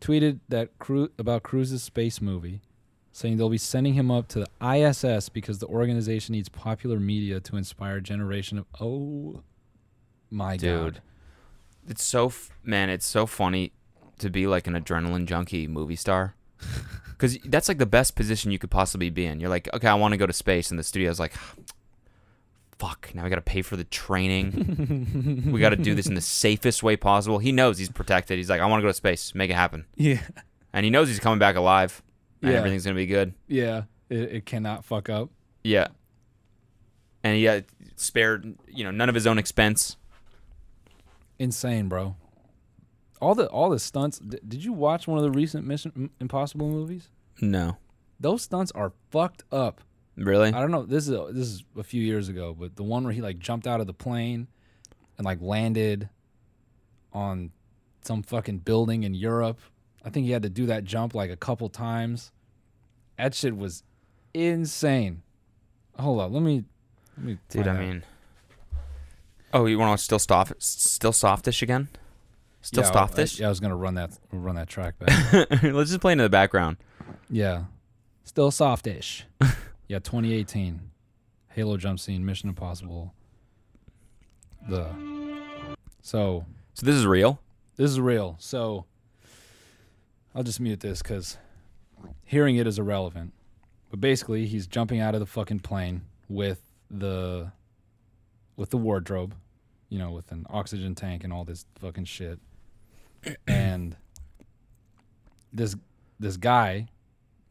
tweeted 0.00 0.38
that 0.48 0.78
Cru- 0.78 1.10
about 1.18 1.42
Cruise's 1.42 1.82
space 1.82 2.20
movie, 2.20 2.60
saying 3.12 3.36
they'll 3.36 3.50
be 3.50 3.58
sending 3.58 3.94
him 3.94 4.10
up 4.10 4.26
to 4.28 4.40
the 4.40 4.66
ISS 4.66 5.28
because 5.28 5.58
the 5.58 5.66
organization 5.66 6.32
needs 6.32 6.48
popular 6.48 6.98
media 6.98 7.40
to 7.40 7.56
inspire 7.56 7.96
a 7.98 8.00
generation 8.00 8.58
of 8.58 8.64
oh 8.80 9.42
my 10.30 10.56
Dude. 10.56 10.94
god. 10.94 11.02
It's 11.88 12.04
so 12.04 12.26
f- 12.26 12.50
man, 12.64 12.88
it's 12.88 13.06
so 13.06 13.26
funny 13.26 13.72
to 14.18 14.30
be 14.30 14.46
like 14.46 14.66
an 14.66 14.74
adrenaline 14.74 15.26
junkie 15.26 15.66
movie 15.66 15.96
star. 15.96 16.34
Cuz 17.18 17.38
that's 17.44 17.68
like 17.68 17.78
the 17.78 17.86
best 17.86 18.16
position 18.16 18.50
you 18.50 18.58
could 18.58 18.70
possibly 18.70 19.10
be 19.10 19.26
in. 19.26 19.38
You're 19.40 19.50
like, 19.50 19.72
"Okay, 19.74 19.86
I 19.88 19.94
want 19.94 20.12
to 20.12 20.18
go 20.18 20.26
to 20.26 20.32
space." 20.32 20.70
And 20.70 20.78
the 20.78 20.82
studio's 20.82 21.20
like, 21.20 21.34
"Fuck, 22.78 23.10
now 23.14 23.22
we 23.24 23.30
got 23.30 23.36
to 23.36 23.42
pay 23.42 23.62
for 23.62 23.76
the 23.76 23.84
training. 23.84 25.50
we 25.52 25.60
got 25.60 25.70
to 25.70 25.76
do 25.76 25.94
this 25.94 26.06
in 26.06 26.14
the 26.14 26.20
safest 26.42 26.82
way 26.82 26.96
possible." 26.96 27.38
He 27.38 27.52
knows 27.52 27.78
he's 27.78 27.90
protected. 27.90 28.38
He's 28.38 28.50
like, 28.50 28.60
"I 28.60 28.66
want 28.66 28.80
to 28.80 28.82
go 28.82 28.88
to 28.88 28.94
space. 28.94 29.34
Make 29.34 29.50
it 29.50 29.54
happen." 29.54 29.84
Yeah. 29.96 30.20
And 30.72 30.84
he 30.84 30.90
knows 30.90 31.08
he's 31.08 31.20
coming 31.20 31.38
back 31.38 31.54
alive 31.54 32.02
Yeah. 32.50 32.58
everything's 32.58 32.84
to 32.84 32.94
be 32.94 33.06
good. 33.06 33.34
Yeah, 33.46 33.82
it, 34.08 34.18
it 34.18 34.46
cannot 34.46 34.84
fuck 34.84 35.08
up. 35.08 35.30
Yeah. 35.62 35.88
And 37.22 37.36
he 37.36 37.46
uh, 37.46 37.62
spared, 37.94 38.56
you 38.68 38.82
know, 38.84 38.90
none 38.90 39.08
of 39.08 39.14
his 39.14 39.26
own 39.26 39.38
expense. 39.38 39.96
Insane, 41.38 41.88
bro. 41.88 42.16
All 43.20 43.34
the 43.36 43.46
all 43.46 43.70
the 43.70 43.78
stunts. 43.78 44.18
D- 44.18 44.38
did 44.46 44.64
you 44.64 44.72
watch 44.72 45.06
one 45.06 45.18
of 45.18 45.24
the 45.24 45.30
recent 45.30 45.64
Mission 45.66 46.10
Impossible 46.20 46.68
movies? 46.68 47.08
No. 47.40 47.76
Those 48.18 48.42
stunts 48.42 48.72
are 48.72 48.92
fucked 49.10 49.44
up. 49.52 49.80
Really? 50.16 50.48
I 50.52 50.60
don't 50.60 50.70
know. 50.70 50.84
This 50.84 51.08
is 51.08 51.14
a, 51.14 51.28
this 51.30 51.46
is 51.46 51.64
a 51.76 51.82
few 51.84 52.02
years 52.02 52.28
ago, 52.28 52.54
but 52.58 52.76
the 52.76 52.82
one 52.82 53.04
where 53.04 53.12
he 53.12 53.22
like 53.22 53.38
jumped 53.38 53.66
out 53.66 53.80
of 53.80 53.86
the 53.86 53.94
plane 53.94 54.48
and 55.16 55.24
like 55.24 55.40
landed 55.40 56.08
on 57.12 57.50
some 58.02 58.22
fucking 58.22 58.58
building 58.58 59.04
in 59.04 59.14
Europe. 59.14 59.60
I 60.04 60.10
think 60.10 60.26
he 60.26 60.32
had 60.32 60.42
to 60.42 60.48
do 60.50 60.66
that 60.66 60.84
jump 60.84 61.14
like 61.14 61.30
a 61.30 61.36
couple 61.36 61.68
times. 61.68 62.32
That 63.18 63.34
shit 63.34 63.56
was 63.56 63.82
insane. 64.34 65.22
Hold 65.98 66.20
on, 66.20 66.32
let 66.32 66.42
me. 66.42 66.64
Let 67.16 67.26
me 67.26 67.38
Dude, 67.50 67.68
I 67.68 67.72
out. 67.72 67.78
mean, 67.80 68.02
oh, 69.52 69.66
you 69.66 69.78
want 69.78 69.98
to 69.98 70.02
still 70.02 70.18
soft, 70.18 70.54
still 70.62 71.12
softish 71.12 71.62
again? 71.62 71.88
Still 72.62 72.84
yeah, 72.84 72.88
stop 72.88 73.18
I- 73.18 73.26
yeah, 73.38 73.46
I 73.46 73.48
was 73.48 73.60
gonna 73.60 73.76
run 73.76 73.94
that 73.94 74.12
run 74.32 74.54
that 74.54 74.68
track 74.68 74.98
back. 74.98 75.32
Let's 75.62 75.90
just 75.90 76.00
play 76.00 76.12
into 76.12 76.22
the 76.24 76.30
background. 76.30 76.76
yeah, 77.28 77.64
still 78.24 78.50
softish. 78.50 79.26
yeah, 79.88 79.98
2018, 79.98 80.80
Halo 81.50 81.76
jump 81.76 82.00
scene, 82.00 82.24
Mission 82.24 82.48
Impossible. 82.48 83.12
The 84.68 84.86
so 86.00 86.44
So 86.74 86.86
this 86.86 86.94
is 86.94 87.04
real. 87.06 87.40
this 87.76 87.90
is 87.90 88.00
real. 88.00 88.36
So 88.38 88.86
I'll 90.34 90.42
just 90.42 90.60
mute 90.60 90.80
this 90.80 91.02
because 91.02 91.36
hearing 92.24 92.56
it 92.56 92.66
is 92.66 92.78
irrelevant. 92.78 93.32
But 93.90 94.00
basically, 94.00 94.46
he's 94.46 94.66
jumping 94.66 95.00
out 95.00 95.14
of 95.14 95.20
the 95.20 95.26
fucking 95.26 95.60
plane 95.60 96.02
with 96.28 96.60
the 96.90 97.52
with 98.56 98.70
the 98.70 98.78
wardrobe, 98.78 99.34
you 99.88 99.98
know, 99.98 100.10
with 100.10 100.32
an 100.32 100.46
oxygen 100.48 100.94
tank 100.94 101.24
and 101.24 101.32
all 101.32 101.44
this 101.44 101.66
fucking 101.78 102.06
shit. 102.06 102.38
and 103.46 103.96
this 105.52 105.76
this 106.18 106.38
guy 106.38 106.88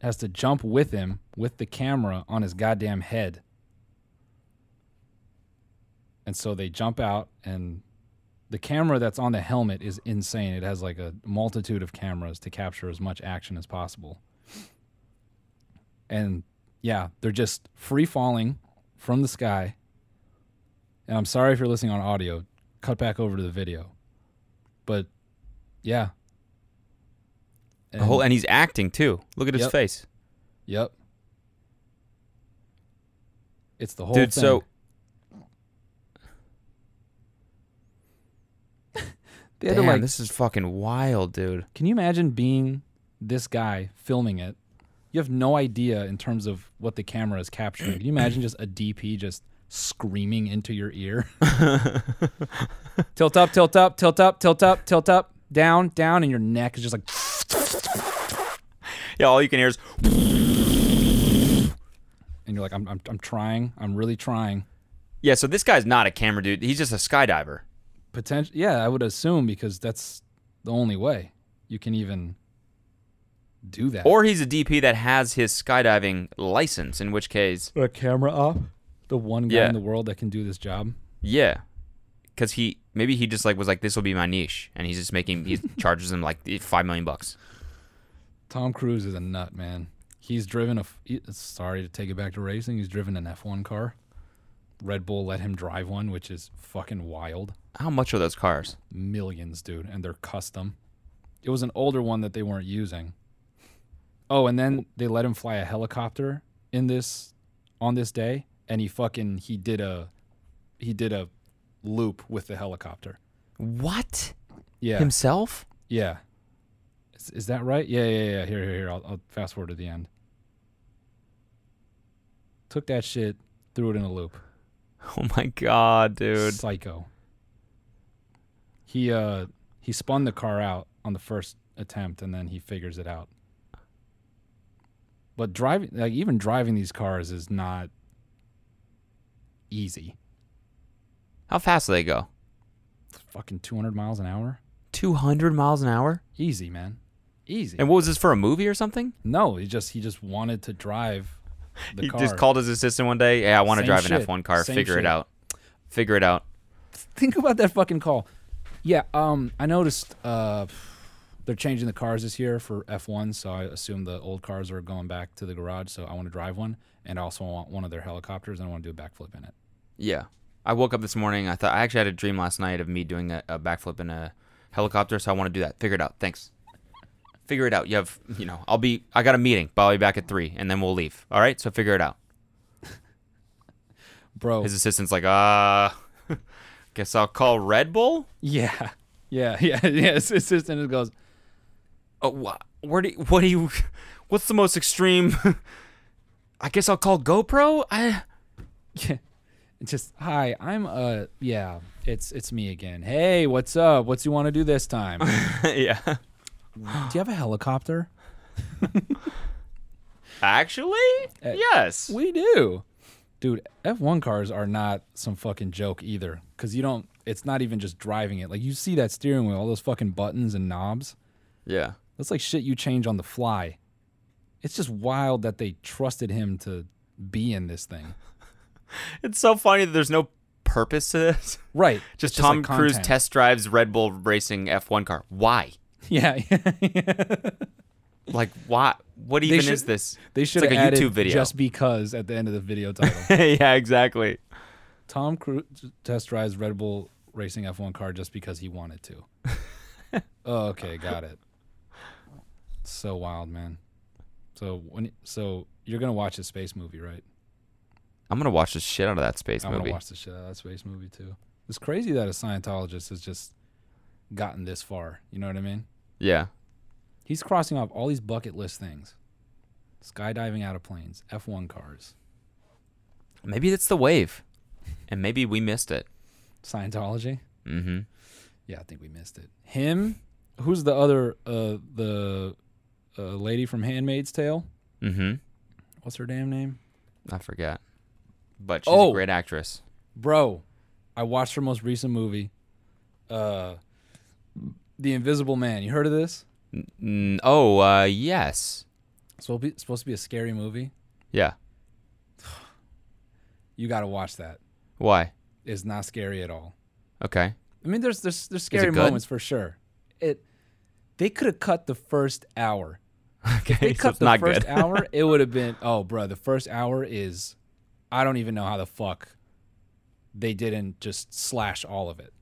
has 0.01 0.17
to 0.17 0.27
jump 0.27 0.63
with 0.63 0.91
him 0.91 1.19
with 1.37 1.57
the 1.57 1.65
camera 1.65 2.25
on 2.27 2.41
his 2.41 2.55
goddamn 2.55 3.01
head. 3.01 3.41
And 6.25 6.35
so 6.35 6.55
they 6.55 6.69
jump 6.69 6.99
out 6.99 7.29
and 7.43 7.81
the 8.51 8.59
camera 8.59 8.99
that's 8.99 9.17
on 9.17 9.31
the 9.31 9.39
helmet 9.39 9.81
is 9.81 10.01
insane. 10.03 10.53
It 10.53 10.61
has 10.61 10.83
like 10.83 10.99
a 10.99 11.13
multitude 11.23 11.81
of 11.81 11.93
cameras 11.93 12.37
to 12.39 12.49
capture 12.49 12.89
as 12.89 12.99
much 12.99 13.21
action 13.21 13.57
as 13.57 13.65
possible. 13.65 14.19
And 16.09 16.43
yeah, 16.81 17.07
they're 17.21 17.31
just 17.31 17.69
free 17.75 18.05
falling 18.05 18.59
from 18.97 19.21
the 19.21 19.29
sky. 19.29 19.75
And 21.07 21.17
I'm 21.17 21.23
sorry 21.23 21.53
if 21.53 21.59
you're 21.59 21.69
listening 21.69 21.93
on 21.93 22.01
audio, 22.01 22.45
cut 22.81 22.97
back 22.97 23.21
over 23.21 23.37
to 23.37 23.43
the 23.43 23.49
video. 23.49 23.91
But 24.85 25.05
yeah. 25.81 26.09
The 27.93 28.03
whole 28.03 28.21
and 28.21 28.33
he's 28.33 28.45
acting 28.49 28.91
too. 28.91 29.21
Look 29.37 29.47
at 29.47 29.53
his 29.53 29.67
face. 29.67 30.05
Yep. 30.65 30.91
It's 33.79 33.93
the 33.93 34.05
whole 34.05 34.15
Dude, 34.15 34.33
thing. 34.33 34.41
so 34.41 34.63
they 39.69 39.75
damn, 39.75 39.85
like 39.85 40.01
this 40.01 40.19
is 40.19 40.31
fucking 40.31 40.69
wild, 40.71 41.33
dude. 41.33 41.65
Can 41.75 41.85
you 41.85 41.93
imagine 41.93 42.31
being 42.31 42.81
this 43.19 43.47
guy 43.47 43.89
filming 43.95 44.39
it? 44.39 44.55
You 45.11 45.19
have 45.19 45.29
no 45.29 45.55
idea 45.55 46.05
in 46.05 46.17
terms 46.17 46.47
of 46.47 46.69
what 46.77 46.95
the 46.95 47.03
camera 47.03 47.39
is 47.39 47.49
capturing. 47.49 47.93
Can 47.93 48.01
you 48.01 48.11
imagine 48.11 48.41
just 48.41 48.55
a 48.59 48.65
DP 48.65 49.17
just 49.17 49.43
screaming 49.67 50.47
into 50.47 50.73
your 50.73 50.91
ear? 50.91 51.27
tilt 53.15 53.37
up, 53.37 53.51
tilt 53.51 53.75
up, 53.75 53.97
tilt 53.97 54.19
up, 54.19 54.39
tilt 54.39 54.63
up, 54.63 54.85
tilt 54.85 55.09
up, 55.09 55.33
down, 55.51 55.89
down, 55.89 56.23
and 56.23 56.29
your 56.29 56.39
neck 56.39 56.77
is 56.77 56.83
just 56.83 56.93
like 56.93 57.03
Yeah, 59.19 59.25
all 59.27 59.41
you 59.41 59.49
can 59.49 59.59
hear 59.59 59.67
is 59.67 59.77
and 62.51 62.55
you're 62.55 62.63
like, 62.63 62.73
I'm 62.73 62.87
I'm 62.87 63.01
I'm 63.07 63.17
trying. 63.17 63.73
I'm 63.77 63.95
really 63.95 64.15
trying. 64.15 64.65
Yeah, 65.21 65.35
so 65.35 65.47
this 65.47 65.63
guy's 65.63 65.85
not 65.85 66.07
a 66.07 66.11
camera 66.11 66.43
dude. 66.43 66.61
He's 66.61 66.77
just 66.77 66.91
a 66.91 66.95
skydiver. 66.95 67.61
Potential 68.11 68.53
yeah, 68.55 68.83
I 68.83 68.87
would 68.87 69.01
assume 69.01 69.45
because 69.45 69.79
that's 69.79 70.21
the 70.63 70.71
only 70.71 70.95
way 70.95 71.31
you 71.67 71.79
can 71.79 71.93
even 71.95 72.35
do 73.69 73.89
that. 73.91 74.05
Or 74.05 74.23
he's 74.23 74.41
a 74.41 74.45
DP 74.45 74.81
that 74.81 74.95
has 74.95 75.33
his 75.33 75.51
skydiving 75.53 76.27
license, 76.37 76.99
in 76.99 77.11
which 77.11 77.29
case, 77.29 77.71
a 77.75 77.87
camera 77.87 78.31
op. 78.31 78.57
The 79.07 79.17
one 79.17 79.47
guy 79.47 79.57
Yeah. 79.57 79.67
in 79.67 79.73
the 79.73 79.79
world 79.79 80.05
that 80.07 80.15
can 80.15 80.29
do 80.29 80.43
this 80.43 80.57
job. 80.57 80.93
yeah. 81.21 81.61
Cuz 82.37 82.53
he 82.53 82.77
maybe 82.93 83.15
he 83.17 83.27
just 83.27 83.43
like 83.45 83.57
was 83.57 83.67
like 83.67 83.81
this 83.81 83.95
will 83.95 84.01
be 84.03 84.13
my 84.13 84.25
niche 84.25 84.71
and 84.73 84.87
he's 84.87 84.97
just 84.97 85.11
making 85.13 85.45
he 85.45 85.57
charges 85.77 86.11
him 86.11 86.21
like 86.21 86.39
5 86.59 86.85
million 86.85 87.03
bucks. 87.05 87.37
Tom 88.49 88.73
Cruise 88.73 89.05
is 89.05 89.13
a 89.13 89.19
nut, 89.19 89.53
man. 89.55 89.87
He's 90.19 90.45
driven 90.45 90.77
a. 90.77 90.85
he- 91.03 91.21
Sorry 91.31 91.81
to 91.81 91.87
take 91.89 92.09
it 92.09 92.15
back 92.15 92.33
to 92.33 92.41
racing. 92.41 92.77
He's 92.77 92.87
driven 92.87 93.15
an 93.17 93.25
F1 93.25 93.63
car. 93.63 93.95
Red 94.81 95.05
Bull 95.05 95.25
let 95.25 95.39
him 95.41 95.55
drive 95.55 95.87
one, 95.89 96.09
which 96.09 96.31
is 96.31 96.49
fucking 96.55 97.03
wild. 97.03 97.53
How 97.79 97.89
much 97.89 98.13
are 98.13 98.19
those 98.19 98.35
cars? 98.35 98.75
Millions, 98.91 99.61
dude, 99.61 99.87
and 99.87 100.03
they're 100.03 100.13
custom. 100.15 100.75
It 101.41 101.49
was 101.49 101.63
an 101.63 101.71
older 101.73 102.01
one 102.01 102.21
that 102.21 102.33
they 102.33 102.43
weren't 102.43 102.65
using. 102.65 103.13
Oh, 104.29 104.47
and 104.47 104.57
then 104.59 104.85
they 104.97 105.07
let 105.07 105.25
him 105.25 105.33
fly 105.33 105.55
a 105.55 105.65
helicopter 105.65 106.41
in 106.71 106.87
this 106.87 107.33
on 107.79 107.95
this 107.95 108.11
day, 108.11 108.45
and 108.69 108.79
he 108.79 108.87
fucking 108.87 109.39
he 109.39 109.57
did 109.57 109.81
a 109.81 110.09
he 110.79 110.93
did 110.93 111.11
a 111.13 111.29
loop 111.83 112.23
with 112.29 112.47
the 112.47 112.55
helicopter. 112.55 113.19
What? 113.57 114.33
Yeah, 114.79 114.99
Himself? 114.99 115.65
yeah. 115.89 116.17
Is, 117.15 117.29
is 117.31 117.45
that 117.47 117.63
right? 117.63 117.87
Yeah, 117.87 118.05
yeah, 118.05 118.23
yeah. 118.31 118.45
Here, 118.45 118.63
here, 118.63 118.73
here. 118.75 118.89
I'll, 118.89 119.01
I'll 119.05 119.19
fast 119.29 119.53
forward 119.53 119.67
to 119.69 119.75
the 119.75 119.87
end. 119.87 120.07
Took 122.69 122.87
that 122.87 123.03
shit, 123.03 123.35
threw 123.75 123.91
it 123.91 123.95
in 123.95 124.03
a 124.03 124.11
loop. 124.11 124.35
Oh 125.17 125.25
my 125.35 125.47
god, 125.47 126.15
dude. 126.15 126.53
Psycho. 126.53 127.07
He 128.91 129.09
uh 129.11 129.45
he 129.79 129.93
spun 129.93 130.25
the 130.25 130.33
car 130.33 130.59
out 130.59 130.87
on 131.05 131.13
the 131.13 131.19
first 131.19 131.55
attempt 131.77 132.21
and 132.21 132.33
then 132.33 132.47
he 132.47 132.59
figures 132.59 132.97
it 132.97 133.07
out. 133.07 133.29
But 135.37 135.53
driving 135.53 135.89
like 135.93 136.11
even 136.11 136.37
driving 136.37 136.75
these 136.75 136.91
cars 136.91 137.31
is 137.31 137.49
not 137.49 137.89
easy. 139.69 140.17
How 141.47 141.59
fast 141.59 141.87
do 141.87 141.93
they 141.93 142.03
go? 142.03 142.27
Fucking 143.29 143.59
200 143.59 143.95
miles 143.95 144.19
an 144.19 144.25
hour? 144.25 144.59
200 144.91 145.53
miles 145.53 145.81
an 145.81 145.87
hour? 145.87 146.21
Easy, 146.37 146.69
man. 146.69 146.97
Easy. 147.47 147.77
And 147.79 147.87
what 147.87 147.95
was 147.97 148.07
this 148.07 148.17
for 148.17 148.31
a 148.33 148.35
movie 148.35 148.67
or 148.67 148.73
something? 148.73 149.13
no, 149.23 149.55
he 149.55 149.65
just 149.67 149.91
he 149.91 150.01
just 150.01 150.21
wanted 150.21 150.61
to 150.63 150.73
drive 150.73 151.37
the 151.95 152.03
he 152.03 152.09
car. 152.09 152.19
just 152.19 152.35
called 152.35 152.57
his 152.57 152.67
assistant 152.67 153.07
one 153.07 153.17
day. 153.17 153.43
Yeah, 153.43 153.57
I 153.57 153.61
want 153.61 153.79
to 153.79 153.85
drive 153.85 154.03
shit. 154.03 154.11
an 154.11 154.25
F1 154.25 154.43
car. 154.43 154.65
Same 154.65 154.75
Figure 154.75 154.95
shit. 154.95 155.05
it 155.05 155.07
out. 155.07 155.29
Figure 155.87 156.15
it 156.17 156.23
out. 156.23 156.43
think 156.91 157.37
about 157.37 157.55
that 157.57 157.71
fucking 157.71 158.01
call. 158.01 158.27
Yeah, 158.83 159.03
um, 159.13 159.51
I 159.59 159.65
noticed 159.67 160.15
uh, 160.23 160.65
they're 161.45 161.55
changing 161.55 161.87
the 161.87 161.93
cars 161.93 162.23
this 162.23 162.39
year 162.39 162.59
for 162.59 162.83
F1, 162.85 163.35
so 163.35 163.51
I 163.51 163.63
assume 163.63 164.05
the 164.05 164.19
old 164.19 164.41
cars 164.41 164.71
are 164.71 164.81
going 164.81 165.07
back 165.07 165.35
to 165.35 165.45
the 165.45 165.53
garage. 165.53 165.89
So 165.89 166.05
I 166.05 166.13
want 166.13 166.27
to 166.27 166.31
drive 166.31 166.57
one, 166.57 166.77
and 167.05 167.19
I 167.19 167.21
also 167.21 167.43
want 167.43 167.69
one 167.69 167.83
of 167.83 167.91
their 167.91 168.01
helicopters, 168.01 168.59
and 168.59 168.67
I 168.67 168.71
want 168.71 168.83
to 168.83 168.91
do 168.91 168.99
a 168.99 169.07
backflip 169.07 169.35
in 169.37 169.43
it. 169.43 169.53
Yeah. 169.97 170.23
I 170.65 170.73
woke 170.73 170.93
up 170.93 171.01
this 171.01 171.15
morning. 171.15 171.47
I 171.47 171.55
thought 171.55 171.73
I 171.73 171.79
actually 171.81 171.99
had 171.99 172.07
a 172.07 172.11
dream 172.11 172.37
last 172.37 172.59
night 172.59 172.79
of 172.79 172.87
me 172.87 173.03
doing 173.03 173.31
a, 173.31 173.43
a 173.47 173.59
backflip 173.59 173.99
in 173.99 174.09
a 174.09 174.33
helicopter, 174.71 175.17
so 175.19 175.31
I 175.31 175.35
want 175.35 175.47
to 175.47 175.53
do 175.53 175.59
that. 175.61 175.79
Figure 175.79 175.95
it 175.95 176.01
out. 176.01 176.15
Thanks. 176.19 176.51
Figure 177.47 177.67
it 177.67 177.73
out. 177.73 177.87
You 177.87 177.97
have, 177.97 178.19
you 178.37 178.45
know, 178.45 178.63
I'll 178.67 178.77
be. 178.77 179.03
I 179.13 179.23
got 179.23 179.35
a 179.35 179.39
meeting, 179.39 179.69
but 179.75 179.83
I'll 179.83 179.91
be 179.91 179.97
back 179.97 180.17
at 180.17 180.27
three, 180.27 180.53
and 180.55 180.69
then 180.69 180.79
we'll 180.79 180.93
leave. 180.93 181.25
All 181.31 181.39
right. 181.39 181.59
So 181.59 181.71
figure 181.71 181.95
it 181.95 182.01
out. 182.01 182.17
Bro, 184.35 184.63
His 184.63 184.73
assistant's 184.73 185.11
like, 185.11 185.23
uh, 185.23 185.89
guess 186.93 187.15
I'll 187.15 187.27
call 187.27 187.59
Red 187.59 187.91
Bull. 187.93 188.27
yeah, 188.41 188.91
yeah, 189.29 189.57
yeah, 189.61 189.79
yeah. 189.85 190.13
His 190.13 190.31
assistant 190.31 190.79
just 190.79 190.91
goes, 190.91 191.11
Oh, 192.21 192.29
wha- 192.29 192.57
where 192.81 193.01
do 193.01 193.09
you, 193.09 193.15
what 193.29 193.41
do 193.41 193.47
you? 193.47 193.69
What's 194.27 194.47
the 194.47 194.53
most 194.53 194.77
extreme? 194.77 195.35
I 196.61 196.69
guess 196.69 196.87
I'll 196.89 196.97
call 196.97 197.17
GoPro. 197.19 197.83
I. 197.89 198.23
yeah. 198.93 199.17
Just 199.83 200.13
hi, 200.19 200.55
I'm 200.59 200.85
uh, 200.85 201.25
yeah, 201.39 201.79
it's 202.05 202.31
it's 202.31 202.51
me 202.51 202.69
again. 202.69 203.01
Hey, 203.01 203.47
what's 203.47 203.75
up? 203.75 204.05
What's 204.05 204.25
you 204.25 204.31
want 204.31 204.45
to 204.45 204.51
do 204.51 204.63
this 204.63 204.85
time? 204.85 205.21
yeah. 205.63 205.97
do 206.05 206.81
you 207.13 207.17
have 207.19 207.27
a 207.29 207.33
helicopter? 207.33 208.07
Actually, 210.43 210.97
Uh, 211.43 211.53
yes. 211.53 212.09
We 212.09 212.31
do. 212.31 212.83
Dude, 213.41 213.67
F1 213.83 214.21
cars 214.21 214.49
are 214.51 214.65
not 214.67 215.01
some 215.13 215.35
fucking 215.35 215.71
joke 215.71 216.01
either. 216.03 216.41
Cause 216.57 216.73
you 216.75 216.81
don't 216.81 217.09
it's 217.25 217.43
not 217.43 217.61
even 217.61 217.79
just 217.79 217.97
driving 217.97 218.39
it. 218.39 218.49
Like 218.49 218.61
you 218.61 218.71
see 218.73 218.95
that 218.95 219.11
steering 219.11 219.45
wheel, 219.47 219.57
all 219.57 219.67
those 219.67 219.79
fucking 219.81 220.11
buttons 220.11 220.55
and 220.55 220.69
knobs. 220.69 221.15
yeah. 221.65 221.93
That's 222.17 222.29
like 222.31 222.39
shit 222.41 222.61
you 222.63 222.75
change 222.75 223.07
on 223.07 223.17
the 223.17 223.23
fly. 223.23 223.77
It's 224.61 224.75
just 224.75 224.89
wild 224.89 225.41
that 225.41 225.57
they 225.57 225.75
trusted 225.81 226.29
him 226.29 226.57
to 226.59 226.85
be 227.31 227.51
in 227.53 227.67
this 227.67 227.85
thing. 227.85 228.13
It's 229.23 229.39
so 229.39 229.55
funny 229.55 229.85
that 229.85 229.91
there's 229.91 230.11
no 230.11 230.27
purpose 230.65 231.11
to 231.11 231.17
this. 231.19 231.57
Right. 231.73 232.01
Just 232.17 232.33
It's 232.37 232.41
Tom 232.41 232.57
like 232.57 232.65
Cruise 232.65 232.91
content. 232.91 233.05
test 233.05 233.31
drives 233.31 233.69
Red 233.69 233.93
Bull 233.93 234.11
Racing 234.11 234.65
F1 234.67 235.05
car. 235.05 235.23
Why? 235.29 235.71
Yeah. 236.09 236.41
Like, 238.27 238.49
why? 238.67 238.95
What 239.27 239.43
even 239.43 239.61
should- 239.61 239.73
is 239.73 239.85
this? 239.85 240.17
they 240.33 240.45
should 240.45 240.61
like 240.61 240.71
have 240.71 240.93
a 240.93 240.97
YouTube 240.97 241.11
video. 241.11 241.33
just 241.33 241.55
because 241.57 242.13
at 242.13 242.27
the 242.27 242.35
end 242.35 242.47
of 242.47 242.53
the 242.53 242.59
video 242.59 242.91
title. 242.93 243.21
yeah, 243.29 243.73
exactly. 243.73 244.37
Tom 245.07 245.37
Cruise 245.37 245.63
test 246.03 246.27
drives 246.29 246.55
Red 246.57 246.77
Bull 246.77 247.09
racing 247.33 247.65
F1 247.65 247.93
car 247.93 248.13
just 248.13 248.31
because 248.31 248.59
he 248.59 248.69
wanted 248.69 249.03
to. 249.03 249.25
oh, 250.45 250.67
okay, 250.69 250.97
got 250.97 251.23
it. 251.23 251.39
So 252.83 253.15
wild, 253.15 253.49
man. 253.49 253.77
So 254.55 254.83
when 254.89 255.11
so 255.23 255.67
you're 255.85 255.99
gonna 255.99 256.13
watch 256.13 256.37
a 256.39 256.43
space 256.43 256.75
movie, 256.75 256.99
right? 256.99 257.23
I'm 258.29 258.37
gonna 258.37 258.49
watch 258.49 258.73
the 258.73 258.79
shit 258.79 259.07
out 259.07 259.17
of 259.17 259.23
that 259.23 259.37
space 259.37 259.65
I'm 259.65 259.71
movie. 259.71 259.83
gonna 259.83 259.93
watch 259.93 260.07
the 260.07 260.15
shit 260.15 260.33
out 260.33 260.41
of 260.41 260.47
that 260.49 260.57
space 260.57 260.85
movie 260.85 261.09
too. 261.09 261.35
It's 261.67 261.77
crazy 261.77 262.11
that 262.13 262.27
a 262.27 262.31
Scientologist 262.31 263.09
has 263.09 263.21
just 263.21 263.53
gotten 264.33 264.65
this 264.65 264.81
far. 264.81 265.21
You 265.31 265.39
know 265.39 265.47
what 265.47 265.57
I 265.57 265.61
mean? 265.61 265.85
Yeah. 266.19 266.47
He's 267.31 267.41
crossing 267.41 267.77
off 267.77 267.89
all 267.93 268.07
these 268.07 268.19
bucket 268.19 268.57
list 268.57 268.77
things. 268.77 269.15
Skydiving 270.03 270.61
out 270.65 270.75
of 270.75 270.83
planes, 270.83 271.23
F1 271.31 271.69
cars, 271.69 272.13
Maybe 273.45 273.69
it's 273.71 273.87
the 273.87 273.95
wave, 273.95 274.43
and 275.07 275.21
maybe 275.21 275.45
we 275.45 275.61
missed 275.61 275.91
it. 275.91 276.07
Scientology. 276.61 277.39
Mm-hmm. 277.65 277.99
Yeah, 278.67 278.79
I 278.81 278.83
think 278.83 279.01
we 279.01 279.07
missed 279.07 279.37
it. 279.37 279.49
Him, 279.63 280.17
who's 280.59 280.83
the 280.83 280.93
other 280.93 281.37
uh 281.45 281.77
the 281.95 282.53
uh, 283.17 283.21
lady 283.21 283.65
from 283.65 283.83
Handmaid's 283.83 284.33
Tale? 284.33 284.65
Mm-hmm. 285.01 285.35
What's 286.03 286.17
her 286.17 286.25
damn 286.25 286.49
name? 286.49 286.79
I 287.31 287.37
forget, 287.37 287.79
but 288.59 288.83
she's 288.83 288.93
Oh. 288.93 289.11
a 289.11 289.13
great 289.13 289.29
actress. 289.29 289.81
Bro, 290.17 290.63
I 291.15 291.23
watched 291.23 291.55
her 291.55 291.61
most 291.61 291.81
recent 291.81 292.11
movie. 292.11 292.51
Uh 293.29 293.75
The 294.99 295.13
Invisible 295.13 295.55
Man. 295.55 295.81
You 295.81 295.91
heard 295.91 296.05
of 296.05 296.11
this? 296.11 296.43
Mm, 296.73 297.39
oh, 297.43 297.79
uh, 297.79 298.03
yes. 298.03 298.85
So 299.39 299.59
it's 299.61 299.83
supposed 299.83 300.01
to 300.01 300.05
be 300.05 300.13
a 300.13 300.17
scary 300.17 300.53
movie. 300.53 300.91
Yeah. 301.31 301.53
You 303.77 303.87
got 303.87 304.01
to 304.01 304.07
watch 304.07 304.35
that. 304.37 304.59
Why? 304.99 305.31
It's 305.65 305.83
not 305.83 306.05
scary 306.05 306.43
at 306.43 306.51
all. 306.51 306.75
Okay. 307.25 307.55
I 307.83 307.87
mean, 307.87 308.01
there's 308.01 308.21
there's 308.21 308.47
there's 308.47 308.61
scary 308.61 308.91
moments 308.91 309.25
for 309.25 309.39
sure. 309.39 309.77
It 310.19 310.43
they 311.17 311.29
could 311.29 311.47
have 311.47 311.59
cut 311.59 311.87
the 311.87 311.95
first 311.95 312.45
hour. 312.55 312.99
Okay. 313.61 313.77
They 313.81 313.93
so 313.95 314.01
cut 314.03 314.09
it's 314.09 314.19
the 314.19 314.37
first 314.37 314.61
good. 314.61 314.65
hour. 314.69 315.07
It 315.11 315.23
would 315.23 315.39
have 315.39 315.49
been 315.49 315.75
oh, 315.81 316.03
bro. 316.03 316.27
The 316.27 316.35
first 316.35 316.67
hour 316.67 317.03
is 317.03 317.55
I 318.11 318.23
don't 318.23 318.37
even 318.37 318.53
know 318.53 318.65
how 318.65 318.77
the 318.77 318.85
fuck 318.85 319.29
they 320.35 320.53
didn't 320.53 320.99
just 320.99 321.33
slash 321.33 321.83
all 321.83 322.09
of 322.11 322.19
it. 322.19 322.33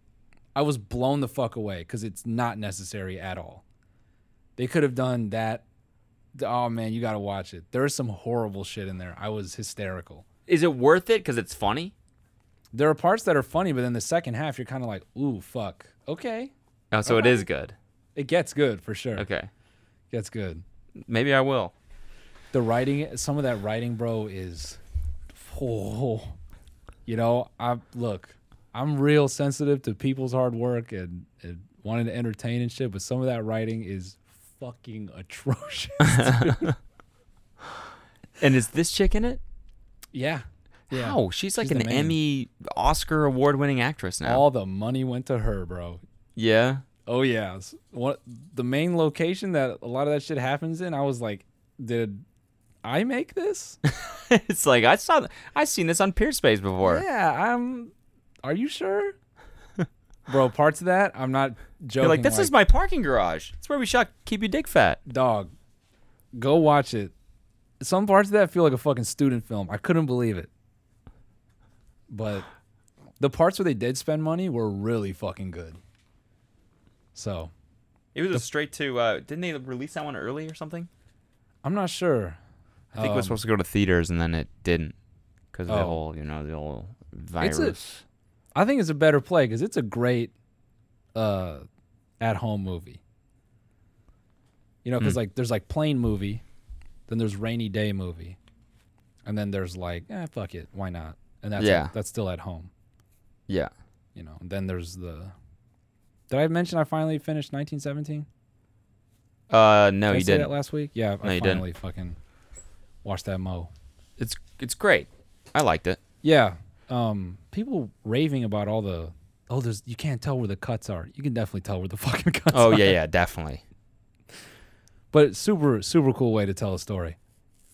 I 0.55 0.61
was 0.61 0.77
blown 0.77 1.21
the 1.21 1.29
fuck 1.29 1.55
away 1.55 1.79
because 1.79 2.03
it's 2.03 2.25
not 2.25 2.57
necessary 2.57 3.17
at 3.17 3.37
all. 3.37 3.63
They 4.59 4.67
could 4.67 4.83
have 4.83 4.93
done 4.93 5.29
that. 5.29 5.63
Oh 6.43 6.67
man, 6.67 6.91
you 6.91 6.99
got 6.99 7.13
to 7.13 7.19
watch 7.19 7.53
it. 7.53 7.63
There 7.71 7.85
is 7.85 7.95
some 7.95 8.09
horrible 8.09 8.65
shit 8.65 8.89
in 8.89 8.97
there. 8.97 9.15
I 9.17 9.29
was 9.29 9.55
hysterical. 9.55 10.25
Is 10.47 10.63
it 10.63 10.75
worth 10.75 11.09
it 11.09 11.19
because 11.19 11.37
it's 11.37 11.53
funny? 11.53 11.93
There 12.73 12.89
are 12.89 12.93
parts 12.93 13.23
that 13.23 13.37
are 13.37 13.41
funny, 13.43 13.71
but 13.71 13.81
then 13.83 13.93
the 13.93 14.01
second 14.01 14.33
half, 14.33 14.57
you're 14.59 14.65
kind 14.65 14.83
of 14.83 14.89
like, 14.89 15.03
ooh, 15.17 15.39
fuck. 15.39 15.85
Okay, 16.09 16.51
Oh, 16.91 16.99
so 17.01 17.17
it 17.17 17.25
is 17.25 17.45
good. 17.45 17.73
it 18.17 18.27
gets 18.27 18.53
good 18.53 18.81
for 18.81 18.93
sure. 18.93 19.17
Okay. 19.19 19.49
gets 20.11 20.29
good. 20.29 20.61
Maybe 21.07 21.33
I 21.33 21.39
will. 21.39 21.71
the 22.51 22.61
writing 22.61 23.15
some 23.15 23.37
of 23.37 23.43
that 23.43 23.61
writing 23.63 23.95
bro 23.95 24.27
is 24.27 24.77
oh, 25.61 26.21
you 27.05 27.15
know 27.15 27.49
i 27.59 27.77
look 27.95 28.35
i'm 28.73 28.97
real 28.99 29.27
sensitive 29.27 29.81
to 29.83 29.93
people's 29.93 30.33
hard 30.33 30.53
work 30.55 30.91
and, 30.91 31.25
and 31.43 31.61
wanting 31.83 32.05
to 32.07 32.15
entertain 32.15 32.61
and 32.61 32.71
shit 32.71 32.91
but 32.91 33.01
some 33.01 33.19
of 33.19 33.25
that 33.27 33.43
writing 33.45 33.83
is 33.83 34.17
fucking 34.59 35.09
atrocious 35.15 35.91
And 38.41 38.55
is 38.55 38.69
this 38.69 38.91
chick 38.91 39.15
in 39.15 39.25
it? 39.25 39.39
yeah 40.11 40.41
yeah 40.89 41.05
How? 41.05 41.29
She's 41.29 41.55
like 41.57 41.67
She's 41.67 41.77
an. 41.77 41.87
Emmy, 41.89 42.49
Oscar 42.75 43.25
award-winning 43.25 43.79
actress 43.79 44.19
now. 44.19 44.35
all 44.37 44.49
the 44.49 44.65
money 44.65 45.03
went 45.03 45.25
to 45.27 45.39
her 45.39 45.65
bro 45.65 45.99
yeah. 46.35 46.77
oh 47.07 47.21
yeah 47.21 47.59
what 47.91 48.21
the 48.55 48.63
main 48.63 48.97
location 48.97 49.51
that 49.51 49.77
a 49.81 49.87
lot 49.87 50.07
of 50.07 50.13
that 50.13 50.23
shit 50.23 50.37
happens 50.37 50.81
in 50.81 50.93
i 50.95 51.01
was 51.01 51.21
like 51.21 51.45
did 51.83 52.23
i 52.83 53.03
make 53.03 53.33
this 53.35 53.77
it's 54.31 54.65
like 54.65 54.83
I 54.83 54.95
saw. 54.95 55.25
I 55.55 55.65
seen 55.65 55.87
this 55.87 55.99
on 55.99 56.13
Peerspace 56.13 56.61
before. 56.61 57.01
Yeah, 57.03 57.31
I'm. 57.53 57.91
Are 58.43 58.53
you 58.53 58.67
sure, 58.67 59.13
bro? 60.31 60.49
Parts 60.49 60.81
of 60.81 60.85
that 60.85 61.11
I'm 61.15 61.31
not 61.31 61.53
joking. 61.85 62.03
You're 62.03 62.09
like, 62.09 62.21
this 62.23 62.39
is 62.39 62.51
my 62.51 62.63
parking 62.63 63.01
garage. 63.01 63.51
It's 63.53 63.69
where 63.69 63.79
we 63.79 63.85
shot 63.85 64.09
Keep 64.25 64.41
Your 64.41 64.49
Dick 64.49 64.67
Fat. 64.67 64.99
dog. 65.07 65.49
Go 66.37 66.55
watch 66.57 66.93
it. 66.93 67.11
Some 67.81 68.05
parts 68.05 68.29
of 68.29 68.33
that 68.33 68.51
feel 68.51 68.63
like 68.63 68.73
a 68.73 68.77
fucking 68.77 69.05
student 69.05 69.45
film. 69.45 69.67
I 69.71 69.77
couldn't 69.77 70.05
believe 70.05 70.37
it. 70.37 70.49
But 72.09 72.43
the 73.19 73.29
parts 73.29 73.59
where 73.59 73.63
they 73.63 73.73
did 73.73 73.97
spend 73.97 74.23
money 74.23 74.49
were 74.49 74.69
really 74.69 75.13
fucking 75.13 75.51
good. 75.51 75.75
So 77.13 77.51
It 78.15 78.21
was 78.23 78.35
a 78.35 78.39
straight 78.39 78.71
to. 78.73 78.99
Uh, 78.99 79.13
didn't 79.19 79.41
they 79.41 79.53
release 79.53 79.93
that 79.93 80.03
one 80.05 80.15
early 80.15 80.47
or 80.49 80.53
something? 80.55 80.87
I'm 81.63 81.73
not 81.73 81.89
sure. 81.89 82.37
I 82.93 83.01
think 83.01 83.11
it 83.13 83.15
was 83.15 83.25
Um, 83.25 83.27
supposed 83.37 83.41
to 83.43 83.47
go 83.47 83.55
to 83.55 83.63
theaters 83.63 84.09
and 84.09 84.19
then 84.19 84.33
it 84.33 84.47
didn't 84.63 84.95
because 85.51 85.67
of 85.69 85.75
the 85.75 85.81
Oh. 85.83 85.85
whole, 85.85 86.17
you 86.17 86.23
know, 86.23 86.45
the 86.45 86.53
whole 86.53 86.89
It's 87.13 87.29
a- 87.29 87.33
virus. 87.33 88.03
I 88.55 88.65
think 88.65 88.79
it's 88.81 88.89
a 88.89 88.93
better 88.95 89.21
play 89.21 89.45
because 89.45 89.61
it's 89.61 89.77
a 89.77 89.81
great 89.81 90.31
uh, 91.19 91.59
at 92.21 92.37
home 92.37 92.63
movie. 92.63 93.01
You 94.83 94.91
know, 94.91 94.99
because 94.99 95.13
Hmm. 95.13 95.19
like 95.19 95.35
there's 95.35 95.51
like 95.51 95.67
plain 95.67 95.99
movie, 95.99 96.41
then 97.07 97.17
there's 97.17 97.35
rainy 97.35 97.69
day 97.69 97.91
movie, 97.93 98.37
and 99.25 99.37
then 99.37 99.51
there's 99.51 99.75
like 99.77 100.05
eh, 100.09 100.25
fuck 100.31 100.55
it, 100.55 100.67
why 100.71 100.89
not? 100.89 101.15
And 101.43 101.51
that's 101.53 101.65
Yeah. 101.65 101.89
that's 101.93 102.09
still 102.09 102.29
at 102.29 102.39
home. 102.39 102.71
yeah. 103.47 103.69
You 104.15 104.23
know, 104.23 104.37
and 104.41 104.49
then 104.49 104.67
there's 104.67 104.95
the. 104.97 105.31
Did 106.29 106.39
I 106.39 106.47
mention 106.47 106.77
I 106.77 106.83
finally 106.83 107.17
finished 107.19 107.53
1917? 107.53 108.25
Uh, 109.49 109.91
no, 109.93 110.07
Did 110.09 110.15
I 110.15 110.17
you 110.19 110.23
didn't. 110.25 110.41
that 110.41 110.49
last 110.49 110.73
week. 110.73 110.91
Yeah, 110.93 111.15
No, 111.15 111.29
I 111.29 111.33
you 111.35 111.41
didn't. 111.41 111.57
finally 111.57 111.73
fucking 111.73 112.15
watched 113.03 113.25
that 113.25 113.37
mo. 113.39 113.69
It's 114.17 114.35
it's 114.59 114.75
great. 114.75 115.07
I 115.55 115.61
liked 115.61 115.87
it. 115.87 115.99
Yeah. 116.21 116.55
Um, 116.89 117.37
people 117.51 117.89
raving 118.03 118.43
about 118.43 118.67
all 118.67 118.81
the 118.81 119.11
oh, 119.49 119.61
there's 119.61 119.81
you 119.85 119.95
can't 119.95 120.21
tell 120.21 120.37
where 120.37 120.47
the 120.47 120.55
cuts 120.55 120.89
are. 120.89 121.09
You 121.13 121.23
can 121.23 121.33
definitely 121.33 121.61
tell 121.61 121.79
where 121.79 121.87
the 121.87 121.97
fucking 122.07 122.33
cuts 122.33 122.55
Oh 122.55 122.71
are. 122.71 122.77
yeah, 122.77 122.91
yeah, 122.91 123.05
definitely. 123.07 123.63
But 125.11 125.35
super 125.35 125.81
super 125.81 126.13
cool 126.13 126.33
way 126.33 126.45
to 126.45 126.53
tell 126.53 126.73
a 126.73 126.79
story. 126.79 127.17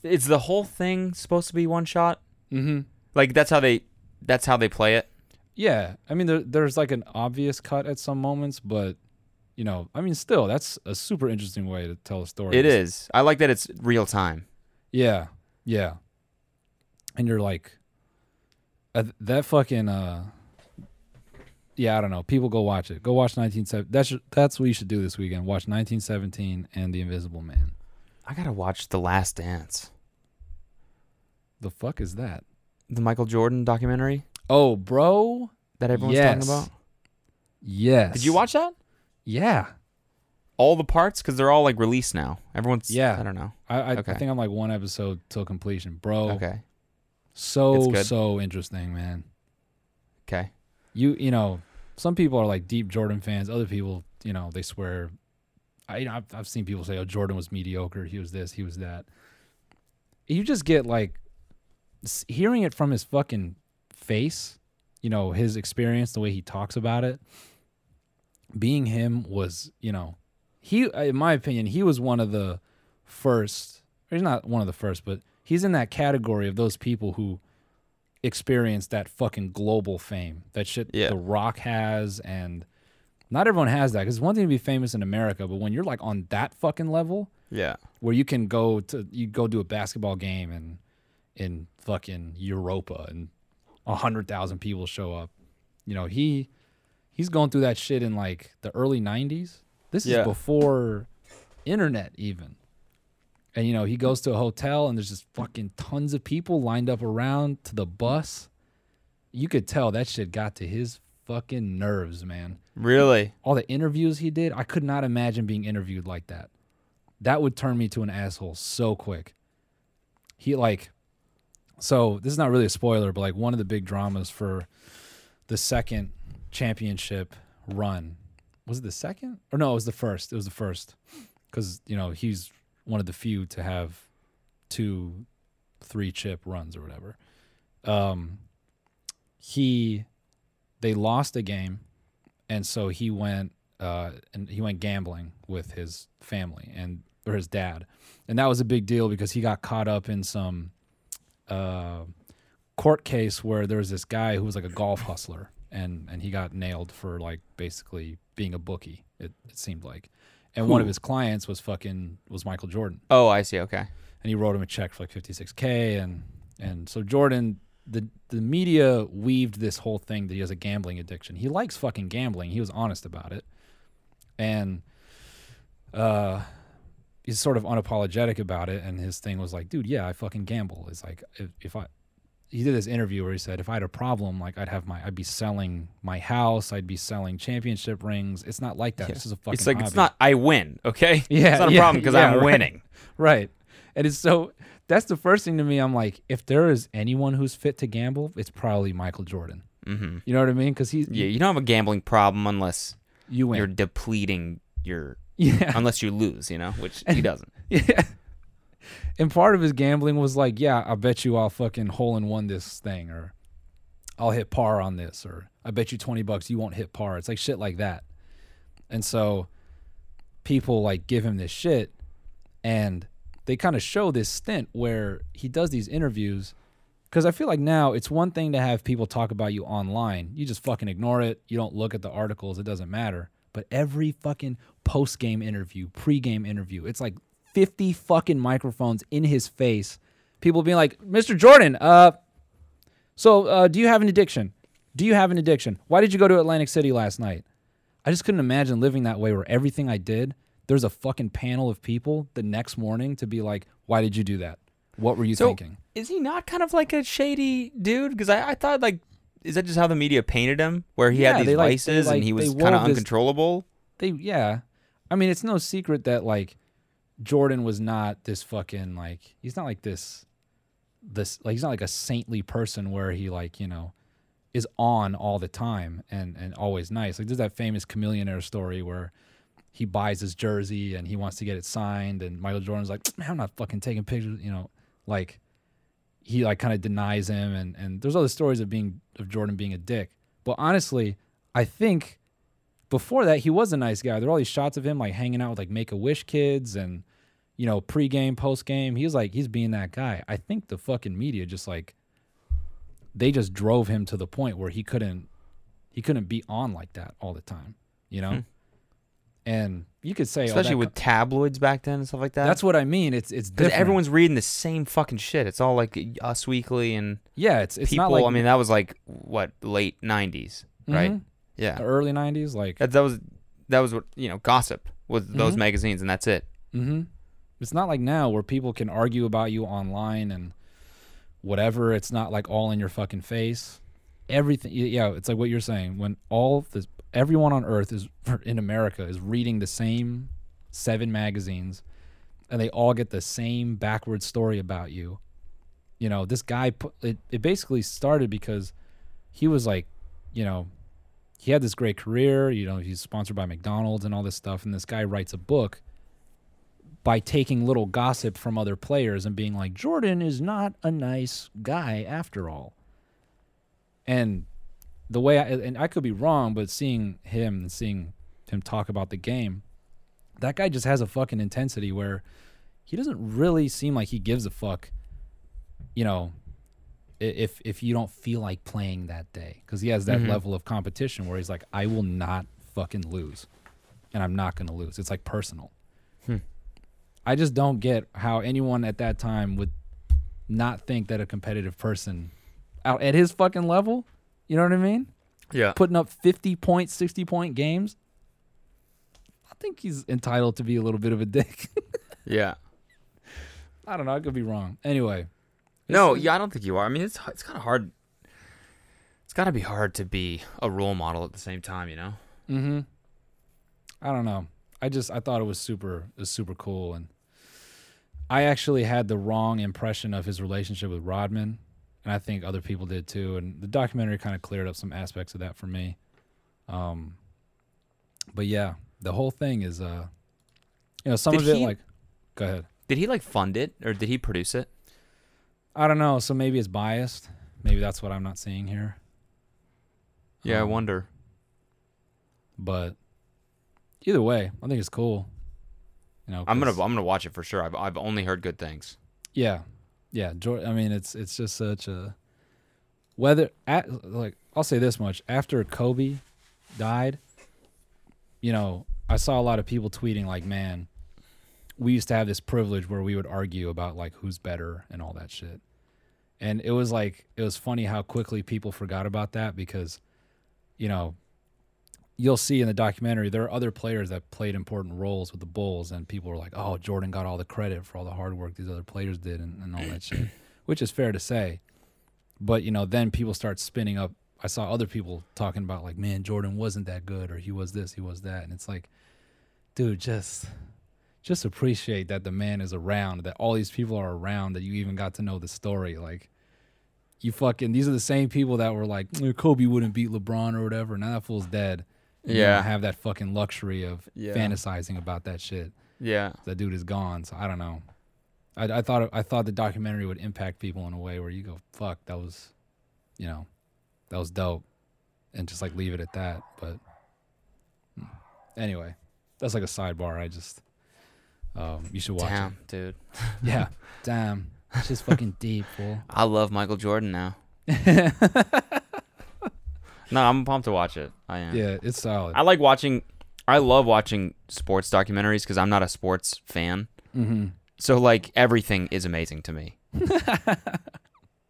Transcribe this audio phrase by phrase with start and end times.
[0.03, 2.21] Is the whole thing supposed to be one shot?
[2.51, 2.81] Mm-hmm.
[3.13, 3.81] Like that's how they
[4.21, 5.09] that's how they play it.
[5.55, 8.97] Yeah, I mean there, there's like an obvious cut at some moments, but
[9.55, 12.55] you know, I mean still that's a super interesting way to tell a story.
[12.57, 13.09] It is.
[13.13, 14.45] I like that it's real time.
[14.91, 15.27] Yeah,
[15.65, 15.93] yeah.
[17.17, 17.77] And you're like,
[18.93, 20.25] uh, that fucking uh.
[21.75, 22.23] Yeah, I don't know.
[22.23, 23.03] People go watch it.
[23.03, 23.87] Go watch 1917.
[23.91, 25.45] That's that's what you should do this weekend.
[25.45, 27.71] Watch 1917 and The Invisible Man.
[28.25, 29.91] I gotta watch The Last Dance,
[31.61, 32.43] The fuck is that?
[32.89, 35.49] the Michael Jordan documentary Oh, bro.
[35.79, 36.45] that everyone's Yes.
[36.47, 36.69] talking about.
[37.61, 38.13] Yes.
[38.13, 38.73] Did you watch that?
[39.23, 39.67] Yeah.
[40.57, 42.37] All the parts because they're all like released now.
[42.53, 43.17] Everyone's Yeah.
[43.19, 43.51] I don't know.
[43.67, 44.11] I I, Okay.
[44.11, 46.29] I think I'm like one episode till completion, bro.
[46.31, 46.61] Okay.
[47.31, 48.05] It's So good.
[48.05, 49.23] so interesting, man.
[50.27, 50.51] Okay.
[50.93, 51.59] You you know,
[51.97, 53.49] some people are like deep Jordan fans.
[53.49, 55.11] Other people, you know, they swear.
[55.87, 58.05] I you know, I've, I've seen people say, "Oh, Jordan was mediocre.
[58.05, 58.53] He was this.
[58.53, 59.05] He was that."
[60.27, 61.19] You just get like
[62.27, 63.55] hearing it from his fucking
[63.93, 64.59] face.
[65.01, 67.19] You know, his experience, the way he talks about it.
[68.57, 70.15] Being him was, you know,
[70.59, 72.59] he uh, in my opinion, he was one of the
[73.03, 73.81] first.
[74.09, 77.39] He's not one of the first, but he's in that category of those people who
[78.25, 80.43] experienced that fucking global fame.
[80.53, 81.09] That shit Yeah.
[81.09, 82.65] The Rock has, and
[83.29, 83.99] not everyone has that.
[84.01, 86.53] Because it's one thing to be famous in America, but when you're like on that
[86.53, 87.75] fucking level, Yeah.
[87.99, 90.77] where you can go to you go do a basketball game and
[91.35, 93.29] in fucking Europa and
[93.85, 95.29] a hundred thousand people show up.
[95.85, 96.49] You know, he
[97.11, 99.61] he's going through that shit in like the early nineties.
[99.91, 100.21] This Yeah.
[100.21, 101.07] is before
[101.65, 102.55] internet even.
[103.55, 106.61] And you know, he goes to a hotel and there's just fucking tons of people
[106.61, 108.49] lined up around to the bus.
[109.31, 112.59] You could tell that shit got to his fucking nerves, man.
[112.75, 113.33] Really?
[113.43, 116.49] All the interviews he did, I could not imagine being interviewed like that.
[117.21, 119.33] That would turn me to an asshole so quick.
[120.37, 120.91] He like
[121.79, 124.67] so this is not really a spoiler, but like one of the big dramas for
[125.47, 126.11] the second
[126.51, 127.35] championship
[127.67, 128.17] run.
[128.67, 129.39] Was it the second?
[129.51, 130.31] Or no, it was the first.
[130.31, 130.95] It was the first.
[131.51, 132.51] Cuz you know, he's
[132.85, 134.07] one of the few to have
[134.69, 135.25] two
[135.81, 137.17] three chip runs or whatever.
[137.83, 138.39] Um
[139.37, 140.05] he
[140.81, 141.79] they lost a game
[142.49, 147.47] and so he went uh and he went gambling with his family and or his
[147.47, 147.85] dad.
[148.27, 150.71] And that was a big deal because he got caught up in some
[151.49, 152.03] uh
[152.75, 156.21] court case where there was this guy who was like a golf hustler and and
[156.21, 160.09] he got nailed for like basically being a bookie it, it seemed like
[160.55, 163.01] and one of his clients was fucking was michael jordan.
[163.09, 163.59] Oh, I see.
[163.59, 163.77] Okay.
[164.23, 166.23] and he wrote him a check for like 56k and
[166.59, 170.97] and so jordan the the media weaved this whole thing that he has a gambling
[170.97, 171.35] addiction.
[171.35, 172.49] He likes fucking gambling.
[172.49, 173.45] He was honest about it.
[174.39, 174.81] And
[175.93, 176.41] uh
[177.23, 178.83] he's sort of unapologetic about it.
[178.83, 180.87] And his thing was like dude yeah i fucking gamble.
[180.89, 181.85] It's like if, if i
[182.49, 184.87] he did this interview where he said if i had a problem like i'd have
[184.87, 189.09] my i'd be selling my house i'd be selling championship rings it's not like that
[189.09, 189.13] Yeah.
[189.15, 189.87] this is a fucking It's like hobby.
[189.87, 190.15] it's not.
[190.21, 190.79] I win.
[190.85, 191.23] Okay.
[191.29, 192.43] Yeah, It's not a yeah, problem because yeah, I'm right.
[192.45, 192.81] winning.
[193.17, 193.49] Right.
[193.95, 194.51] And it's so
[194.87, 195.79] that's the first thing to me.
[195.79, 199.63] I'm like, if there is anyone who's fit to gamble, it's probably Michael Jordan.
[199.85, 200.73] hmm You know what I mean?
[200.73, 201.25] Because he's Yeah.
[201.25, 202.95] You don't have a gambling problem unless
[203.29, 203.57] you win.
[203.57, 205.17] you're depleting your.
[205.37, 207.51] yeah, Unless you lose, you know, which he doesn't.
[207.69, 208.03] yeah.
[209.17, 212.27] And part of his gambling was like, yeah, I bet you I'll fucking hole in
[212.27, 213.33] one this thing, or
[214.17, 217.17] I'll hit par on this, or I bet you twenty bucks you won't hit par.
[217.17, 218.03] It's like shit like that.
[218.89, 219.47] And so
[220.43, 221.93] people like give him this shit,
[222.63, 223.07] and
[223.45, 226.53] they kind of show this stint where he does these interviews.
[227.05, 230.31] Because I feel like now it's one thing to have people talk about you online.
[230.33, 231.41] You just fucking ignore it.
[231.47, 232.59] You don't look at the articles.
[232.59, 233.29] It doesn't matter.
[233.53, 237.15] But every fucking post game interview, pre game interview, it's like
[237.55, 239.97] 50 fucking microphones in his face.
[240.41, 241.35] People being like, Mr.
[241.37, 242.11] Jordan, uh,
[243.15, 244.53] so uh, do you have an addiction?
[244.95, 245.79] Do you have an addiction?
[245.87, 247.45] Why did you go to Atlantic City last night?
[248.05, 250.35] I just couldn't imagine living that way where everything I did,
[250.67, 254.23] there's a fucking panel of people the next morning to be like, why did you
[254.23, 254.59] do that?
[254.97, 255.77] What were you So thinking?
[255.95, 258.11] is he not kind of like a shady dude?
[258.11, 258.99] Because I, I thought like,
[259.43, 262.07] is that just how the media painted him, where he Yeah, had these like- vices
[262.07, 263.65] like- and he was kind of this- uncontrollable?
[263.99, 264.59] they yeah
[265.09, 266.57] i mean it's no secret that like
[267.23, 270.25] jordan was not this fucking like he's not like this
[271.01, 273.93] this like he's not like a saintly person where he like you know
[274.55, 277.19] is on all the time and and always nice.
[277.19, 279.11] Like there's that famous Chamillionaire story where
[279.73, 283.01] he buys his jersey and he wants to get it signed and michael jordan's like
[283.17, 284.69] man i'm not fucking taking pictures you know
[285.05, 285.41] like
[286.21, 289.57] he like kind of denies him and and there's other stories of being of jordan
[289.57, 290.11] being a dick.
[290.45, 291.17] But honestly
[291.53, 292.19] i think
[292.89, 294.19] before that he was a nice guy.
[294.19, 296.23] There were all these shots of him like hanging out with like Make a Wish
[296.25, 297.03] kids and
[297.57, 298.95] you know pre-game, post-game.
[298.95, 300.23] He was like he's being that guy.
[300.27, 301.95] I think the fucking media just like
[303.13, 305.27] they just drove him to the point where he couldn't
[305.91, 307.75] he couldn't be on like that all the time,
[308.09, 308.31] you know.
[308.31, 308.39] Hmm.
[309.47, 312.45] And you could say, oh, Especially with co- tabloids back then and stuff like that.
[312.47, 313.13] that's what I mean.
[313.13, 315.45] It's it's because everyone's reading the same fucking shit.
[315.45, 317.59] It's all like Us Weekly and yeah.
[317.61, 318.05] It's it's people.
[318.05, 321.11] not like I mean, that was like what late '90s, right?
[321.11, 321.21] Mhm.
[321.57, 322.53] Yeah, the early '90s.
[322.55, 323.19] Like that, that was
[323.69, 324.37] that was what you know.
[324.39, 325.59] Gossip was those Mhm.
[325.59, 326.45] magazines, and that's it.
[326.73, 327.01] Mm-hmm.
[327.61, 330.51] It's not like now where people can argue about you online and
[331.41, 331.93] whatever.
[331.93, 333.79] It's not like all in your fucking face.
[334.27, 335.09] Everything, y- yeah.
[335.13, 335.97] It's like what you're saying.
[335.97, 338.09] When all this, everyone on Earth is
[338.43, 340.29] in America is reading the same
[340.71, 341.81] seven magazines,
[342.49, 345.19] and they all get the same backward story about you.
[345.99, 346.71] You know, this guy.
[346.71, 348.73] Put, it it basically started because
[349.31, 349.87] he was like,
[350.33, 350.67] you know,
[351.45, 352.49] he had this great career.
[352.49, 354.65] You know, he's sponsored by McDonald's and all this stuff.
[354.65, 355.83] And this guy writes a book
[357.03, 361.51] by taking little gossip from other players and being like, Jordan is not a nice
[361.61, 362.73] guy after all.
[364.07, 364.45] And
[365.07, 368.13] the way I, and I could be wrong, but seeing him and seeing
[368.49, 369.61] him talk about the game,
[370.39, 372.23] that guy just has a fucking intensity where
[372.83, 374.89] he doesn't really seem like he gives a fuck,
[375.93, 376.33] you know,
[377.35, 379.61] if if you don't feel like playing that day.
[379.65, 380.27] Because he has that Mhm.
[380.29, 383.47] level of competition where he's like i will not fucking lose
[384.13, 384.99] and i'm not going to lose.
[384.99, 385.71] It's like personal.
[386.25, 386.37] Hmm.
[387.25, 389.71] i just don't get how anyone at that time would
[390.49, 392.31] not think that a competitive person
[392.83, 394.05] out at his fucking level
[394.47, 395.07] you know what i mean?
[395.51, 397.95] Yeah, putting up 50 point 60 point games
[399.51, 401.67] i think he's entitled to be a little bit of a dick.
[402.25, 402.55] Yeah.
[403.87, 404.77] i don't know i could be wrong.
[404.83, 405.27] Anyway
[405.87, 406.85] No, yeah, I don't think you are.
[406.85, 407.91] I mean, it's it's kind of hard.
[409.23, 411.95] It's got to be hard to be a role model at the same time, you
[411.95, 412.13] know?
[412.49, 412.79] Mm-hmm.
[414.01, 414.47] I don't know.
[414.81, 417.07] I just I thought it was super it was super cool and
[418.29, 421.57] I actually had the wrong impression of his relationship with Rodman
[422.03, 424.93] and I think other people did too and the documentary kind of cleared up some
[424.93, 425.97] aspects of that for me.
[426.67, 427.15] Um
[428.33, 430.05] but yeah, the whole thing is uh
[431.03, 431.79] you know some Did of it he- like
[432.35, 432.65] go ahead.
[432.87, 434.69] Did he like fund it or did he produce it?
[435.75, 437.29] I don't know, so maybe it's biased.
[437.63, 438.97] Maybe that's what I'm not seeing here.
[440.43, 441.07] Yeah, I Um, wonder.
[442.57, 442.95] But
[444.01, 445.27] either way, I think it's cool.
[446.27, 447.61] You know, I'm gonna I'm gonna watch it for sure.
[447.63, 448.97] I've I've only heard good things.
[449.33, 449.59] Yeah,
[450.11, 450.31] yeah.
[450.45, 452.15] I mean, it's it's just such a
[453.15, 456.17] whether at, like I'll say this much: after Kobe
[456.77, 457.19] died,
[458.41, 460.87] you know, I saw a lot of people tweeting like, "Man,
[461.77, 465.01] we used to have this privilege where we would argue about like who's better and
[465.01, 465.61] all that shit."
[466.39, 470.01] And it was like it was funny how quickly people forgot about that because,
[470.77, 471.15] you know,
[472.17, 475.45] you'll see in the documentary there are other players that played important roles with the
[475.45, 478.35] Bulls, and people were like, "Oh, Jordan got all the credit for all the hard
[478.35, 480.27] work these other players did and, and all that shit,"
[480.65, 481.59] which is fair to say.
[482.39, 484.11] But you know, then people start spinning up.
[484.43, 487.71] I saw other people talking about like, "Man, Jordan wasn't that good," or "He was
[487.73, 488.89] this, he was that," and it's like,
[489.73, 490.45] dude, just
[491.25, 494.73] just appreciate that the man is around, that all these people are around, that you
[494.73, 495.97] even got to know the story.
[495.97, 496.29] Like,
[497.19, 500.53] you fucking these are the same people that were like, "Eh, Kobe wouldn't beat LeBron
[500.53, 500.95] or whatever.
[500.99, 501.83] Now that fool's dead.
[502.23, 502.55] You Yeah.
[502.57, 504.33] don't have that fucking luxury of Yeah.
[504.35, 505.71] fantasizing about that shit.
[505.99, 506.33] Yeah.
[506.45, 507.23] That dude is gone.
[507.23, 507.81] So I don't know.
[508.55, 511.41] I, I thought I thought the documentary would impact people in a way where you
[511.41, 512.53] go, fuck, that was,
[513.17, 513.47] you know,
[514.09, 514.63] that was dope,
[515.33, 516.43] and just like leave it at that.
[516.61, 516.77] But
[517.97, 518.05] hmm.
[518.55, 518.93] anyway,
[519.39, 520.19] that's like a sidebar.
[520.19, 520.61] I just,
[521.55, 522.95] um, you should watch Damn, dude.
[523.43, 523.67] Yeah,
[524.03, 525.99] damn, it's just fucking deep, fool.
[526.09, 527.35] I love Michael Jordan now.
[527.67, 528.11] no,
[530.11, 531.11] I'm pumped to watch it.
[531.27, 531.55] I am.
[531.55, 532.35] Yeah, it's solid.
[532.35, 533.03] I like watching.
[533.47, 536.87] I love watching sports documentaries because I'm not a sports fan.
[537.15, 537.47] mm-hmm.
[537.77, 539.77] So like everything is amazing to me.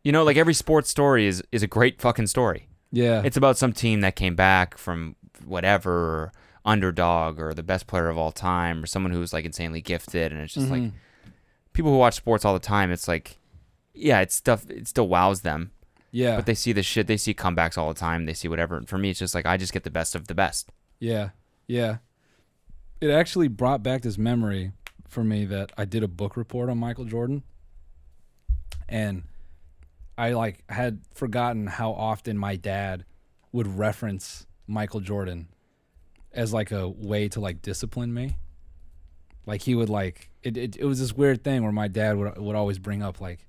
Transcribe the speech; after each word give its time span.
you 0.04 0.12
know, 0.12 0.24
like 0.24 0.38
every 0.38 0.54
sports 0.54 0.90
story 0.90 1.28
is 1.28 1.44
is 1.52 1.64
a 1.64 1.68
great 1.68 2.02
fucking 2.02 2.28
story. 2.28 2.68
Yeah, 2.92 3.24
It's 3.26 3.36
about 3.36 3.58
some 3.58 3.74
team 3.74 4.02
that 4.02 4.16
came 4.16 4.36
back 4.36 4.78
from 4.78 5.18
whatever 5.44 6.32
underdog 6.66 7.40
or 7.40 7.54
the 7.54 7.64
best 7.64 7.86
player 7.88 8.08
of 8.10 8.18
all 8.18 8.32
time 8.32 8.84
or 8.84 8.88
someone 8.88 9.12
who 9.14 9.20
was 9.20 9.32
like 9.34 9.46
insanely 9.46 9.82
gifted 9.82 10.32
and 10.32 10.42
it's 10.42 10.54
just 10.56 10.70
like 10.70 10.82
Mhm. 10.82 10.92
people 11.74 11.92
who 11.92 11.98
watch 11.98 12.16
sports 12.16 12.44
all 12.44 12.54
the 12.54 12.60
time 12.60 12.92
it's 12.92 13.08
like 13.08 13.38
yeah, 13.94 14.20
it's 14.20 14.36
stuff 14.36 14.70
it 14.70 14.88
still 14.88 15.08
wows 15.08 15.42
them. 15.42 15.72
yeah, 16.12 16.36
But 16.36 16.46
they 16.48 16.56
see 16.56 16.74
the 16.74 16.84
shit, 16.84 17.08
they 17.08 17.18
see 17.18 17.34
comebacks 17.34 17.78
all 17.78 17.88
the 17.88 18.00
time, 18.00 18.26
they 18.26 18.34
see 18.34 18.48
whatever. 18.48 18.76
And 18.78 18.90
for 18.90 18.98
me 18.98 19.12
it's 19.12 19.20
just 19.20 19.36
like 19.36 19.46
I 19.46 19.56
just 19.58 19.72
get 19.74 19.84
the 19.84 19.92
best 19.92 20.16
of 20.16 20.28
the 20.28 20.34
best. 20.36 20.72
Yeah, 21.00 21.30
yeah. 21.68 21.98
It 23.00 23.10
actually 23.12 23.48
brought 23.48 23.84
back 23.84 24.02
this 24.02 24.18
memory 24.18 24.72
for 25.08 25.24
me 25.24 25.46
that 25.46 25.72
I 25.78 25.86
did 25.86 26.02
a 26.04 26.08
book 26.08 26.36
report 26.36 26.70
on 26.70 26.78
Michael 26.80 27.06
Jordan, 27.06 27.44
and 28.90 29.24
I 30.18 30.32
like 30.32 30.64
had 30.70 31.02
forgotten 31.14 31.68
how 31.68 31.92
often 31.92 32.38
my 32.38 32.56
dad 32.56 33.06
would 33.52 33.68
reference 33.68 34.46
Michael 34.68 35.00
Jordan 35.02 35.48
as 36.36 36.54
like 36.54 36.72
a 36.72 36.88
way 36.88 37.28
to 37.30 37.40
like 37.40 37.62
discipline 37.62 38.14
me. 38.14 38.38
Like 39.46 39.62
he 39.62 39.76
would 39.76 39.90
like 39.90 40.30
it. 40.44 40.58
It, 40.58 40.76
it 40.78 40.86
was 40.86 41.00
this 41.00 41.14
weird 41.14 41.44
thing 41.44 41.64
where 41.64 41.72
my 41.72 41.88
dad 41.88 42.18
would 42.18 42.38
would 42.38 42.56
always 42.56 42.80
bring 42.80 43.04
up 43.04 43.22
like, 43.22 43.46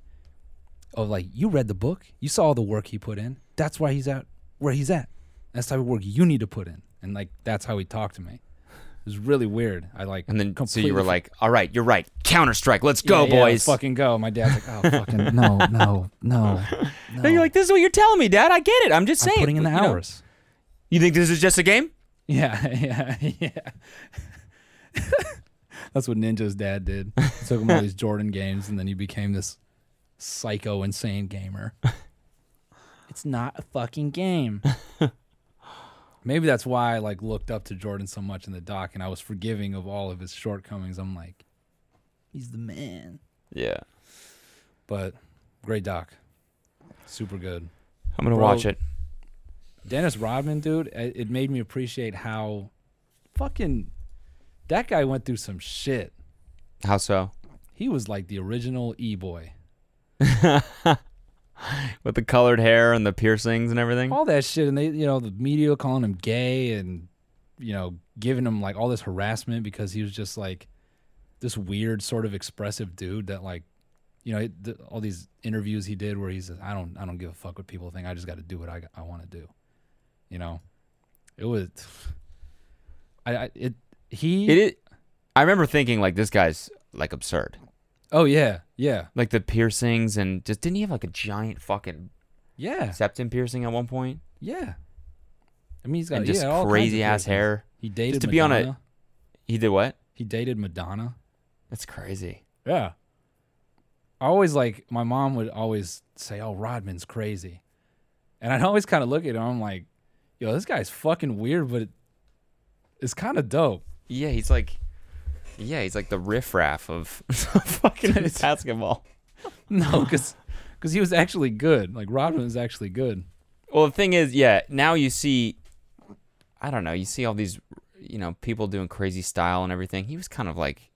oh, 0.94 1.04
like 1.04 1.26
you 1.32 1.48
read 1.48 1.68
the 1.68 1.74
book, 1.74 2.06
you 2.20 2.28
saw 2.28 2.44
all 2.46 2.54
the 2.54 2.62
work 2.62 2.88
he 2.88 2.98
put 2.98 3.18
in. 3.18 3.38
That's 3.56 3.80
why 3.80 3.92
he's 3.92 4.06
at 4.08 4.26
where 4.58 4.72
he's 4.74 4.90
at. 4.90 5.08
That's 5.52 5.68
the 5.68 5.74
type 5.76 5.80
of 5.80 5.86
work 5.86 6.02
you 6.04 6.26
need 6.26 6.40
to 6.40 6.46
put 6.46 6.68
in, 6.68 6.82
and 7.00 7.14
like 7.14 7.30
that's 7.44 7.64
how 7.64 7.78
he 7.78 7.84
talked 7.86 8.16
to 8.16 8.20
me. 8.22 8.34
It 8.34 9.10
was 9.10 9.18
really 9.18 9.46
weird. 9.46 9.86
I 9.96 10.02
like 10.02 10.24
And 10.28 10.38
then 10.38 10.48
so 10.48 10.54
completely 10.54 10.88
you 10.88 10.94
were 10.94 11.00
for- 11.00 11.06
like, 11.06 11.30
All 11.40 11.48
right, 11.48 11.72
you're 11.72 11.84
right. 11.84 12.06
Counter 12.24 12.52
strike, 12.54 12.82
let's 12.82 13.02
go, 13.02 13.24
Yeah, 13.24 13.34
yeah, 13.34 13.40
boys. 13.40 13.64
fucking 13.64 13.94
go. 13.94 14.18
My 14.18 14.30
dad's 14.30 14.66
like, 14.66 14.84
oh 14.84 14.90
fucking 14.90 15.16
no, 15.34 15.58
no, 15.58 15.66
no. 15.70 16.10
no. 16.22 16.62
And 17.14 17.24
you're 17.32 17.40
like, 17.40 17.52
This 17.52 17.66
is 17.66 17.70
what 17.70 17.80
you're 17.80 17.88
telling 17.88 18.18
me, 18.18 18.26
Dad. 18.28 18.50
I 18.50 18.58
get 18.58 18.82
it. 18.82 18.90
I'm 18.92 19.06
just 19.06 19.22
I'm 19.22 19.28
saying. 19.28 19.38
putting 19.38 19.56
in 19.58 19.62
the 19.62 19.70
you 19.70 19.76
know. 19.76 19.86
hours. 19.90 20.24
You 20.90 20.98
think 20.98 21.14
this 21.14 21.30
is 21.30 21.40
just 21.40 21.56
a 21.56 21.62
game? 21.62 21.90
Yeah, 22.26 22.68
yeah, 22.74 23.16
yeah. 23.20 25.02
That's 25.92 26.08
what 26.08 26.18
Ninja's 26.18 26.54
dad 26.54 26.84
did. 26.84 27.12
He 27.16 27.46
took 27.46 27.60
him 27.60 27.70
all 27.70 27.80
these 27.80 27.94
Jordan 27.94 28.28
games, 28.28 28.68
and 28.68 28.78
then 28.78 28.86
he 28.86 28.94
became 28.94 29.32
this 29.32 29.58
psycho, 30.18 30.82
insane 30.82 31.26
gamer. 31.26 31.74
It's 33.08 33.24
not 33.24 33.54
a 33.56 33.62
fucking 33.62 34.10
game. 34.10 34.60
Maybe 36.24 36.46
that's 36.46 36.66
why 36.66 36.96
I 36.96 36.98
like 36.98 37.22
looked 37.22 37.50
up 37.50 37.64
to 37.66 37.74
Jordan 37.74 38.06
so 38.06 38.20
much 38.20 38.46
in 38.46 38.52
the 38.52 38.60
doc, 38.60 38.90
and 38.92 39.02
I 39.02 39.08
was 39.08 39.20
forgiving 39.20 39.72
of 39.74 39.86
all 39.86 40.10
of 40.10 40.20
his 40.20 40.34
shortcomings. 40.34 40.98
I'm 40.98 41.14
like, 41.14 41.46
he's 42.30 42.50
the 42.50 42.58
man. 42.58 43.20
Yeah. 43.54 43.78
But 44.86 45.14
great 45.64 45.82
doc, 45.82 46.12
super 47.06 47.38
good. 47.38 47.68
I'm 48.18 48.24
gonna 48.24 48.36
Bro, 48.36 48.44
watch 48.44 48.66
it. 48.66 48.78
Dennis 49.86 50.16
Rodman, 50.16 50.60
dude, 50.60 50.88
it 50.88 51.12
it 51.16 51.30
made 51.30 51.50
me 51.50 51.58
appreciate 51.58 52.16
how 52.16 52.70
fucking 53.34 53.90
that 54.68 54.88
guy 54.88 55.04
went 55.04 55.24
through 55.24 55.36
some 55.36 55.58
shit. 55.58 56.12
How 56.84 56.96
so? 56.96 57.30
He 57.72 57.88
was 57.88 58.08
like 58.08 58.28
the 58.28 58.38
original 58.38 58.94
e 58.98 59.14
boy. 59.14 59.52
With 62.04 62.14
the 62.14 62.22
colored 62.22 62.60
hair 62.60 62.92
and 62.92 63.06
the 63.06 63.12
piercings 63.12 63.70
and 63.70 63.80
everything. 63.80 64.12
All 64.12 64.26
that 64.26 64.44
shit, 64.44 64.68
and 64.68 64.76
they, 64.76 64.86
you 64.88 65.06
know, 65.06 65.20
the 65.20 65.30
media 65.30 65.74
calling 65.76 66.04
him 66.04 66.14
gay 66.14 66.72
and 66.72 67.08
you 67.58 67.72
know 67.72 67.94
giving 68.18 68.46
him 68.46 68.60
like 68.60 68.76
all 68.76 68.88
this 68.88 69.02
harassment 69.02 69.62
because 69.62 69.92
he 69.92 70.02
was 70.02 70.12
just 70.12 70.36
like 70.36 70.68
this 71.40 71.56
weird 71.56 72.02
sort 72.02 72.26
of 72.26 72.34
expressive 72.34 72.96
dude 72.96 73.28
that 73.28 73.42
like 73.42 73.62
you 74.24 74.34
know 74.34 74.48
all 74.88 75.00
these 75.00 75.28
interviews 75.42 75.86
he 75.86 75.94
did 75.94 76.18
where 76.18 76.30
he's 76.30 76.50
I 76.62 76.74
don't 76.74 76.96
I 76.98 77.06
don't 77.06 77.18
give 77.18 77.30
a 77.30 77.34
fuck 77.34 77.58
what 77.58 77.66
people 77.66 77.90
think 77.90 78.06
I 78.06 78.14
just 78.14 78.26
got 78.26 78.36
to 78.36 78.42
do 78.42 78.58
what 78.58 78.68
I 78.68 78.82
I 78.94 79.02
want 79.02 79.22
to 79.22 79.28
do. 79.28 79.48
You 80.28 80.38
know, 80.38 80.60
it 81.36 81.44
was 81.44 81.68
I, 83.24 83.36
I 83.36 83.50
it 83.54 83.74
he 84.10 84.48
It 84.48 84.58
is. 84.58 84.72
I 85.34 85.42
remember 85.42 85.66
thinking 85.66 86.00
like 86.00 86.14
this 86.14 86.30
guy's 86.30 86.70
like 86.92 87.12
absurd. 87.12 87.58
oh 88.12 88.24
yeah 88.24 88.60
yeah 88.76 89.06
Like 89.14 89.30
the 89.30 89.40
piercings 89.40 90.16
and 90.16 90.44
just 90.44 90.60
didn't 90.60 90.76
he 90.76 90.80
have 90.82 90.90
like 90.90 91.04
a 91.04 91.08
giant 91.08 91.60
fucking 91.60 92.10
yeah 92.56 92.90
septum 92.90 93.30
piercing 93.30 93.64
at 93.64 93.72
one 93.72 93.86
point? 93.86 94.20
yeah. 94.40 94.74
I 95.84 95.88
mean 95.88 96.00
he's 96.00 96.08
got 96.08 96.16
And 96.18 96.26
just 96.26 96.42
yeah, 96.42 96.48
all 96.48 96.62
kinds 96.64 96.66
of 96.66 96.70
crazy 96.70 97.02
ass 97.04 97.24
hair. 97.24 97.64
He 97.78 97.88
dated 97.88 98.14
just 98.14 98.22
to 98.22 98.28
be 98.28 98.40
on 98.40 98.50
a- 98.50 98.76
He 99.46 99.58
did 99.58 99.68
what? 99.68 99.96
He 100.14 100.24
dated 100.24 100.58
Madonna. 100.58 101.14
That's 101.70 101.86
crazy. 101.86 102.42
Yeah. 102.66 102.92
I 104.20 104.26
always 104.26 104.54
like 104.54 104.86
my 104.90 105.04
mom 105.04 105.34
would 105.36 105.48
always 105.50 106.02
say, 106.16 106.40
"Oh, 106.40 106.54
Rodman's 106.54 107.04
crazy," 107.04 107.60
and 108.40 108.50
I'd 108.52 108.62
always 108.62 108.86
kind 108.86 109.02
of 109.04 109.10
look 109.10 109.26
at 109.26 109.34
him. 109.36 109.42
I'm 109.42 109.60
like, 109.60 109.84
"Yo, 110.38 110.52
this 110.52 110.64
guy's 110.64 110.90
fucking 110.90 111.38
weird, 111.38 111.70
but 111.70 111.82
it, 111.82 111.88
it's 113.00 113.14
kind 113.14 113.38
of 113.38 113.48
dope." 113.48 113.84
Yeah, 114.08 114.28
he's 114.28 114.50
like, 114.50 114.78
yeah, 115.58 115.82
he's 115.82 115.94
like 115.94 116.08
the 116.08 116.18
riffraff 116.18 116.90
of 116.90 117.08
fucking 117.32 118.12
basketball. 118.40 119.04
No, 119.68 120.00
because 120.04 120.34
because 120.74 120.92
he 120.92 121.00
was 121.00 121.12
actually 121.12 121.50
good. 121.50 121.94
Like 121.94 122.08
Rodman 122.10 122.44
was 122.44 122.56
actually 122.56 122.90
good. 122.90 123.24
Well, 123.72 123.86
the 123.86 123.92
thing 123.92 124.12
is, 124.12 124.34
yeah, 124.34 124.60
now 124.68 124.94
you 124.94 125.10
see, 125.10 125.56
I 126.60 126.70
don't 126.70 126.84
know, 126.84 126.92
you 126.92 127.04
see 127.04 127.24
all 127.24 127.34
these, 127.34 127.58
you 127.98 128.18
know, 128.18 128.36
people 128.40 128.68
doing 128.68 128.88
crazy 128.88 129.22
style 129.22 129.64
and 129.64 129.72
everything. 129.72 130.04
He 130.04 130.16
was 130.16 130.28
kind 130.28 130.48
of 130.48 130.56
like, 130.56 130.92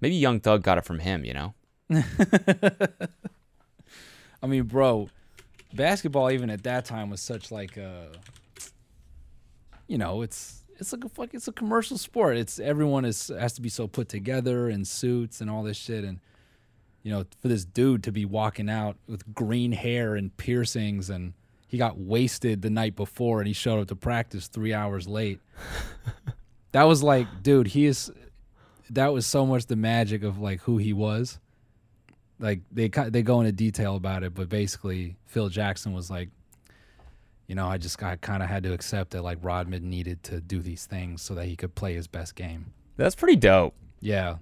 maybe 0.00 0.14
Young 0.14 0.40
Thug 0.40 0.62
got 0.62 0.76
it 0.76 0.84
from 0.84 0.98
him, 0.98 1.24
you 1.24 1.32
know? 1.32 1.54
I 4.42 4.46
mean, 4.46 4.64
bro, 4.64 5.08
basketball 5.72 6.30
even 6.30 6.50
at 6.50 6.62
that 6.64 6.84
time 6.84 7.08
was 7.08 7.22
such 7.22 7.50
like 7.50 7.78
a, 7.78 8.08
you 9.86 9.98
know, 9.98 10.22
it's 10.22 10.64
it's 10.78 10.92
like 10.92 11.04
a 11.04 11.08
fuck, 11.08 11.34
it's 11.34 11.48
a 11.48 11.52
commercial 11.52 11.98
sport. 11.98 12.36
It's 12.36 12.58
everyone 12.58 13.04
is 13.04 13.28
has 13.28 13.52
to 13.54 13.60
be 13.60 13.68
so 13.68 13.86
put 13.86 14.08
together 14.08 14.68
in 14.68 14.84
suits 14.84 15.40
and 15.40 15.50
all 15.50 15.62
this 15.62 15.76
shit, 15.76 16.04
and 16.04 16.20
you 17.02 17.12
know, 17.12 17.24
for 17.40 17.48
this 17.48 17.64
dude 17.64 18.02
to 18.04 18.12
be 18.12 18.24
walking 18.24 18.68
out 18.68 18.96
with 19.06 19.34
green 19.34 19.72
hair 19.72 20.14
and 20.16 20.36
piercings, 20.36 21.10
and 21.10 21.34
he 21.66 21.78
got 21.78 21.98
wasted 21.98 22.62
the 22.62 22.70
night 22.70 22.96
before, 22.96 23.40
and 23.40 23.46
he 23.46 23.54
showed 23.54 23.80
up 23.80 23.88
to 23.88 23.96
practice 23.96 24.48
three 24.48 24.72
hours 24.74 25.06
late. 25.06 25.40
that 26.72 26.84
was 26.84 27.02
like, 27.02 27.26
dude, 27.42 27.68
he 27.68 27.86
is. 27.86 28.10
That 28.90 29.12
was 29.12 29.26
so 29.26 29.46
much 29.46 29.66
the 29.66 29.76
magic 29.76 30.22
of 30.22 30.38
like 30.38 30.60
who 30.60 30.76
he 30.76 30.92
was 30.92 31.38
like 32.38 32.60
they 32.72 32.88
they 32.88 33.22
go 33.22 33.40
into 33.40 33.52
detail 33.52 33.96
about 33.96 34.22
it, 34.22 34.34
but 34.34 34.48
basically 34.48 35.16
Phil 35.26 35.48
Jackson 35.48 35.92
was 35.92 36.10
like, 36.10 36.30
you 37.46 37.54
know, 37.54 37.66
I 37.68 37.78
just 37.78 37.98
got 37.98 38.20
kind 38.20 38.42
of 38.42 38.48
had 38.48 38.62
to 38.64 38.72
accept 38.72 39.10
that 39.12 39.22
like 39.22 39.38
Rodman 39.42 39.88
needed 39.90 40.22
to 40.24 40.40
do 40.40 40.60
these 40.60 40.86
things 40.86 41.22
so 41.22 41.34
that 41.34 41.46
he 41.46 41.56
could 41.56 41.74
play 41.74 41.94
his 41.94 42.06
best 42.06 42.34
game. 42.34 42.72
That's 42.96 43.14
pretty 43.14 43.36
dope. 43.36 43.74
Yeah, 44.00 44.36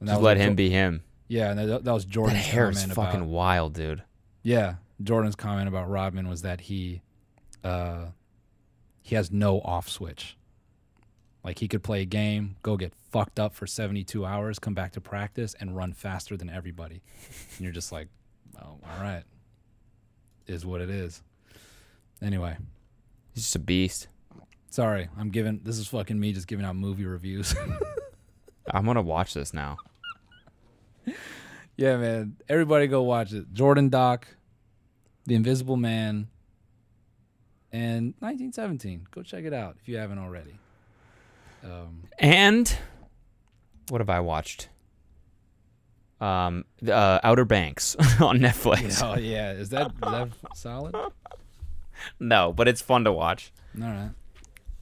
and 0.00 0.08
Just 0.08 0.20
let 0.22 0.36
Jo- 0.36 0.42
him 0.44 0.54
be 0.54 0.70
him. 0.70 1.02
Yeah, 1.28 1.50
and 1.50 1.58
that, 1.58 1.84
that 1.84 1.92
was 1.92 2.04
That 2.04 2.10
Jordan's 2.10 2.46
hair 2.46 2.70
is 2.70 2.82
fucking 2.84 3.20
about. 3.20 3.28
wild, 3.28 3.74
dude. 3.74 4.02
Yeah, 4.42 4.76
Jordan's 5.02 5.36
comment 5.36 5.68
about 5.68 5.90
Rodman 5.90 6.28
was 6.28 6.42
that 6.42 6.62
he, 6.62 7.02
uh, 7.62 8.06
he 9.02 9.14
has 9.14 9.30
no 9.30 9.60
off 9.60 9.88
switch. 9.88 10.36
Like 11.44 11.58
he 11.58 11.68
could 11.68 11.82
play 11.82 12.02
a 12.02 12.06
game, 12.06 12.56
go 12.62 12.76
get 12.76 12.92
fucked 13.12 13.38
up 13.38 13.54
for 13.54 13.66
72 13.66 14.24
hours, 14.24 14.58
come 14.58 14.74
back 14.74 14.92
to 14.92 15.00
practice, 15.00 15.54
and 15.60 15.76
run 15.76 15.92
faster 15.92 16.36
than 16.36 16.48
everybody. 16.50 17.02
And 17.56 17.60
you're 17.64 17.72
just 17.72 17.92
like, 17.92 18.08
oh, 18.60 18.66
all 18.82 19.02
right, 19.02 19.22
is 20.46 20.64
what 20.66 20.80
it 20.80 20.90
is. 20.90 21.22
Anyway, 22.22 22.56
He's 23.34 23.44
just 23.44 23.56
a 23.56 23.60
beast. 23.60 24.08
sorry, 24.70 25.08
I'm 25.18 25.30
giving. 25.30 25.60
This 25.62 25.78
is 25.78 25.86
fucking 25.88 26.18
me 26.18 26.32
just 26.32 26.46
giving 26.48 26.64
out 26.64 26.74
movie 26.76 27.04
reviews. 27.04 27.54
I'm 28.70 28.84
gonna 28.84 29.02
watch 29.02 29.34
this 29.34 29.54
now. 29.54 29.76
yeah, 31.76 31.96
man, 31.96 32.36
everybody 32.48 32.86
go 32.86 33.02
watch 33.02 33.32
it. 33.32 33.52
Jordan 33.52 33.88
Doc, 33.88 34.26
The 35.26 35.34
Invisible 35.36 35.76
Man, 35.76 36.28
and 37.72 38.14
1917. 38.18 39.06
Go 39.10 39.22
check 39.22 39.44
it 39.44 39.52
out 39.54 39.76
if 39.80 39.88
you 39.88 39.96
haven't 39.96 40.18
already. 40.18 40.58
Um, 41.64 42.02
And 42.18 42.76
what 43.88 44.00
have 44.00 44.10
I 44.10 44.20
watched? 44.20 44.68
Um, 46.20 46.64
the, 46.82 46.94
uh, 46.96 47.20
Outer 47.22 47.44
Banks 47.44 47.94
on 48.20 48.38
Netflix. 48.40 49.00
oh 49.04 49.16
yeah, 49.18 49.52
is 49.52 49.68
that, 49.70 49.92
is 49.92 50.00
that 50.00 50.28
solid? 50.56 50.94
All 51.98 52.04
No, 52.20 52.52
but 52.52 52.68
it's 52.68 52.80
fun 52.80 53.04
to 53.04 53.12
watch. 53.12 53.52
right. 53.74 54.10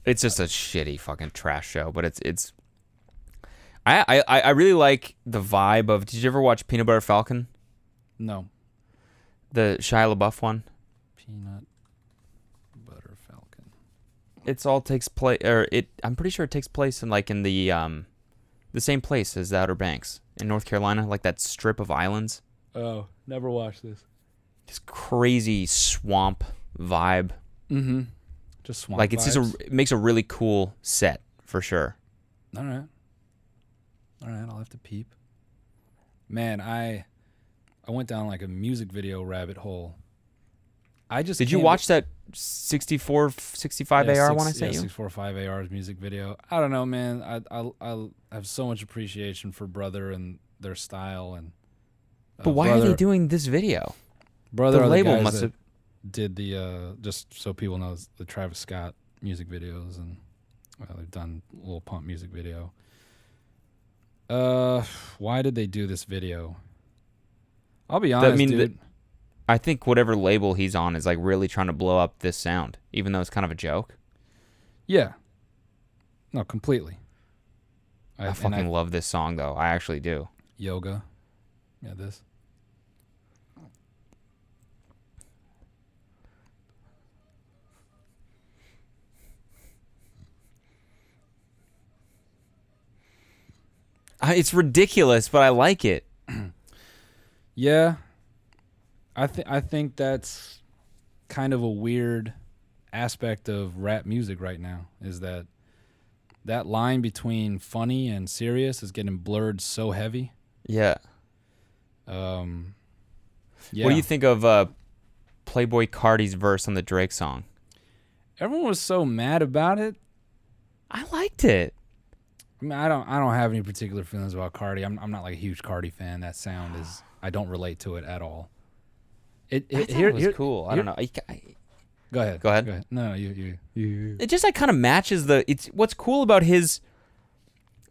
It's 0.05 0.21
just 0.21 0.39
a 0.39 0.43
shitty 0.43 0.99
fucking 0.99 1.31
trash 1.31 1.67
show, 1.69 1.91
but 1.91 2.05
it's 2.05 2.19
it's. 2.23 2.53
I 3.85 4.23
I 4.27 4.41
I 4.41 4.49
really 4.51 4.73
like 4.73 5.15
the 5.25 5.41
vibe 5.41 5.89
of. 5.89 6.05
Did 6.05 6.21
you 6.23 6.27
ever 6.29 6.41
watch 6.41 6.65
Peanut 6.67 6.85
Butter 6.87 7.01
Falcon, 7.01 7.47
No. 8.17 8.47
the 9.51 9.77
Shia 9.79 10.13
LaBeouf 10.15 10.41
one? 10.41 10.63
Peanut 11.17 11.65
butter 12.85 13.15
falcon. 13.27 13.65
It's 14.45 14.65
all 14.65 14.79
takes 14.81 15.07
place, 15.09 15.39
or 15.43 15.67
it. 15.71 15.87
I'm 16.03 16.15
pretty 16.15 16.29
sure 16.29 16.45
it 16.45 16.51
takes 16.51 16.67
place 16.69 17.03
in 17.03 17.09
like 17.09 17.29
in 17.29 17.43
the 17.43 17.71
um, 17.71 18.05
the 18.73 18.81
same 18.81 19.01
place 19.01 19.35
as 19.35 19.49
the 19.49 19.57
Outer 19.57 19.75
Banks 19.75 20.21
in 20.39 20.47
North 20.47 20.63
Carolina, 20.65 21.05
like 21.05 21.21
that 21.23 21.41
strip 21.41 21.79
of 21.81 21.91
islands. 21.91 22.41
Oh, 22.75 23.07
never 23.25 23.49
watched 23.49 23.83
this. 23.83 24.03
Just 24.67 24.85
crazy 24.85 25.65
swamp 25.65 26.43
vibe. 26.79 27.31
Mm-hmm. 27.71 28.01
Just 28.63 28.81
swamp 28.81 28.99
like 28.99 29.13
it's 29.13 29.25
just 29.25 29.37
vibes. 29.37 29.55
a 29.61 29.65
it 29.67 29.71
makes 29.71 29.91
a 29.91 29.97
really 29.97 30.23
cool 30.23 30.73
set 30.81 31.21
for 31.43 31.61
sure. 31.61 31.97
All 32.57 32.63
right. 32.63 32.83
All 34.23 34.29
right, 34.29 34.45
I'll 34.49 34.57
have 34.57 34.69
to 34.69 34.77
peep. 34.77 35.13
Man, 36.29 36.59
I 36.59 37.05
I 37.87 37.91
went 37.91 38.09
down 38.09 38.27
like 38.27 38.41
a 38.41 38.47
music 38.47 38.91
video 38.91 39.21
rabbit 39.23 39.57
hole. 39.57 39.95
I 41.09 41.23
just 41.23 41.37
Did 41.37 41.51
you 41.51 41.59
can't- 41.59 41.65
watch 41.65 41.87
that 41.87 42.05
64 42.33 43.29
65 43.31 44.07
Yeah, 44.07 44.11
AR 44.19 44.27
six- 44.29 44.37
one 44.37 44.47
I 44.47 44.51
sent 44.51 44.73
yeah, 44.73 44.81
you? 44.81 44.89
645 44.89 45.47
AR's 45.47 45.69
music 45.71 45.97
video. 45.97 46.35
I 46.51 46.59
don't 46.59 46.71
know, 46.71 46.85
man. 46.85 47.23
I 47.23 47.41
I 47.49 47.71
I 47.79 48.07
have 48.33 48.45
so 48.47 48.67
much 48.67 48.83
appreciation 48.83 49.51
for 49.53 49.67
Brother 49.67 50.11
and 50.11 50.39
their 50.59 50.75
style 50.75 51.33
and 51.35 51.51
uh, 52.39 52.43
But 52.43 52.51
why 52.51 52.69
are 52.71 52.79
they 52.81 52.93
doing 52.93 53.29
this 53.29 53.45
video? 53.45 53.95
Brother 54.51 54.79
the 54.79 54.87
label 54.87 55.15
guys 55.15 55.23
must 55.23 55.35
that 55.41 55.41
have- 55.43 55.53
did 56.11 56.35
the 56.35 56.55
uh 56.57 56.93
just 57.01 57.33
so 57.33 57.53
people 57.53 57.77
know 57.77 57.95
the 58.17 58.25
Travis 58.25 58.59
Scott 58.59 58.95
music 59.21 59.47
videos 59.49 59.97
and 59.97 60.17
well, 60.79 60.89
they've 60.97 61.09
done 61.11 61.41
a 61.63 61.67
Lil 61.67 61.81
Pump 61.81 62.05
music 62.05 62.29
video. 62.29 62.71
Uh 64.29 64.83
why 65.19 65.41
did 65.41 65.55
they 65.55 65.67
do 65.67 65.87
this 65.87 66.03
video? 66.03 66.57
I'll 67.89 67.99
be 67.99 68.13
honest. 68.13 68.33
I 68.33 68.35
mean, 68.35 68.49
the- 68.51 68.67
dude. 68.67 68.77
I 69.49 69.57
think 69.57 69.87
whatever 69.87 70.13
label 70.15 70.55
he's 70.55 70.75
on 70.75 70.95
is 70.97 71.05
like 71.05 71.17
really 71.21 71.47
trying 71.47 71.67
to 71.67 71.73
blow 71.73 71.97
up 71.99 72.19
this 72.19 72.35
sound, 72.35 72.77
even 72.91 73.13
though 73.13 73.21
it's 73.21 73.29
kind 73.29 73.45
of 73.45 73.51
a 73.51 73.55
joke. 73.55 73.95
yeah. 74.87 75.13
No, 76.33 76.43
completely. 76.43 76.97
I, 78.19 78.27
and 78.27 78.37
fucking 78.37 78.67
love 78.67 78.91
this 78.91 79.05
song 79.05 79.37
though. 79.37 79.53
I 79.53 79.67
actually 79.69 80.01
do. 80.01 80.27
yoga. 80.57 81.03
Yeah, 81.81 81.93
this. 81.95 82.21
It's 94.27 94.53
ridiculous, 94.53 95.29
but 95.29 95.41
I 95.41 95.49
like 95.49 95.85
it. 95.85 96.05
Yeah. 97.59 97.95
I 99.15 99.25
think 99.25 99.47
I 99.49 99.61
think 99.61 99.95
that's 99.95 100.61
kind 101.27 101.53
of 101.53 101.63
a 101.63 101.67
weird 101.67 102.33
aspect 102.93 103.49
of 103.49 103.79
rap 103.79 104.05
music 104.05 104.39
right 104.39 104.59
now 104.59 104.89
is 105.01 105.21
that 105.21 105.47
that 106.45 106.67
line 106.67 107.01
between 107.01 107.57
funny 107.57 108.09
and 108.09 108.29
serious 108.29 108.83
is 108.83 108.91
getting 108.91 109.17
blurred 109.17 109.59
so 109.59 109.89
heavy. 109.89 110.33
Yeah. 110.67 110.97
Um 112.07 112.75
yeah. 113.71 113.85
What 113.85 113.89
do 113.89 113.95
you 113.95 114.03
think 114.03 114.23
of 114.23 114.45
uh, 114.45 114.67
Playboi 115.47 115.89
Carti's 115.89 116.35
verse 116.35 116.67
on 116.67 116.75
the 116.75 116.83
Drake 116.83 117.11
song? 117.11 117.43
Everyone 118.39 118.67
was 118.67 118.79
so 118.79 119.03
mad 119.03 119.41
about 119.41 119.79
it. 119.79 119.95
I 120.91 121.05
liked 121.11 121.43
it. 121.43 121.73
I 122.61 122.65
mean, 122.65 122.71
I 122.73 122.87
don't 122.87 123.07
I 123.07 123.19
don't 123.19 123.33
have 123.33 123.51
any 123.51 123.61
particular 123.61 124.03
feelings 124.03 124.33
about 124.33 124.53
Carti. 124.53 124.85
I'm 124.85 124.97
I'm 124.99 125.11
not 125.11 125.23
like 125.23 125.33
a 125.33 125.37
huge 125.37 125.61
Carti 125.61 125.91
fan. 125.93 126.21
That 126.21 126.35
sound 126.35 126.75
is 126.75 127.03
I 127.21 127.29
don't 127.29 127.49
relate 127.49 127.79
to 127.79 127.95
it 127.97 128.03
at 128.05 128.21
all. 128.21 128.49
It, 129.49 129.65
it 129.69 129.89
here, 129.91 130.11
was 130.11 130.23
here- 130.23 130.33
cool. 130.33 130.67
I 130.69 130.75
don't 130.75 130.85
know. 130.85 130.95
I- 130.97 131.09
I- 131.29 131.41
Go 132.13 132.21
ahead. 132.21 132.39
Go 132.39 132.49
ahead. 132.49 132.65
Go 132.65 132.71
ahead. 132.71 132.85
No, 132.89 133.09
no, 133.09 133.13
you 133.15 133.29
you 133.29 133.57
you. 133.73 134.15
it 134.19 134.27
just 134.29 134.43
like 134.43 134.55
kind 134.55 134.69
of 134.71 134.77
matches 134.77 135.25
the 135.25 135.43
it's 135.49 135.67
what's 135.67 135.93
cool 135.93 136.23
about 136.23 136.41
his 136.43 136.79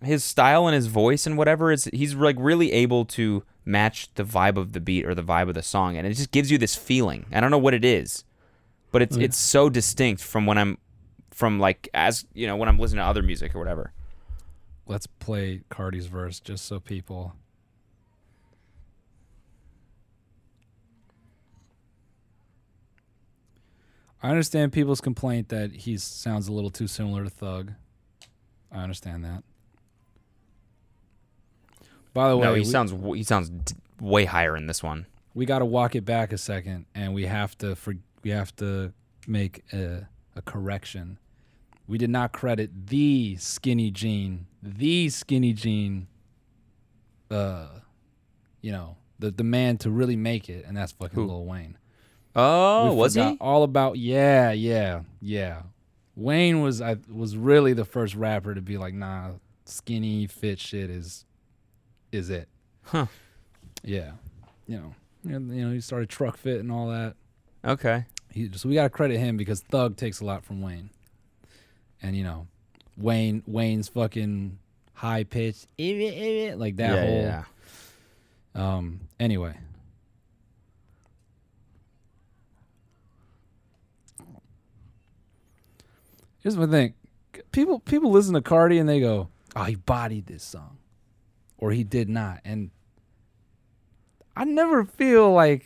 his 0.03 0.25
style 0.25 0.67
and 0.67 0.75
his 0.75 0.87
voice 0.87 1.27
and 1.27 1.37
whatever 1.37 1.71
is 1.71 1.85
he's 1.93 2.15
like 2.15 2.37
really 2.39 2.73
able 2.73 3.05
to 3.05 3.43
match 3.65 4.13
the 4.15 4.25
vibe 4.25 4.57
of 4.57 4.73
the 4.73 4.81
beat 4.81 5.05
or 5.05 5.15
the 5.15 5.23
vibe 5.23 5.49
of 5.49 5.55
the 5.55 5.63
song 5.63 5.97
and 5.97 6.07
it 6.07 6.15
just 6.15 6.31
gives 6.31 6.51
you 6.51 6.59
this 6.59 6.77
feeling 6.77 7.25
i 7.33 7.41
don't 7.41 7.51
know 7.51 7.59
what 7.59 7.73
it 7.75 7.85
is 7.85 8.23
but 8.93 9.01
it's 9.03 9.17
it's 9.17 9.37
so 9.39 9.69
distinct 9.71 10.23
from 10.23 10.45
when 10.47 10.59
i'm 10.59 10.77
from 11.31 11.59
like 11.59 11.89
as 11.95 12.27
you 12.35 12.47
know 12.47 12.57
when 12.57 12.69
i'm 12.69 12.79
listening 12.79 12.99
to 13.03 13.05
other 13.07 13.23
music 13.23 13.55
or 13.55 13.59
whatever 13.59 13.91
Let's 14.87 15.07
play 15.07 15.63
Carti's 15.69 16.07
verse 16.07 16.41
just 16.41 16.65
so 16.65 16.79
people. 16.79 17.35
I 24.23 24.31
understand 24.31 24.73
people's 24.73 25.01
complaint 25.01 25.49
that 25.51 25.73
he 25.73 25.99
sounds 25.99 26.49
a 26.49 26.53
little 26.53 26.71
too 26.71 26.87
similar 26.87 27.25
to 27.25 27.31
Thug. 27.31 27.73
I 28.73 28.83
understand 28.83 29.25
that. 29.25 29.43
By 32.15 32.31
the 32.31 32.37
way, 32.37 32.45
no 32.45 32.55
he 32.55 32.61
we, 32.61 32.65
sounds 32.65 32.93
he 33.15 33.23
sounds 33.23 33.51
d- 33.51 33.75
way 34.01 34.25
higher 34.25 34.57
in 34.57 34.67
this 34.67 34.83
one 34.83 35.07
we 35.37 35.45
got 35.45 35.59
to 35.59 35.67
walk 35.67 35.95
it 35.95 36.07
back 36.07 36.33
a 36.33 36.39
second, 36.39 36.87
and 36.95 37.13
we 37.13 37.27
have 37.27 37.57
to 37.59 37.77
for, 37.77 37.95
we 38.25 38.31
have 38.31 38.57
to 38.57 38.95
make 39.29 39.63
a, 39.71 40.09
a 40.35 40.41
correction. 40.41 41.19
We 41.89 41.99
did 41.99 42.11
not 42.11 42.33
credit 42.33 42.89
the 42.89 43.37
skinny 43.37 43.91
jean, 43.91 44.47
the 44.63 45.09
skinny 45.09 45.53
jean. 45.53 46.09
Uh, 47.31 47.69
you 48.61 48.73
know 48.73 48.97
the 49.19 49.31
the 49.31 49.45
man 49.45 49.79
to 49.79 49.91
really 49.91 50.17
make 50.17 50.49
it, 50.49 50.65
and 50.67 50.77
that's 50.77 50.93
fucking 50.93 51.15
Who? 51.15 51.27
Lil 51.27 51.45
Wayne. 51.45 51.79
Oh, 52.35 52.91
We 52.91 52.97
was 52.97 53.15
he? 53.15 53.37
all 53.41 53.63
about? 53.63 53.97
Yeah, 53.99 54.53
yeah, 54.53 55.03
yeah. 55.21 55.63
Wayne 56.15 56.61
was 56.61 56.81
I 56.83 56.97
was 57.13 57.37
really 57.37 57.73
the 57.73 57.85
first 57.85 58.15
rapper 58.15 58.55
to 58.55 58.61
be 58.61 58.79
like, 58.79 58.95
nah, 58.95 59.33
skinny 59.65 60.27
fit 60.27 60.59
shit 60.59 60.91
is 60.91 61.25
is 62.13 62.31
it. 62.31 62.49
Huh. 62.85 63.07
Yeah, 63.83 64.13
you 64.67 64.77
know, 64.79 64.95
you 65.25 65.39
know, 65.39 65.55
you 65.55 65.67
know, 65.67 65.73
he 65.73 65.81
started 65.81 66.09
Trukfit 66.09 66.61
and 66.61 66.71
all 66.73 66.89
that. 66.89 67.15
Okay. 67.65 68.05
He, 68.33 68.51
so 68.55 68.69
we 68.69 68.75
gotta 68.75 68.91
credit 68.91 69.19
him 69.19 69.37
because 69.37 69.61
Thug 69.61 69.97
takes 69.97 70.21
a 70.21 70.25
lot 70.25 70.45
from 70.45 70.61
Wayne, 70.61 70.91
and 72.03 72.17
you 72.17 72.25
know, 72.25 72.47
Wayne 72.97 73.43
Wayne's 73.47 73.89
fucking 73.89 74.59
high 74.95 75.25
pitched 75.25 75.67
eh, 75.79 75.93
eh, 75.93 76.51
eh, 76.51 76.55
like 76.57 76.77
that 76.77 76.95
yeah, 76.95 77.07
whole. 77.07 77.23
yeah. 77.23 77.45
Um. 78.55 79.01
Anyway. 79.19 79.55
Here's 86.39 86.57
my 86.57 86.67
thing. 86.67 86.95
People 87.51 87.81
people 87.81 88.13
listen 88.13 88.35
to 88.35 88.41
Carti 88.41 88.79
and 88.79 88.89
they 88.89 89.01
go, 89.01 89.29
"Oh, 89.57 89.65
he 89.65 89.75
bodied 89.75 90.27
this 90.27 90.45
song," 90.45 90.79
or 91.59 91.73
he 91.73 91.83
did 91.83 92.09
not, 92.09 92.41
and 92.45 92.71
I 94.37 94.45
never 94.45 94.85
feel 94.85 95.33
like 95.33 95.65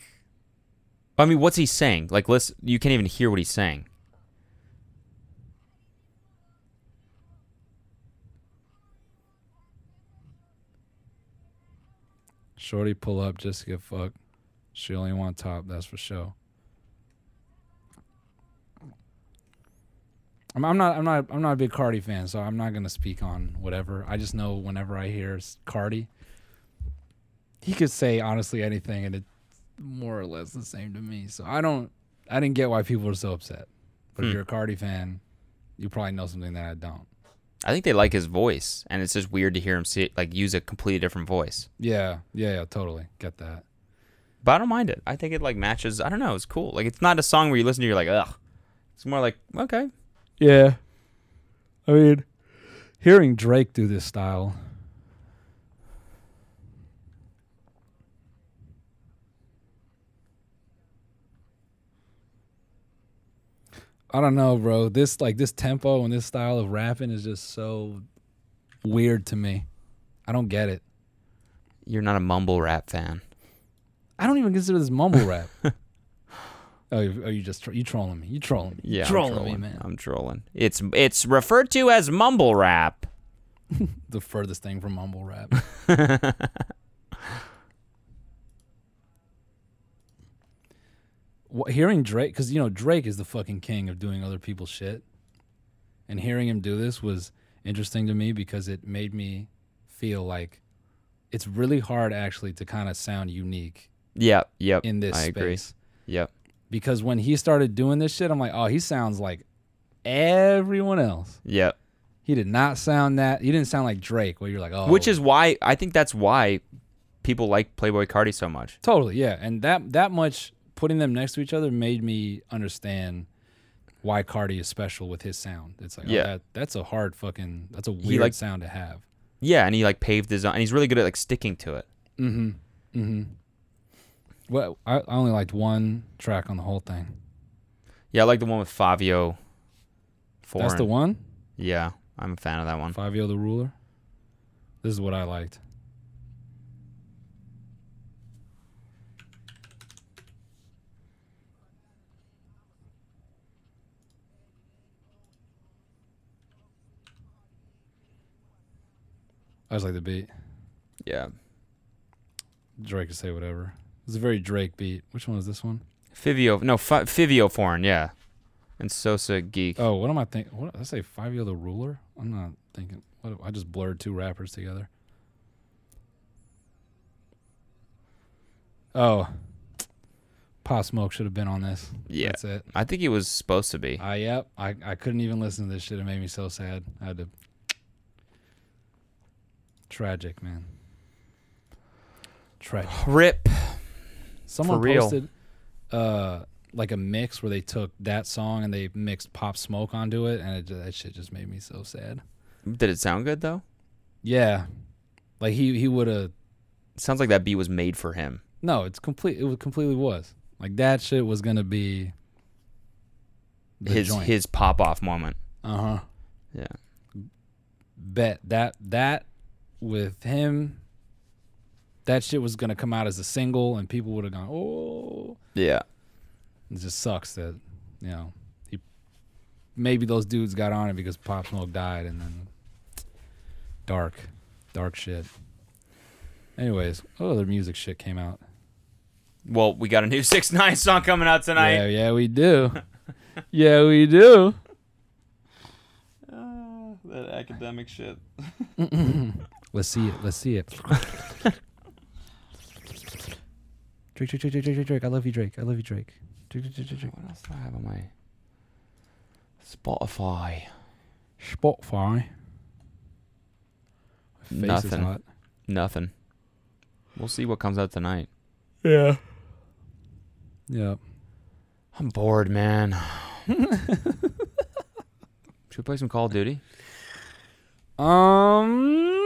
I 1.20 1.26
mean, 1.26 1.38
what's 1.38 1.56
he 1.56 1.66
saying? 1.66 2.08
Like, 2.10 2.28
listen, 2.30 2.56
you 2.62 2.78
can't 2.78 2.92
even 2.92 3.04
hear 3.04 3.28
what 3.28 3.38
he's 3.38 3.50
saying. 3.50 3.86
Shorty 12.70 12.94
pull 12.94 13.18
up 13.18 13.36
just 13.36 13.62
to 13.62 13.66
get 13.66 13.82
fucked. 13.82 14.16
She 14.72 14.94
only 14.94 15.12
want 15.12 15.36
top. 15.36 15.64
That's 15.66 15.84
for 15.86 15.96
sure. 15.96 16.34
I'm, 20.54 20.64
I'm 20.64 20.76
not. 20.76 20.96
I'm 20.96 21.02
not. 21.04 21.26
I'm 21.30 21.42
not 21.42 21.50
a 21.50 21.56
big 21.56 21.72
Carti 21.72 22.00
fan, 22.00 22.28
so 22.28 22.38
I'm 22.38 22.56
not 22.56 22.72
gonna 22.72 22.88
speak 22.88 23.24
on 23.24 23.56
whatever. 23.60 24.04
I 24.08 24.16
just 24.16 24.34
know 24.34 24.54
whenever 24.54 24.96
I 24.96 25.08
hear 25.08 25.36
Carti, 25.66 26.06
he 27.60 27.72
could 27.72 27.90
say 27.90 28.20
honestly 28.20 28.62
anything, 28.62 29.04
and 29.04 29.16
it's 29.16 29.26
more 29.76 30.20
or 30.20 30.26
less 30.26 30.52
the 30.52 30.62
same 30.62 30.94
to 30.94 31.00
me. 31.00 31.26
So 31.26 31.42
I 31.44 31.60
don't. 31.60 31.90
I 32.30 32.38
didn't 32.38 32.54
get 32.54 32.70
why 32.70 32.82
people 32.84 33.08
are 33.08 33.14
so 33.14 33.32
upset. 33.32 33.66
But 34.14 34.26
if 34.26 34.28
Hmm. 34.30 34.32
you're 34.34 34.42
a 34.42 34.46
Carti 34.46 34.78
fan, 34.78 35.18
you 35.76 35.88
probably 35.88 36.12
know 36.12 36.26
something 36.26 36.52
that 36.52 36.70
I 36.70 36.74
don't. 36.74 37.08
I 37.64 37.72
think 37.72 37.84
they 37.84 37.92
like 37.92 38.12
his 38.12 38.26
voice, 38.26 38.84
and 38.88 39.02
it's 39.02 39.12
just 39.12 39.30
weird 39.30 39.54
to 39.54 39.60
hear 39.60 39.76
him 39.76 39.84
see 39.84 40.10
like 40.16 40.34
use 40.34 40.54
a 40.54 40.60
completely 40.60 40.98
different 40.98 41.28
voice. 41.28 41.68
Yeah. 41.78 42.18
Yeah. 42.32 42.54
Yeah. 42.54 42.64
Totally 42.68 43.06
get 43.18 43.38
that. 43.38 43.64
But 44.42 44.52
I 44.52 44.58
don't 44.58 44.68
mind 44.70 44.88
it. 44.88 45.02
I 45.06 45.16
think 45.16 45.34
it 45.34 45.42
like 45.42 45.56
matches. 45.56 46.00
I 46.00 46.08
don't 46.08 46.18
know. 46.18 46.34
It's 46.34 46.46
cool. 46.46 46.72
Like 46.74 46.86
it's 46.86 47.02
not 47.02 47.18
a 47.18 47.22
song 47.22 47.50
where 47.50 47.58
you 47.58 47.64
listen 47.64 47.82
to, 47.82 47.86
you're 47.86 47.94
like, 47.96 48.08
ugh. 48.08 48.34
It's 48.94 49.04
more 49.06 49.20
like, 49.20 49.36
okay, 49.56 49.88
Yeah. 50.38 50.74
I 51.86 51.92
mean, 51.92 52.24
hearing 53.00 53.34
Drake 53.34 53.72
do 53.72 53.86
this 53.86 54.04
style. 54.04 54.54
I 64.12 64.20
don't 64.20 64.34
know, 64.34 64.56
bro. 64.56 64.88
This 64.88 65.20
like 65.20 65.36
this 65.36 65.52
tempo 65.52 66.02
and 66.04 66.12
this 66.12 66.26
style 66.26 66.58
of 66.58 66.70
rapping 66.70 67.10
is 67.10 67.24
just 67.24 67.50
so 67.50 68.00
weird 68.84 69.26
to 69.26 69.36
me. 69.36 69.66
I 70.26 70.32
don't 70.32 70.48
get 70.48 70.68
it. 70.68 70.82
you're 71.86 72.02
not 72.02 72.16
a 72.16 72.20
mumble 72.20 72.60
rap 72.60 72.88
fan. 72.90 73.20
I 74.18 74.26
don't 74.26 74.38
even 74.38 74.52
consider 74.52 74.78
this 74.78 74.90
mumble 74.90 75.24
rap. 75.26 75.48
oh, 76.92 77.00
you- 77.00 77.24
are 77.24 77.30
you 77.30 77.42
just 77.42 77.62
tro- 77.64 77.72
you 77.72 77.84
trolling 77.84 78.20
me? 78.20 78.26
You 78.28 78.40
trolling 78.40 78.72
me? 78.76 78.80
You 78.84 78.98
Yeah, 78.98 79.04
I'm 79.04 79.08
trolling, 79.10 79.44
me, 79.52 79.56
man. 79.58 79.78
I'm 79.80 79.96
trolling. 79.96 80.42
It's 80.54 80.82
it's 80.92 81.24
referred 81.26 81.70
to 81.72 81.90
as 81.90 82.10
mumble 82.10 82.54
rap. 82.54 83.06
the 84.08 84.20
furthest 84.20 84.62
thing 84.62 84.80
from 84.80 84.94
mumble 84.94 85.24
rap. 85.24 85.54
hearing 91.68 92.02
Drake, 92.02 92.32
because 92.32 92.52
you 92.52 92.60
know 92.60 92.68
Drake 92.68 93.06
is 93.06 93.16
the 93.16 93.24
fucking 93.24 93.60
king 93.60 93.88
of 93.88 93.98
doing 93.98 94.22
other 94.24 94.38
people's 94.38 94.68
shit, 94.70 95.02
and 96.08 96.20
hearing 96.20 96.48
him 96.48 96.60
do 96.60 96.76
this 96.76 97.02
was 97.02 97.32
interesting 97.64 98.06
to 98.06 98.14
me 98.14 98.32
because 98.32 98.68
it 98.68 98.86
made 98.86 99.12
me 99.14 99.48
feel 99.86 100.24
like 100.24 100.62
it's 101.30 101.46
really 101.46 101.80
hard 101.80 102.12
actually 102.12 102.52
to 102.54 102.64
kind 102.64 102.88
of 102.88 102.96
sound 102.96 103.30
unique 103.30 103.90
Yep, 104.14 104.50
yep. 104.58 104.84
in 104.84 105.00
this 105.00 105.16
I 105.16 105.28
space. 105.30 105.70
agree. 106.06 106.14
Yep. 106.14 106.30
Because 106.70 107.02
when 107.02 107.18
he 107.18 107.36
started 107.36 107.74
doing 107.74 107.98
this 107.98 108.14
shit, 108.14 108.30
I'm 108.30 108.38
like, 108.38 108.52
oh, 108.54 108.66
he 108.66 108.78
sounds 108.78 109.20
like 109.20 109.44
everyone 110.04 110.98
else. 110.98 111.40
Yep. 111.44 111.76
He 112.22 112.34
did 112.34 112.46
not 112.46 112.78
sound 112.78 113.18
that. 113.18 113.42
He 113.42 113.50
didn't 113.50 113.66
sound 113.66 113.84
like 113.84 114.00
Drake, 114.00 114.40
where 114.40 114.50
you're 114.50 114.60
like, 114.60 114.72
oh, 114.72 114.88
Which 114.88 115.08
is 115.08 115.18
why 115.18 115.56
I 115.62 115.74
think 115.74 115.92
that's 115.92 116.14
why 116.14 116.60
people 117.22 117.48
like 117.48 117.76
Playboi 117.76 118.06
Carti 118.06 118.32
so 118.32 118.48
much. 118.48 118.78
Totally, 118.82 119.16
yeah. 119.16 119.36
And 119.40 119.62
that 119.62 119.92
that 119.92 120.12
much 120.12 120.52
putting 120.80 120.96
them 120.98 121.12
next 121.12 121.32
to 121.32 121.40
each 121.42 121.52
other 121.52 121.70
made 121.70 122.02
me 122.02 122.40
understand 122.50 123.26
why 124.00 124.22
Carti 124.22 124.58
is 124.58 124.66
special 124.66 125.10
with 125.10 125.20
his 125.22 125.36
sound. 125.36 125.74
It's 125.78 125.98
like, 125.98 126.08
Yeah. 126.08 126.20
oh, 126.20 126.24
that 126.24 126.40
that's 126.54 126.74
a 126.74 126.82
hard 126.82 127.14
fucking 127.14 127.68
that's 127.70 127.86
a 127.86 127.92
weird 127.92 128.22
like- 128.22 128.34
sound 128.34 128.62
to 128.62 128.68
have. 128.68 129.00
Yeah, 129.40 129.64
and 129.66 129.74
he 129.74 129.84
like 129.84 130.00
paved 130.00 130.30
his 130.30 130.44
own, 130.44 130.52
and 130.52 130.60
he's 130.60 130.72
really 130.72 130.86
good 130.86 130.98
at 130.98 131.04
like 131.04 131.16
sticking 131.16 131.54
to 131.56 131.74
it. 131.76 131.86
Mm-hmm. 132.18 132.48
Mm-hmm. 132.98 133.22
Well, 134.48 134.78
I, 134.86 134.96
I 134.98 135.02
only 135.14 135.30
liked 135.32 135.52
one 135.52 136.02
track 136.18 136.50
on 136.50 136.56
the 136.56 136.62
whole 136.62 136.80
thing. 136.80 137.06
Yeah, 138.10 138.22
I 138.22 138.24
like 138.24 138.40
the 138.40 138.46
one 138.46 138.58
with 138.58 138.68
Fabio. 138.68 139.38
Foreign. 140.42 140.66
That's 140.68 140.78
the 140.78 140.84
one? 140.84 141.16
Yeah, 141.56 141.90
I'm 142.18 142.32
a 142.32 142.36
fan 142.36 142.58
of 142.58 142.66
that 142.66 142.78
one. 142.78 142.92
Fabio 142.92 143.26
the 143.26 143.36
Ruler. 143.38 143.72
This 144.82 144.92
is 144.92 145.00
what 145.00 145.14
I 145.14 145.22
liked. 145.24 145.58
I 159.70 159.74
just 159.76 159.84
like 159.84 159.94
the 159.94 160.00
beat. 160.00 160.28
Yeah, 161.04 161.28
Drake 162.82 163.08
can 163.08 163.16
say 163.16 163.30
whatever. 163.30 163.74
It's 164.06 164.16
a 164.16 164.20
very 164.20 164.38
Drake 164.38 164.76
beat. 164.76 165.02
Which 165.12 165.28
one 165.28 165.38
is 165.38 165.46
this 165.46 165.62
one? 165.62 165.82
Fivio. 166.14 166.60
No, 166.62 166.74
F- 166.74 166.88
Fivio 167.06 167.50
Foreign. 167.50 167.84
Yeah, 167.84 168.10
and 168.78 168.90
Sosa 168.90 169.40
Geek. 169.40 169.78
Oh, 169.78 169.94
what 169.94 170.10
am 170.10 170.18
I 170.18 170.24
thinking? 170.24 170.56
What 170.56 170.72
did 170.72 170.80
I 170.80 170.84
say? 170.84 171.02
Fabio 171.02 171.44
the 171.44 171.54
Ruler? 171.54 172.00
I'm 172.18 172.30
not 172.34 172.50
thinking. 172.74 173.02
What? 173.20 173.34
I 173.44 173.50
just 173.50 173.70
blurred 173.70 174.00
two 174.00 174.12
rappers 174.12 174.52
together. 174.52 174.88
Oh, 178.94 179.28
Pop 180.64 180.84
Smoke 180.84 181.12
should 181.12 181.26
have 181.26 181.34
been 181.34 181.48
on 181.48 181.62
this. 181.62 181.90
Yeah. 182.08 182.28
that's 182.28 182.44
it. 182.44 182.64
I 182.74 182.84
think 182.84 183.00
he 183.00 183.08
was 183.08 183.28
supposed 183.28 183.70
to 183.70 183.78
be. 183.78 183.98
I 184.00 184.16
yep. 184.16 184.48
I 184.58 184.74
I 184.84 184.94
couldn't 184.96 185.20
even 185.20 185.40
listen 185.40 185.68
to 185.68 185.74
this 185.74 185.82
shit. 185.82 185.98
It 185.98 186.04
made 186.04 186.20
me 186.20 186.26
so 186.26 186.48
sad. 186.48 186.84
I 187.00 187.06
had 187.06 187.18
to. 187.18 187.28
Tragic, 189.90 190.42
man. 190.42 190.64
Tragic. 192.58 192.90
Rip. 193.06 193.48
Someone 194.46 194.82
posted 194.82 195.28
uh 195.92 196.44
like 196.72 196.92
a 196.92 196.96
mix 196.96 197.42
where 197.42 197.50
they 197.50 197.60
took 197.60 197.90
that 198.00 198.26
song 198.26 198.62
and 198.64 198.72
they 198.72 198.88
mixed 198.94 199.32
Pop 199.32 199.56
Smoke 199.56 199.92
onto 199.92 200.26
it, 200.26 200.40
and 200.40 200.56
it, 200.70 200.84
that 200.84 200.94
shit 200.94 201.12
just 201.12 201.32
made 201.32 201.48
me 201.48 201.58
so 201.58 201.82
sad. 201.82 202.22
Did 202.64 202.90
it 202.90 202.98
sound 202.98 203.24
good 203.24 203.40
though? 203.40 203.62
Yeah, 204.22 204.66
like 205.40 205.54
he 205.54 205.78
he 205.78 205.88
would 205.88 206.06
have. 206.06 206.32
sounds 206.96 207.20
like 207.20 207.28
that 207.30 207.44
beat 207.44 207.56
was 207.56 207.68
made 207.68 207.96
for 207.96 208.12
him. 208.12 208.42
No, 208.62 208.84
it's 208.84 208.98
complete. 208.98 209.38
It 209.38 209.44
was 209.44 209.56
completely 209.58 209.94
was 209.96 210.34
like 210.58 210.76
that 210.76 211.00
shit 211.00 211.26
was 211.26 211.40
gonna 211.42 211.64
be 211.64 212.12
his 213.84 214.08
joint. 214.08 214.26
his 214.26 214.46
pop 214.46 214.80
off 214.80 215.00
moment. 215.02 215.36
uh 215.64 215.76
huh. 215.76 215.98
Yeah. 216.54 216.66
Bet 217.96 218.40
that 218.44 218.76
that 218.80 219.24
with 219.80 220.22
him, 220.22 220.80
that 222.04 222.22
shit 222.24 222.42
was 222.42 222.56
gonna 222.56 222.74
come 222.74 222.92
out 222.92 223.06
as 223.06 223.18
a 223.18 223.24
single, 223.24 223.76
and 223.76 223.88
people 223.88 224.12
would 224.12 224.24
have 224.24 224.32
gone, 224.32 224.48
oh. 224.50 225.36
Yeah. 225.54 225.82
It 226.70 226.78
just 226.78 226.98
sucks 227.00 227.34
that 227.34 227.54
you 228.00 228.10
know 228.10 228.32
he 228.70 228.78
maybe 229.76 230.06
those 230.06 230.24
dudes 230.24 230.54
got 230.54 230.72
on 230.72 230.88
it 230.88 230.94
because 230.94 231.16
Pop 231.16 231.46
Smoke 231.46 231.72
died, 231.72 232.06
and 232.06 232.20
then 232.20 232.48
dark, 233.86 234.14
dark 234.72 234.94
shit. 234.94 235.26
Anyways, 236.56 237.02
what 237.16 237.30
other 237.30 237.46
music 237.46 237.74
shit 237.74 237.98
came 237.98 238.18
out? 238.18 238.38
Well, 239.48 239.74
we 239.74 239.88
got 239.88 240.04
a 240.04 240.06
new 240.06 240.22
six 240.34 240.52
nine 240.52 240.76
song 240.76 241.02
coming 241.02 241.26
out 241.26 241.42
tonight. 241.42 241.74
Yeah, 241.74 241.86
yeah, 241.86 242.12
we 242.12 242.28
do. 242.28 242.72
yeah, 243.50 243.82
we 243.84 244.06
do. 244.06 244.54
Ah, 246.32 246.92
that 247.04 247.30
academic 247.30 247.88
shit. 247.88 248.16
Let's 249.72 249.88
see 249.88 250.08
it. 250.08 250.14
Let's 250.22 250.36
see 250.36 250.56
it. 250.56 250.68
Drake, 254.14 254.30
Drake, 254.30 254.40
Drake, 254.40 254.52
Drake, 254.52 254.64
Drake, 254.64 254.86
Drake. 254.86 255.04
I 255.04 255.08
love 255.08 255.24
you, 255.26 255.32
Drake. 255.32 255.58
I 255.58 255.62
love 255.62 255.76
you, 255.76 255.82
Drake. 255.82 256.12
What 256.52 256.64
else 257.28 257.42
do 257.42 257.54
I 257.54 257.56
have 257.58 257.74
on 257.76 257.84
my 257.84 258.02
Spotify? 259.64 260.62
Spotify. 261.40 262.24
My 264.50 264.66
face 264.68 264.84
is 264.84 264.90
Nothing. 264.90 265.02
hot. 265.02 265.22
Nothing. 265.68 266.10
We'll 267.16 267.28
see 267.28 267.46
what 267.46 267.60
comes 267.60 267.78
out 267.78 267.92
tonight. 267.92 268.28
Yeah. 268.82 269.16
Yeah. 270.68 270.96
I'm 271.98 272.08
bored, 272.08 272.50
man. 272.50 272.96
Should 273.46 273.60
we 275.76 275.82
play 275.84 275.96
some 275.96 276.08
Call 276.08 276.26
of 276.26 276.32
Duty? 276.32 276.60
Um. 277.98 279.19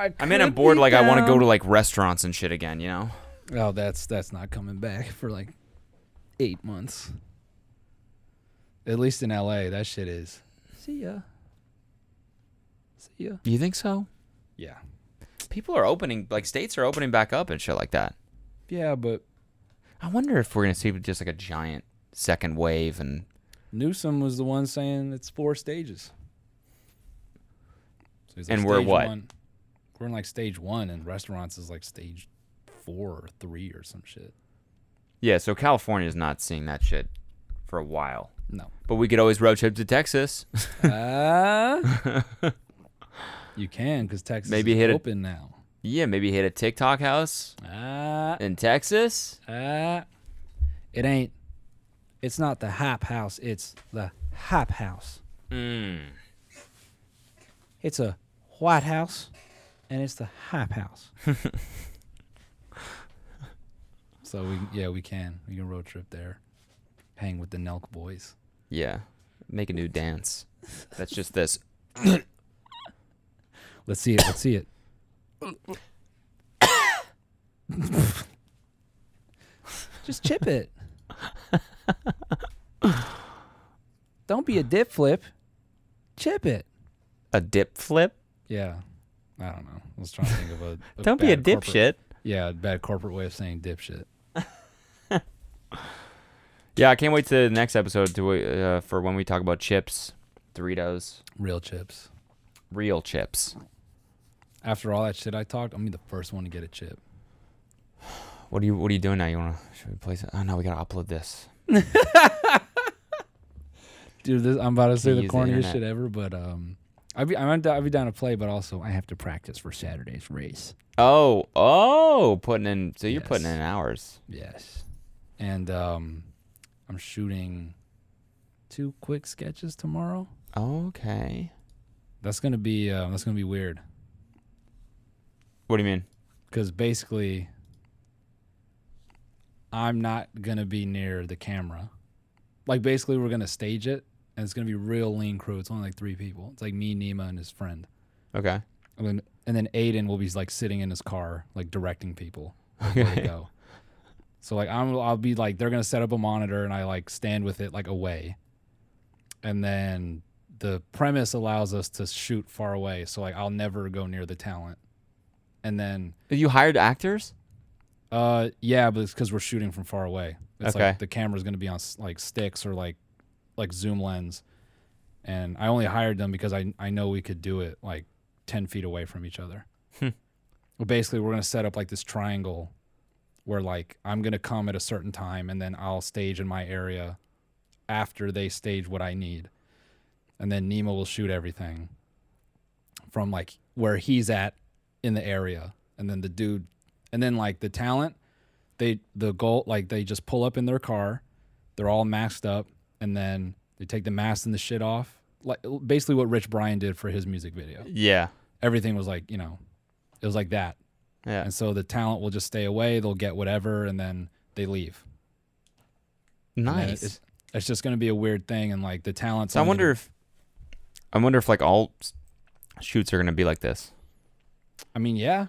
I, 0.00 0.14
I 0.18 0.24
mean, 0.24 0.40
I'm 0.40 0.48
could 0.48 0.54
bored. 0.54 0.76
be 0.76 0.80
Like, 0.80 0.94
I 0.94 1.06
want 1.06 1.20
to 1.20 1.26
go 1.26 1.38
to 1.38 1.44
like 1.44 1.62
restaurants 1.66 2.24
and 2.24 2.34
shit 2.34 2.52
again. 2.52 2.80
You 2.80 2.88
know? 2.88 3.10
Oh, 3.52 3.72
that's 3.72 4.06
that's 4.06 4.32
not 4.32 4.50
coming 4.50 4.78
back 4.78 5.06
for 5.12 5.30
like 5.30 5.48
eight 6.38 6.64
months. 6.64 7.12
At 8.86 8.98
least 8.98 9.22
in 9.22 9.28
LA, 9.28 9.68
that 9.68 9.86
shit 9.86 10.08
is. 10.08 10.42
See 10.78 11.02
ya. 11.02 11.18
See 12.96 13.26
ya. 13.26 13.32
You 13.44 13.58
think 13.58 13.74
so? 13.74 14.06
Yeah. 14.56 14.78
People 15.50 15.76
are 15.76 15.84
opening, 15.84 16.26
like 16.30 16.46
states 16.46 16.78
are 16.78 16.84
opening 16.84 17.10
back 17.10 17.32
up 17.32 17.50
and 17.50 17.60
shit 17.60 17.76
like 17.76 17.90
that. 17.90 18.14
Yeah, 18.68 18.94
but 18.94 19.22
I 20.00 20.08
wonder 20.08 20.38
if 20.38 20.56
we're 20.56 20.62
gonna 20.62 20.74
see 20.74 20.90
just 20.92 21.20
like 21.20 21.28
a 21.28 21.34
giant 21.34 21.84
second 22.12 22.56
wave 22.56 23.00
and 23.00 23.26
Newsom 23.70 24.20
was 24.20 24.38
the 24.38 24.44
one 24.44 24.66
saying 24.66 25.12
it's 25.12 25.28
four 25.28 25.54
stages. 25.54 26.10
So 28.28 28.34
he's 28.36 28.48
And 28.48 28.64
we're 28.64 28.80
what? 28.80 29.06
One. 29.06 29.28
We're 30.00 30.06
in 30.06 30.12
like 30.12 30.24
stage 30.24 30.58
one, 30.58 30.88
and 30.90 31.04
restaurants 31.06 31.58
is 31.58 31.68
like 31.70 31.84
stage 31.84 32.26
four 32.86 33.10
or 33.10 33.28
three 33.38 33.70
or 33.72 33.82
some 33.82 34.02
shit. 34.04 34.32
yeah. 35.20 35.36
So 35.38 35.54
California's 35.54 36.16
not 36.16 36.40
seeing 36.40 36.64
that 36.64 36.82
shit 36.82 37.06
for 37.68 37.78
a 37.78 37.84
while. 37.84 38.30
No. 38.48 38.68
But 38.88 38.94
we 38.96 39.06
could 39.08 39.18
always 39.20 39.40
road 39.42 39.58
trip 39.58 39.74
to 39.76 39.84
Texas. 39.84 40.46
Ah. 40.82 42.24
you 43.56 43.68
can 43.68 44.06
because 44.06 44.22
Texas 44.22 44.50
Maybe 44.50 44.72
is 44.72 44.78
hit 44.78 44.90
it- 44.90 44.94
open 44.94 45.20
now. 45.22 45.54
yeah, 45.82 46.06
maybe 46.06 46.32
hit 46.32 46.44
a 46.46 46.50
TikTok 46.50 47.00
house 47.00 47.54
Ah. 47.70 48.38
in 48.40 48.56
Texas. 48.56 49.38
Ah. 49.46 50.04
It 50.94 51.04
ain't. 51.04 51.30
It's 52.22 52.38
not 52.38 52.60
the 52.60 52.70
Hap 52.70 53.04
House. 53.04 53.38
It's 53.40 53.74
the 53.92 54.10
Hap 54.32 54.70
House. 54.72 55.20
Mm. 55.50 56.00
It's 57.82 58.00
a 58.00 58.16
White 58.58 58.82
House, 58.82 59.30
and 59.90 60.00
it's 60.00 60.14
the 60.14 60.28
Hap 60.50 60.72
House. 60.72 61.10
so 64.22 64.44
we 64.44 64.58
yeah 64.72 64.88
we 64.88 65.02
can 65.02 65.40
we 65.48 65.56
can 65.56 65.68
road 65.68 65.84
trip 65.84 66.06
there, 66.10 66.38
hang 67.16 67.38
with 67.38 67.50
the 67.50 67.58
Nelk 67.58 67.90
boys. 67.90 68.36
Yeah, 68.70 69.00
make 69.50 69.68
a 69.68 69.72
new 69.72 69.88
dance. 69.88 70.46
That's 70.96 71.12
just 71.12 71.34
this. 71.34 71.58
Let's 73.86 74.00
see 74.00 74.14
it. 74.14 74.22
Let's 74.24 74.40
see 74.40 74.54
it. 74.54 74.68
Just 80.04 80.24
chip 80.24 80.46
it. 80.46 80.70
Don't 84.26 84.46
be 84.46 84.58
a 84.58 84.62
dip 84.62 84.92
flip. 84.92 85.24
Chip 86.16 86.46
it. 86.46 86.64
A 87.32 87.40
dip 87.40 87.76
flip? 87.76 88.14
Yeah. 88.48 88.76
I 89.40 89.52
don't 89.52 89.64
know. 89.64 89.80
I 89.96 90.00
was 90.00 90.12
trying 90.12 90.28
to 90.28 90.34
think 90.34 90.50
of 90.52 90.62
a. 90.62 90.78
a 90.98 91.02
Don't 91.02 91.20
be 91.20 91.32
a 91.32 91.36
dipshit. 91.36 91.94
Yeah, 92.22 92.52
bad 92.52 92.82
corporate 92.82 93.14
way 93.14 93.24
of 93.24 93.34
saying 93.34 93.60
dipshit. 93.60 94.04
Yeah, 96.76 96.88
I 96.88 96.94
can't 96.94 97.12
wait 97.12 97.26
to 97.26 97.34
the 97.34 97.50
next 97.50 97.76
episode 97.76 98.14
to 98.14 98.32
uh, 98.32 98.80
for 98.80 99.02
when 99.02 99.14
we 99.14 99.22
talk 99.22 99.42
about 99.42 99.58
chips, 99.58 100.12
Doritos, 100.54 101.20
Real 101.38 101.60
chips. 101.60 102.08
real 102.72 103.02
chips. 103.02 103.54
After 104.64 104.90
all 104.94 105.04
that 105.04 105.14
shit 105.14 105.34
I 105.34 105.44
talked, 105.44 105.74
I'm 105.74 105.80
gonna 105.80 105.90
be 105.90 105.98
the 105.98 106.04
first 106.08 106.32
one 106.32 106.44
to 106.44 106.50
get 106.50 106.62
a 106.62 106.68
chip. 106.68 106.98
What 108.48 108.62
are 108.62 108.64
you 108.64 108.74
What 108.76 108.90
are 108.90 108.94
you 108.94 108.98
doing 108.98 109.18
now? 109.18 109.26
You 109.26 109.38
wanna 109.38 109.58
should 109.78 109.90
we 109.90 109.96
play? 109.96 110.16
Some, 110.16 110.30
oh 110.32 110.42
no, 110.42 110.56
we 110.56 110.64
gotta 110.64 110.82
upload 110.82 111.06
this. 111.06 111.48
Dude, 114.22 114.42
this, 114.42 114.56
I'm 114.56 114.72
about 114.72 114.88
to 114.88 114.96
say 114.96 115.12
the 115.12 115.28
corniest 115.28 115.72
shit 115.72 115.82
ever, 115.82 116.08
but 116.08 116.32
um, 116.34 116.76
I'd 117.16 117.28
be 117.28 117.36
I'm 117.36 117.48
I'd 117.66 117.84
be 117.84 117.90
down 117.90 118.06
to 118.06 118.12
play, 118.12 118.34
but 118.36 118.48
also 118.48 118.80
I 118.82 118.90
have 118.90 119.06
to 119.08 119.16
practice 119.16 119.58
for 119.58 119.72
Saturday's 119.72 120.30
race. 120.30 120.74
Oh, 120.96 121.46
oh, 121.56 122.38
putting 122.42 122.66
in. 122.66 122.94
So 122.96 123.06
you're 123.06 123.20
putting 123.20 123.46
in 123.46 123.60
hours. 123.60 124.20
Yes, 124.28 124.84
and 125.38 125.70
um, 125.70 126.22
I'm 126.88 126.98
shooting 126.98 127.74
two 128.68 128.94
quick 129.00 129.26
sketches 129.26 129.74
tomorrow. 129.74 130.28
Okay. 130.56 131.50
That's 132.22 132.38
gonna 132.40 132.58
be 132.58 132.90
uh, 132.90 133.08
that's 133.08 133.24
gonna 133.24 133.34
be 133.34 133.44
weird 133.44 133.80
What 135.68 135.78
do 135.78 135.82
you 135.82 135.88
mean? 135.88 136.04
because 136.50 136.70
basically 136.70 137.48
I'm 139.72 140.00
not 140.00 140.28
gonna 140.40 140.66
be 140.66 140.84
near 140.84 141.26
the 141.26 141.36
camera. 141.36 141.90
Like 142.66 142.82
basically 142.82 143.16
we're 143.18 143.28
gonna 143.28 143.46
stage 143.46 143.86
it, 143.86 144.04
and 144.36 144.44
it's 144.44 144.52
gonna 144.54 144.66
be 144.66 144.74
real 144.74 145.16
lean 145.16 145.38
crew. 145.38 145.58
It's 145.58 145.70
only 145.70 145.84
like 145.88 145.94
three 145.96 146.16
people. 146.16 146.50
It's 146.52 146.62
like 146.62 146.74
me, 146.74 146.94
Nima, 146.94 147.28
and 147.28 147.38
his 147.38 147.50
friend. 147.50 147.86
Okay. 148.34 148.60
And 148.98 149.06
then 149.06 149.22
and 149.46 149.56
then 149.56 149.68
Aiden 149.74 150.06
will 150.06 150.18
be 150.18 150.28
like 150.30 150.50
sitting 150.50 150.80
in 150.80 150.90
his 150.90 151.02
car, 151.02 151.46
like 151.54 151.70
directing 151.70 152.14
people 152.14 152.54
to 152.94 153.22
go. 153.24 153.48
So 154.40 154.56
like 154.56 154.68
I'm 154.68 154.96
I'll 154.96 155.16
be 155.16 155.34
like 155.34 155.58
they're 155.58 155.70
gonna 155.70 155.84
set 155.84 156.02
up 156.02 156.12
a 156.12 156.18
monitor 156.18 156.64
and 156.64 156.72
I 156.72 156.84
like 156.84 157.10
stand 157.10 157.44
with 157.44 157.60
it 157.60 157.72
like 157.72 157.86
away. 157.88 158.36
And 159.42 159.64
then 159.64 160.22
the 160.58 160.82
premise 160.92 161.32
allows 161.32 161.72
us 161.72 161.88
to 161.88 162.06
shoot 162.06 162.48
far 162.50 162.74
away. 162.74 163.04
So 163.06 163.20
like 163.22 163.34
I'll 163.34 163.50
never 163.50 163.88
go 163.88 164.06
near 164.06 164.26
the 164.26 164.36
talent. 164.36 164.78
And 165.64 165.78
then 165.80 166.14
You 166.28 166.48
hired 166.48 166.76
actors? 166.76 167.34
uh 168.12 168.50
yeah, 168.60 168.90
but 168.90 169.00
it's 169.00 169.14
because 169.14 169.32
we're 169.32 169.38
shooting 169.40 169.70
from 169.72 169.84
far 169.84 170.04
away. 170.04 170.36
It's 170.58 170.74
Okay. 170.76 170.88
like 170.88 170.98
the 170.98 171.06
camera's 171.06 171.42
gonna 171.42 171.56
be 171.56 171.68
on 171.68 171.78
like 171.98 172.18
sticks 172.18 172.66
or 172.66 172.74
like 172.74 172.96
like 173.60 173.72
zoom 173.72 174.00
lens. 174.00 174.42
And 175.24 175.56
I 175.58 175.68
only 175.68 175.84
hired 175.84 176.18
them 176.18 176.32
because 176.32 176.52
I 176.52 176.72
I 176.78 176.90
know 176.90 177.08
we 177.08 177.22
could 177.22 177.40
do 177.40 177.60
it 177.60 177.78
like 177.82 178.06
ten 178.46 178.66
feet 178.66 178.84
away 178.84 179.04
from 179.04 179.24
each 179.24 179.38
other. 179.38 179.66
Hmm. 179.98 180.08
Well, 180.78 180.86
basically, 180.86 181.20
we're 181.20 181.30
gonna 181.30 181.42
set 181.42 181.64
up 181.66 181.76
like 181.76 181.88
this 181.88 182.02
triangle, 182.02 182.72
where 183.44 183.60
like 183.60 183.98
I'm 184.04 184.22
gonna 184.22 184.38
come 184.38 184.68
at 184.68 184.74
a 184.74 184.80
certain 184.80 185.12
time, 185.12 185.50
and 185.50 185.60
then 185.60 185.76
I'll 185.78 186.00
stage 186.00 186.40
in 186.40 186.48
my 186.48 186.66
area 186.66 187.18
after 187.88 188.32
they 188.32 188.48
stage 188.48 188.88
what 188.88 189.02
I 189.02 189.14
need, 189.14 189.50
and 190.38 190.50
then 190.50 190.68
Nemo 190.68 190.94
will 190.94 191.04
shoot 191.04 191.30
everything 191.30 191.90
from 193.10 193.30
like 193.30 193.58
where 193.74 193.98
he's 193.98 194.30
at 194.30 194.54
in 195.02 195.14
the 195.14 195.26
area, 195.26 195.74
and 195.98 196.08
then 196.08 196.22
the 196.22 196.28
dude, 196.30 196.66
and 197.12 197.22
then 197.22 197.36
like 197.36 197.60
the 197.60 197.68
talent, 197.68 198.16
they 198.78 199.00
the 199.14 199.32
goal 199.32 199.64
like 199.66 199.90
they 199.90 200.02
just 200.02 200.24
pull 200.24 200.44
up 200.44 200.56
in 200.56 200.64
their 200.64 200.78
car, 200.78 201.22
they're 201.76 201.90
all 201.90 202.06
masked 202.06 202.46
up, 202.46 202.66
and 203.00 203.16
then 203.16 203.54
they 203.78 203.84
take 203.86 204.04
the 204.04 204.10
mask 204.10 204.44
and 204.44 204.54
the 204.54 204.58
shit 204.58 204.82
off, 204.82 205.16
like 205.42 205.58
basically 205.86 206.14
what 206.14 206.28
Rich 206.28 206.50
Brian 206.50 206.78
did 206.78 206.96
for 206.98 207.08
his 207.08 207.26
music 207.26 207.54
video 207.54 207.82
Yeah. 207.86 208.28
everything 208.62 208.94
was 208.94 209.06
like 209.06 209.30
you 209.30 209.38
know 209.38 209.58
it 210.20 210.26
was 210.26 210.34
like 210.34 210.50
that 210.50 210.76
Yeah. 211.26 211.42
and 211.44 211.54
so 211.54 211.72
the 211.72 211.82
talent 211.82 212.20
will 212.20 212.28
just 212.30 212.46
stay 212.46 212.64
away 212.64 213.00
they'll 213.00 213.14
get 213.14 213.34
whatever 213.36 213.86
and 213.86 213.98
then 213.98 214.28
they 214.54 214.66
leave 214.66 215.02
Nice. 216.56 217.02
it's, 217.02 217.20
it's 217.54 217.66
just 217.66 217.82
going 217.82 217.92
to 217.94 217.98
be 217.98 218.08
a 218.08 218.14
weird 218.14 218.46
thing 218.46 218.72
and 218.72 218.82
like 218.82 219.02
the 219.04 219.12
talents. 219.12 219.54
So 219.54 219.60
I 219.60 219.66
wonder 219.66 219.90
if 219.90 220.10
I 221.12 221.18
wonder 221.18 221.38
if 221.38 221.48
like 221.48 221.62
all 221.62 221.92
shoots 222.80 223.12
are 223.12 223.16
gonna 223.18 223.32
be 223.32 223.44
like 223.44 223.60
this. 223.60 223.92
i 224.94 224.98
mean 224.98 225.16
yeah 225.16 225.46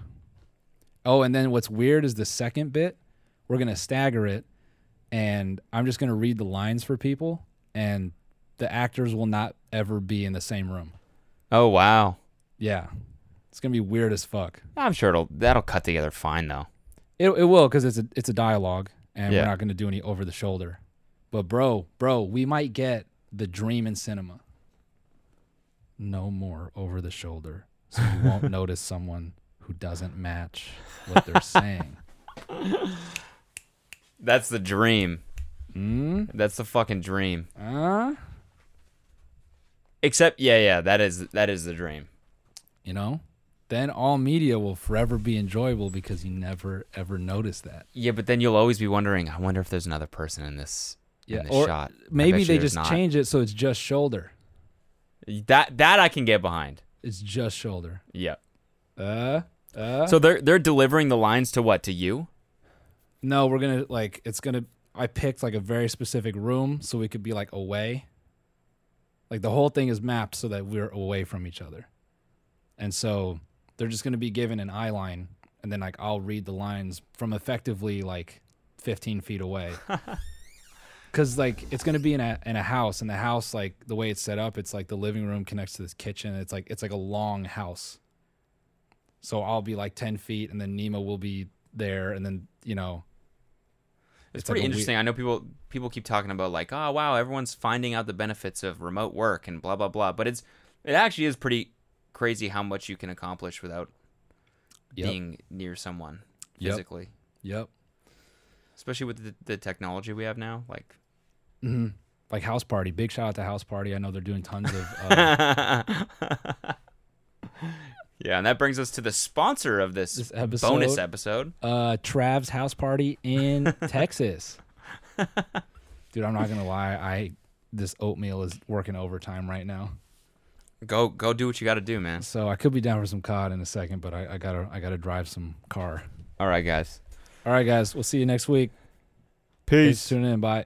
oh 1.06 1.22
and 1.24 1.34
then 1.36 1.50
what's 1.52 1.70
weird 1.70 2.04
is 2.06 2.16
the 2.16 2.26
second 2.26 2.72
bit 2.74 2.98
we're 3.48 3.58
going 3.58 3.68
to 3.68 3.76
stagger 3.76 4.26
it 4.28 4.46
and 5.12 5.60
i'm 5.74 5.86
just 5.86 6.00
going 6.00 6.08
to 6.10 6.14
read 6.16 6.38
the 6.38 6.44
lines 6.46 6.84
for 6.84 6.98
people 6.98 7.46
and 7.76 8.12
the 8.58 8.72
actors 8.72 9.14
will 9.16 9.26
not 9.26 9.56
ever 9.74 10.00
be 10.00 10.24
in 10.26 10.34
the 10.34 10.42
same 10.42 10.72
room 10.72 10.92
Oh 11.52 11.68
wow. 11.68 12.16
yeah 12.58 12.88
it's 13.50 13.60
going 13.60 13.72
to 13.72 13.76
be 13.76 13.82
weird 13.82 14.14
as 14.14 14.24
fuck 14.26 14.62
I'm 14.78 14.94
sure 14.94 15.10
it'll 15.10 15.28
that'll 15.32 15.62
cut 15.64 15.84
together 15.84 16.12
fine 16.12 16.48
though. 16.48 16.68
It 17.20 17.30
it 17.32 17.44
will 17.44 17.68
because 17.68 17.84
it's 17.86 17.98
a 17.98 18.06
it's 18.16 18.30
a 18.30 18.34
dialogue, 18.34 18.90
and 19.14 19.34
Yeah. 19.34 19.42
we're 19.42 19.48
not 19.48 19.58
going 19.60 19.68
to 19.68 19.74
do 19.76 19.88
any 19.88 20.02
over 20.02 20.24
the 20.26 20.32
shoulder. 20.32 20.80
But 21.30 21.44
bro, 21.48 21.86
bro, 22.00 22.22
we 22.24 22.46
might 22.46 22.74
get 22.74 23.06
the 23.32 23.46
dream 23.48 23.86
in 23.86 23.96
cinema. 23.96 24.40
No 26.00 26.32
more 26.32 26.72
over 26.76 27.00
the 27.02 27.12
shoulder, 27.12 27.66
so 27.90 28.02
you 28.02 28.28
won't 28.30 28.50
notice 28.50 28.80
someone 28.80 29.34
who 29.60 29.74
doesn't 29.74 30.18
match 30.18 30.70
what 31.08 31.26
they're 31.26 31.42
saying. 31.42 31.98
That's 34.22 34.50
the 34.50 34.60
dream. 34.60 35.20
Hmm. 35.74 36.26
That's 36.34 36.58
the 36.58 36.66
fucking 36.66 37.02
dream. 37.02 37.48
Uh, 37.60 38.16
Except 40.04 40.40
yeah, 40.40 40.58
yeah, 40.60 40.82
that 40.82 41.00
is 41.00 41.28
that 41.30 41.50
is 41.50 41.66
the 41.66 41.74
dream. 41.74 42.08
you 42.84 42.94
know, 42.94 43.20
then 43.70 43.90
all 43.90 44.18
media 44.18 44.58
will 44.58 44.76
forever 44.76 45.18
be 45.18 45.38
enjoyable 45.38 45.90
because 45.90 46.26
you 46.26 46.32
never 46.32 46.86
ever 46.96 47.18
notice 47.18 47.62
that. 47.62 47.86
Yeah, 47.94 48.12
but 48.12 48.26
then 48.26 48.42
you'll 48.42 48.56
always 48.56 48.80
be 48.80 48.88
wondering. 48.88 49.30
I 49.30 49.40
wonder 49.40 49.62
if 49.62 49.70
there's 49.70 49.86
another 49.86 50.08
person 50.08 50.44
in 50.44 50.58
this. 50.58 50.98
Yeah, 51.28 51.40
in 51.40 51.46
this 51.46 51.54
or 51.56 51.68
shot. 51.68 51.92
Maybe 52.10 52.44
they 52.44 52.58
just 52.58 52.76
not. 52.76 52.90
change 52.90 53.16
it 53.16 53.26
so 53.28 53.40
it's 53.42 53.54
just 53.54 53.80
shoulder. 53.80 54.32
that. 55.28 55.78
That 55.78 56.00
I 56.00 56.10
can 56.10 56.26
get 56.26 56.42
behind. 56.42 56.82
It's 57.04 57.22
just 57.22 57.56
shoulder. 57.56 58.02
Yeah. 58.12 58.36
Uh, 58.98 59.42
uh. 59.76 60.08
So 60.08 60.18
they're 60.20 60.42
they're 60.42 60.60
delivering 60.60 61.10
the 61.10 61.18
lines 61.18 61.52
to 61.52 61.62
what 61.62 61.84
to 61.84 61.94
you? 61.94 62.28
No, 63.22 63.48
we're 63.48 63.60
gonna 63.60 63.86
like 63.90 64.22
it's 64.26 64.40
gonna. 64.40 64.66
I 64.94 65.08
picked 65.08 65.44
like 65.44 65.54
a 65.54 65.60
very 65.60 65.88
specific 65.88 66.36
room 66.36 66.82
so 66.82 66.98
we 66.98 67.08
could 67.08 67.24
be 67.24 67.34
like 67.34 67.52
away. 67.52 68.06
Like 69.30 69.42
the 69.42 69.50
whole 69.50 69.70
thing 69.70 69.88
is 69.88 70.02
mapped 70.02 70.36
so 70.36 70.50
that 70.50 70.66
we're 70.66 70.90
away 70.90 71.24
from 71.24 71.48
each 71.48 71.62
other, 71.62 71.88
and 72.78 72.94
so 72.94 73.40
they're 73.78 73.88
just 73.88 74.04
gonna 74.04 74.18
be 74.18 74.32
given 74.32 74.60
an 74.60 74.70
eye 74.70 74.90
line, 74.90 75.30
and 75.64 75.72
then 75.72 75.80
like 75.80 75.96
I'll 76.00 76.20
read 76.20 76.46
the 76.46 76.54
lines 76.54 77.02
from 77.14 77.34
effectively 77.34 78.02
like 78.02 78.42
15 78.80 79.22
feet 79.22 79.42
away. 79.42 79.72
Cause 81.12 81.38
like 81.38 81.72
it's 81.72 81.84
gonna 81.84 82.00
be 82.00 82.14
in 82.14 82.22
a 82.22 82.40
in 82.46 82.56
a 82.56 82.64
house, 82.64 83.02
and 83.02 83.10
the 83.10 83.16
house 83.16 83.54
like 83.54 83.76
the 83.86 83.96
way 83.96 84.10
it's 84.10 84.22
set 84.22 84.40
up, 84.40 84.58
it's 84.58 84.74
like 84.74 84.88
the 84.88 84.98
living 84.98 85.26
room 85.26 85.46
connects 85.46 85.74
to 85.74 85.84
this 85.84 85.94
kitchen. 85.94 86.36
It's 86.36 86.52
like 86.52 86.68
it's 86.70 86.82
like 86.82 86.92
a 86.92 86.98
long 86.98 87.44
house. 87.44 88.00
So 89.20 89.44
I'll 89.44 89.62
be 89.62 89.76
like 89.76 89.94
10 89.94 90.18
feet, 90.18 90.50
and 90.50 90.60
then 90.60 90.76
Nemo 90.76 91.00
will 91.00 91.20
be 91.20 91.48
there, 91.74 92.14
and 92.14 92.26
then 92.26 92.48
you 92.64 92.76
know 92.76 93.04
It's, 94.34 94.42
It's 94.42 94.50
pretty 94.50 94.62
we- 94.62 94.66
interesting. 94.66 94.96
I 94.96 95.02
know 95.02 95.14
people 95.14 95.46
people 95.70 95.90
keep 95.90 96.06
talking 96.06 96.32
about 96.32 96.52
like, 96.52 96.72
oh 96.72 96.92
wow, 96.92 97.16
everyone's 97.16 97.54
finding 97.54 97.94
out 97.94 98.08
the 98.08 98.14
benefits 98.14 98.64
of 98.64 98.82
remote 98.82 99.14
work 99.14 99.48
and 99.48 99.62
blah 99.62 99.76
blah 99.76 99.88
blah. 99.90 100.12
But 100.14 100.28
it's 100.28 100.44
it 100.84 100.94
actually 100.94 101.26
is 101.26 101.36
pretty 101.36 101.74
crazy 102.14 102.48
how 102.50 102.64
much 102.64 102.88
you 102.90 102.98
can 102.98 103.10
accomplish 103.10 103.62
without 103.62 103.90
Yep. 104.96 105.08
being 105.10 105.38
near 105.50 105.76
someone 105.76 106.24
physically. 106.62 107.10
Yep. 107.44 107.70
Especially 108.76 109.06
with 109.06 109.24
the, 109.24 109.36
the 109.46 109.58
technology 109.58 110.12
we 110.12 110.24
have 110.26 110.38
now, 110.38 110.64
like 110.68 110.96
hmm 111.62 111.88
Like 112.32 112.44
House 112.44 112.64
Party. 112.66 112.92
Big 112.92 113.12
shout 113.12 113.28
out 113.30 113.36
to 113.36 113.44
House 113.44 113.64
Party. 113.64 113.94
I 113.96 114.00
know 114.00 114.12
they're 114.12 114.22
doing 114.22 114.44
tons 114.44 114.70
of. 114.74 114.86
Uh, 115.12 115.84
yeah, 118.26 118.38
and 118.38 118.46
that 118.46 118.58
brings 118.60 118.78
us 118.80 118.92
to 118.92 119.02
the 119.02 119.12
sponsor 119.12 119.80
of 119.80 119.94
this, 119.94 120.16
This 120.16 120.32
episode. 120.36 120.68
bonus 120.70 120.98
episode. 120.98 121.54
uh, 121.62 121.98
Trav's 122.04 122.50
House 122.50 122.74
Party 122.74 123.18
in 123.24 123.66
Texas. 123.88 124.58
Dude, 125.18 126.24
I'm 126.24 126.34
not 126.34 126.50
gonna 126.50 126.66
lie. 126.66 126.94
I 126.96 127.32
this 127.74 127.96
oatmeal 128.00 128.44
is 128.44 128.54
working 128.68 128.96
overtime 128.96 129.50
right 129.50 129.66
now, 129.66 129.92
Go 130.86 131.08
go 131.10 131.32
do 131.34 131.46
what 131.48 131.62
you 131.62 131.66
got 131.66 131.76
to 131.76 131.82
do, 131.82 132.00
man. 132.00 132.22
so 132.22 132.50
I 132.50 132.56
could 132.56 132.74
be 132.74 132.82
down 132.82 133.00
for 133.00 133.06
some 133.06 133.22
cod 133.22 133.52
in 133.52 133.62
a 133.62 133.66
second, 133.66 134.02
but 134.02 134.14
I, 134.14 134.34
I 134.34 134.38
gotta 134.38 134.68
I 134.72 134.80
gotta 134.80 134.98
drive 134.98 135.28
some 135.30 135.56
car. 135.70 136.04
All 136.40 136.48
right, 136.48 136.64
guys. 136.66 137.00
All 137.46 137.54
right, 137.54 137.66
guys. 137.66 137.94
We'll 137.96 138.04
see 138.04 138.18
you 138.20 138.26
next 138.26 138.50
week. 138.50 138.72
Thanks 139.68 140.04
for 140.04 140.16
tuning 140.16 140.34
in. 140.34 140.40
Bye. 140.42 140.66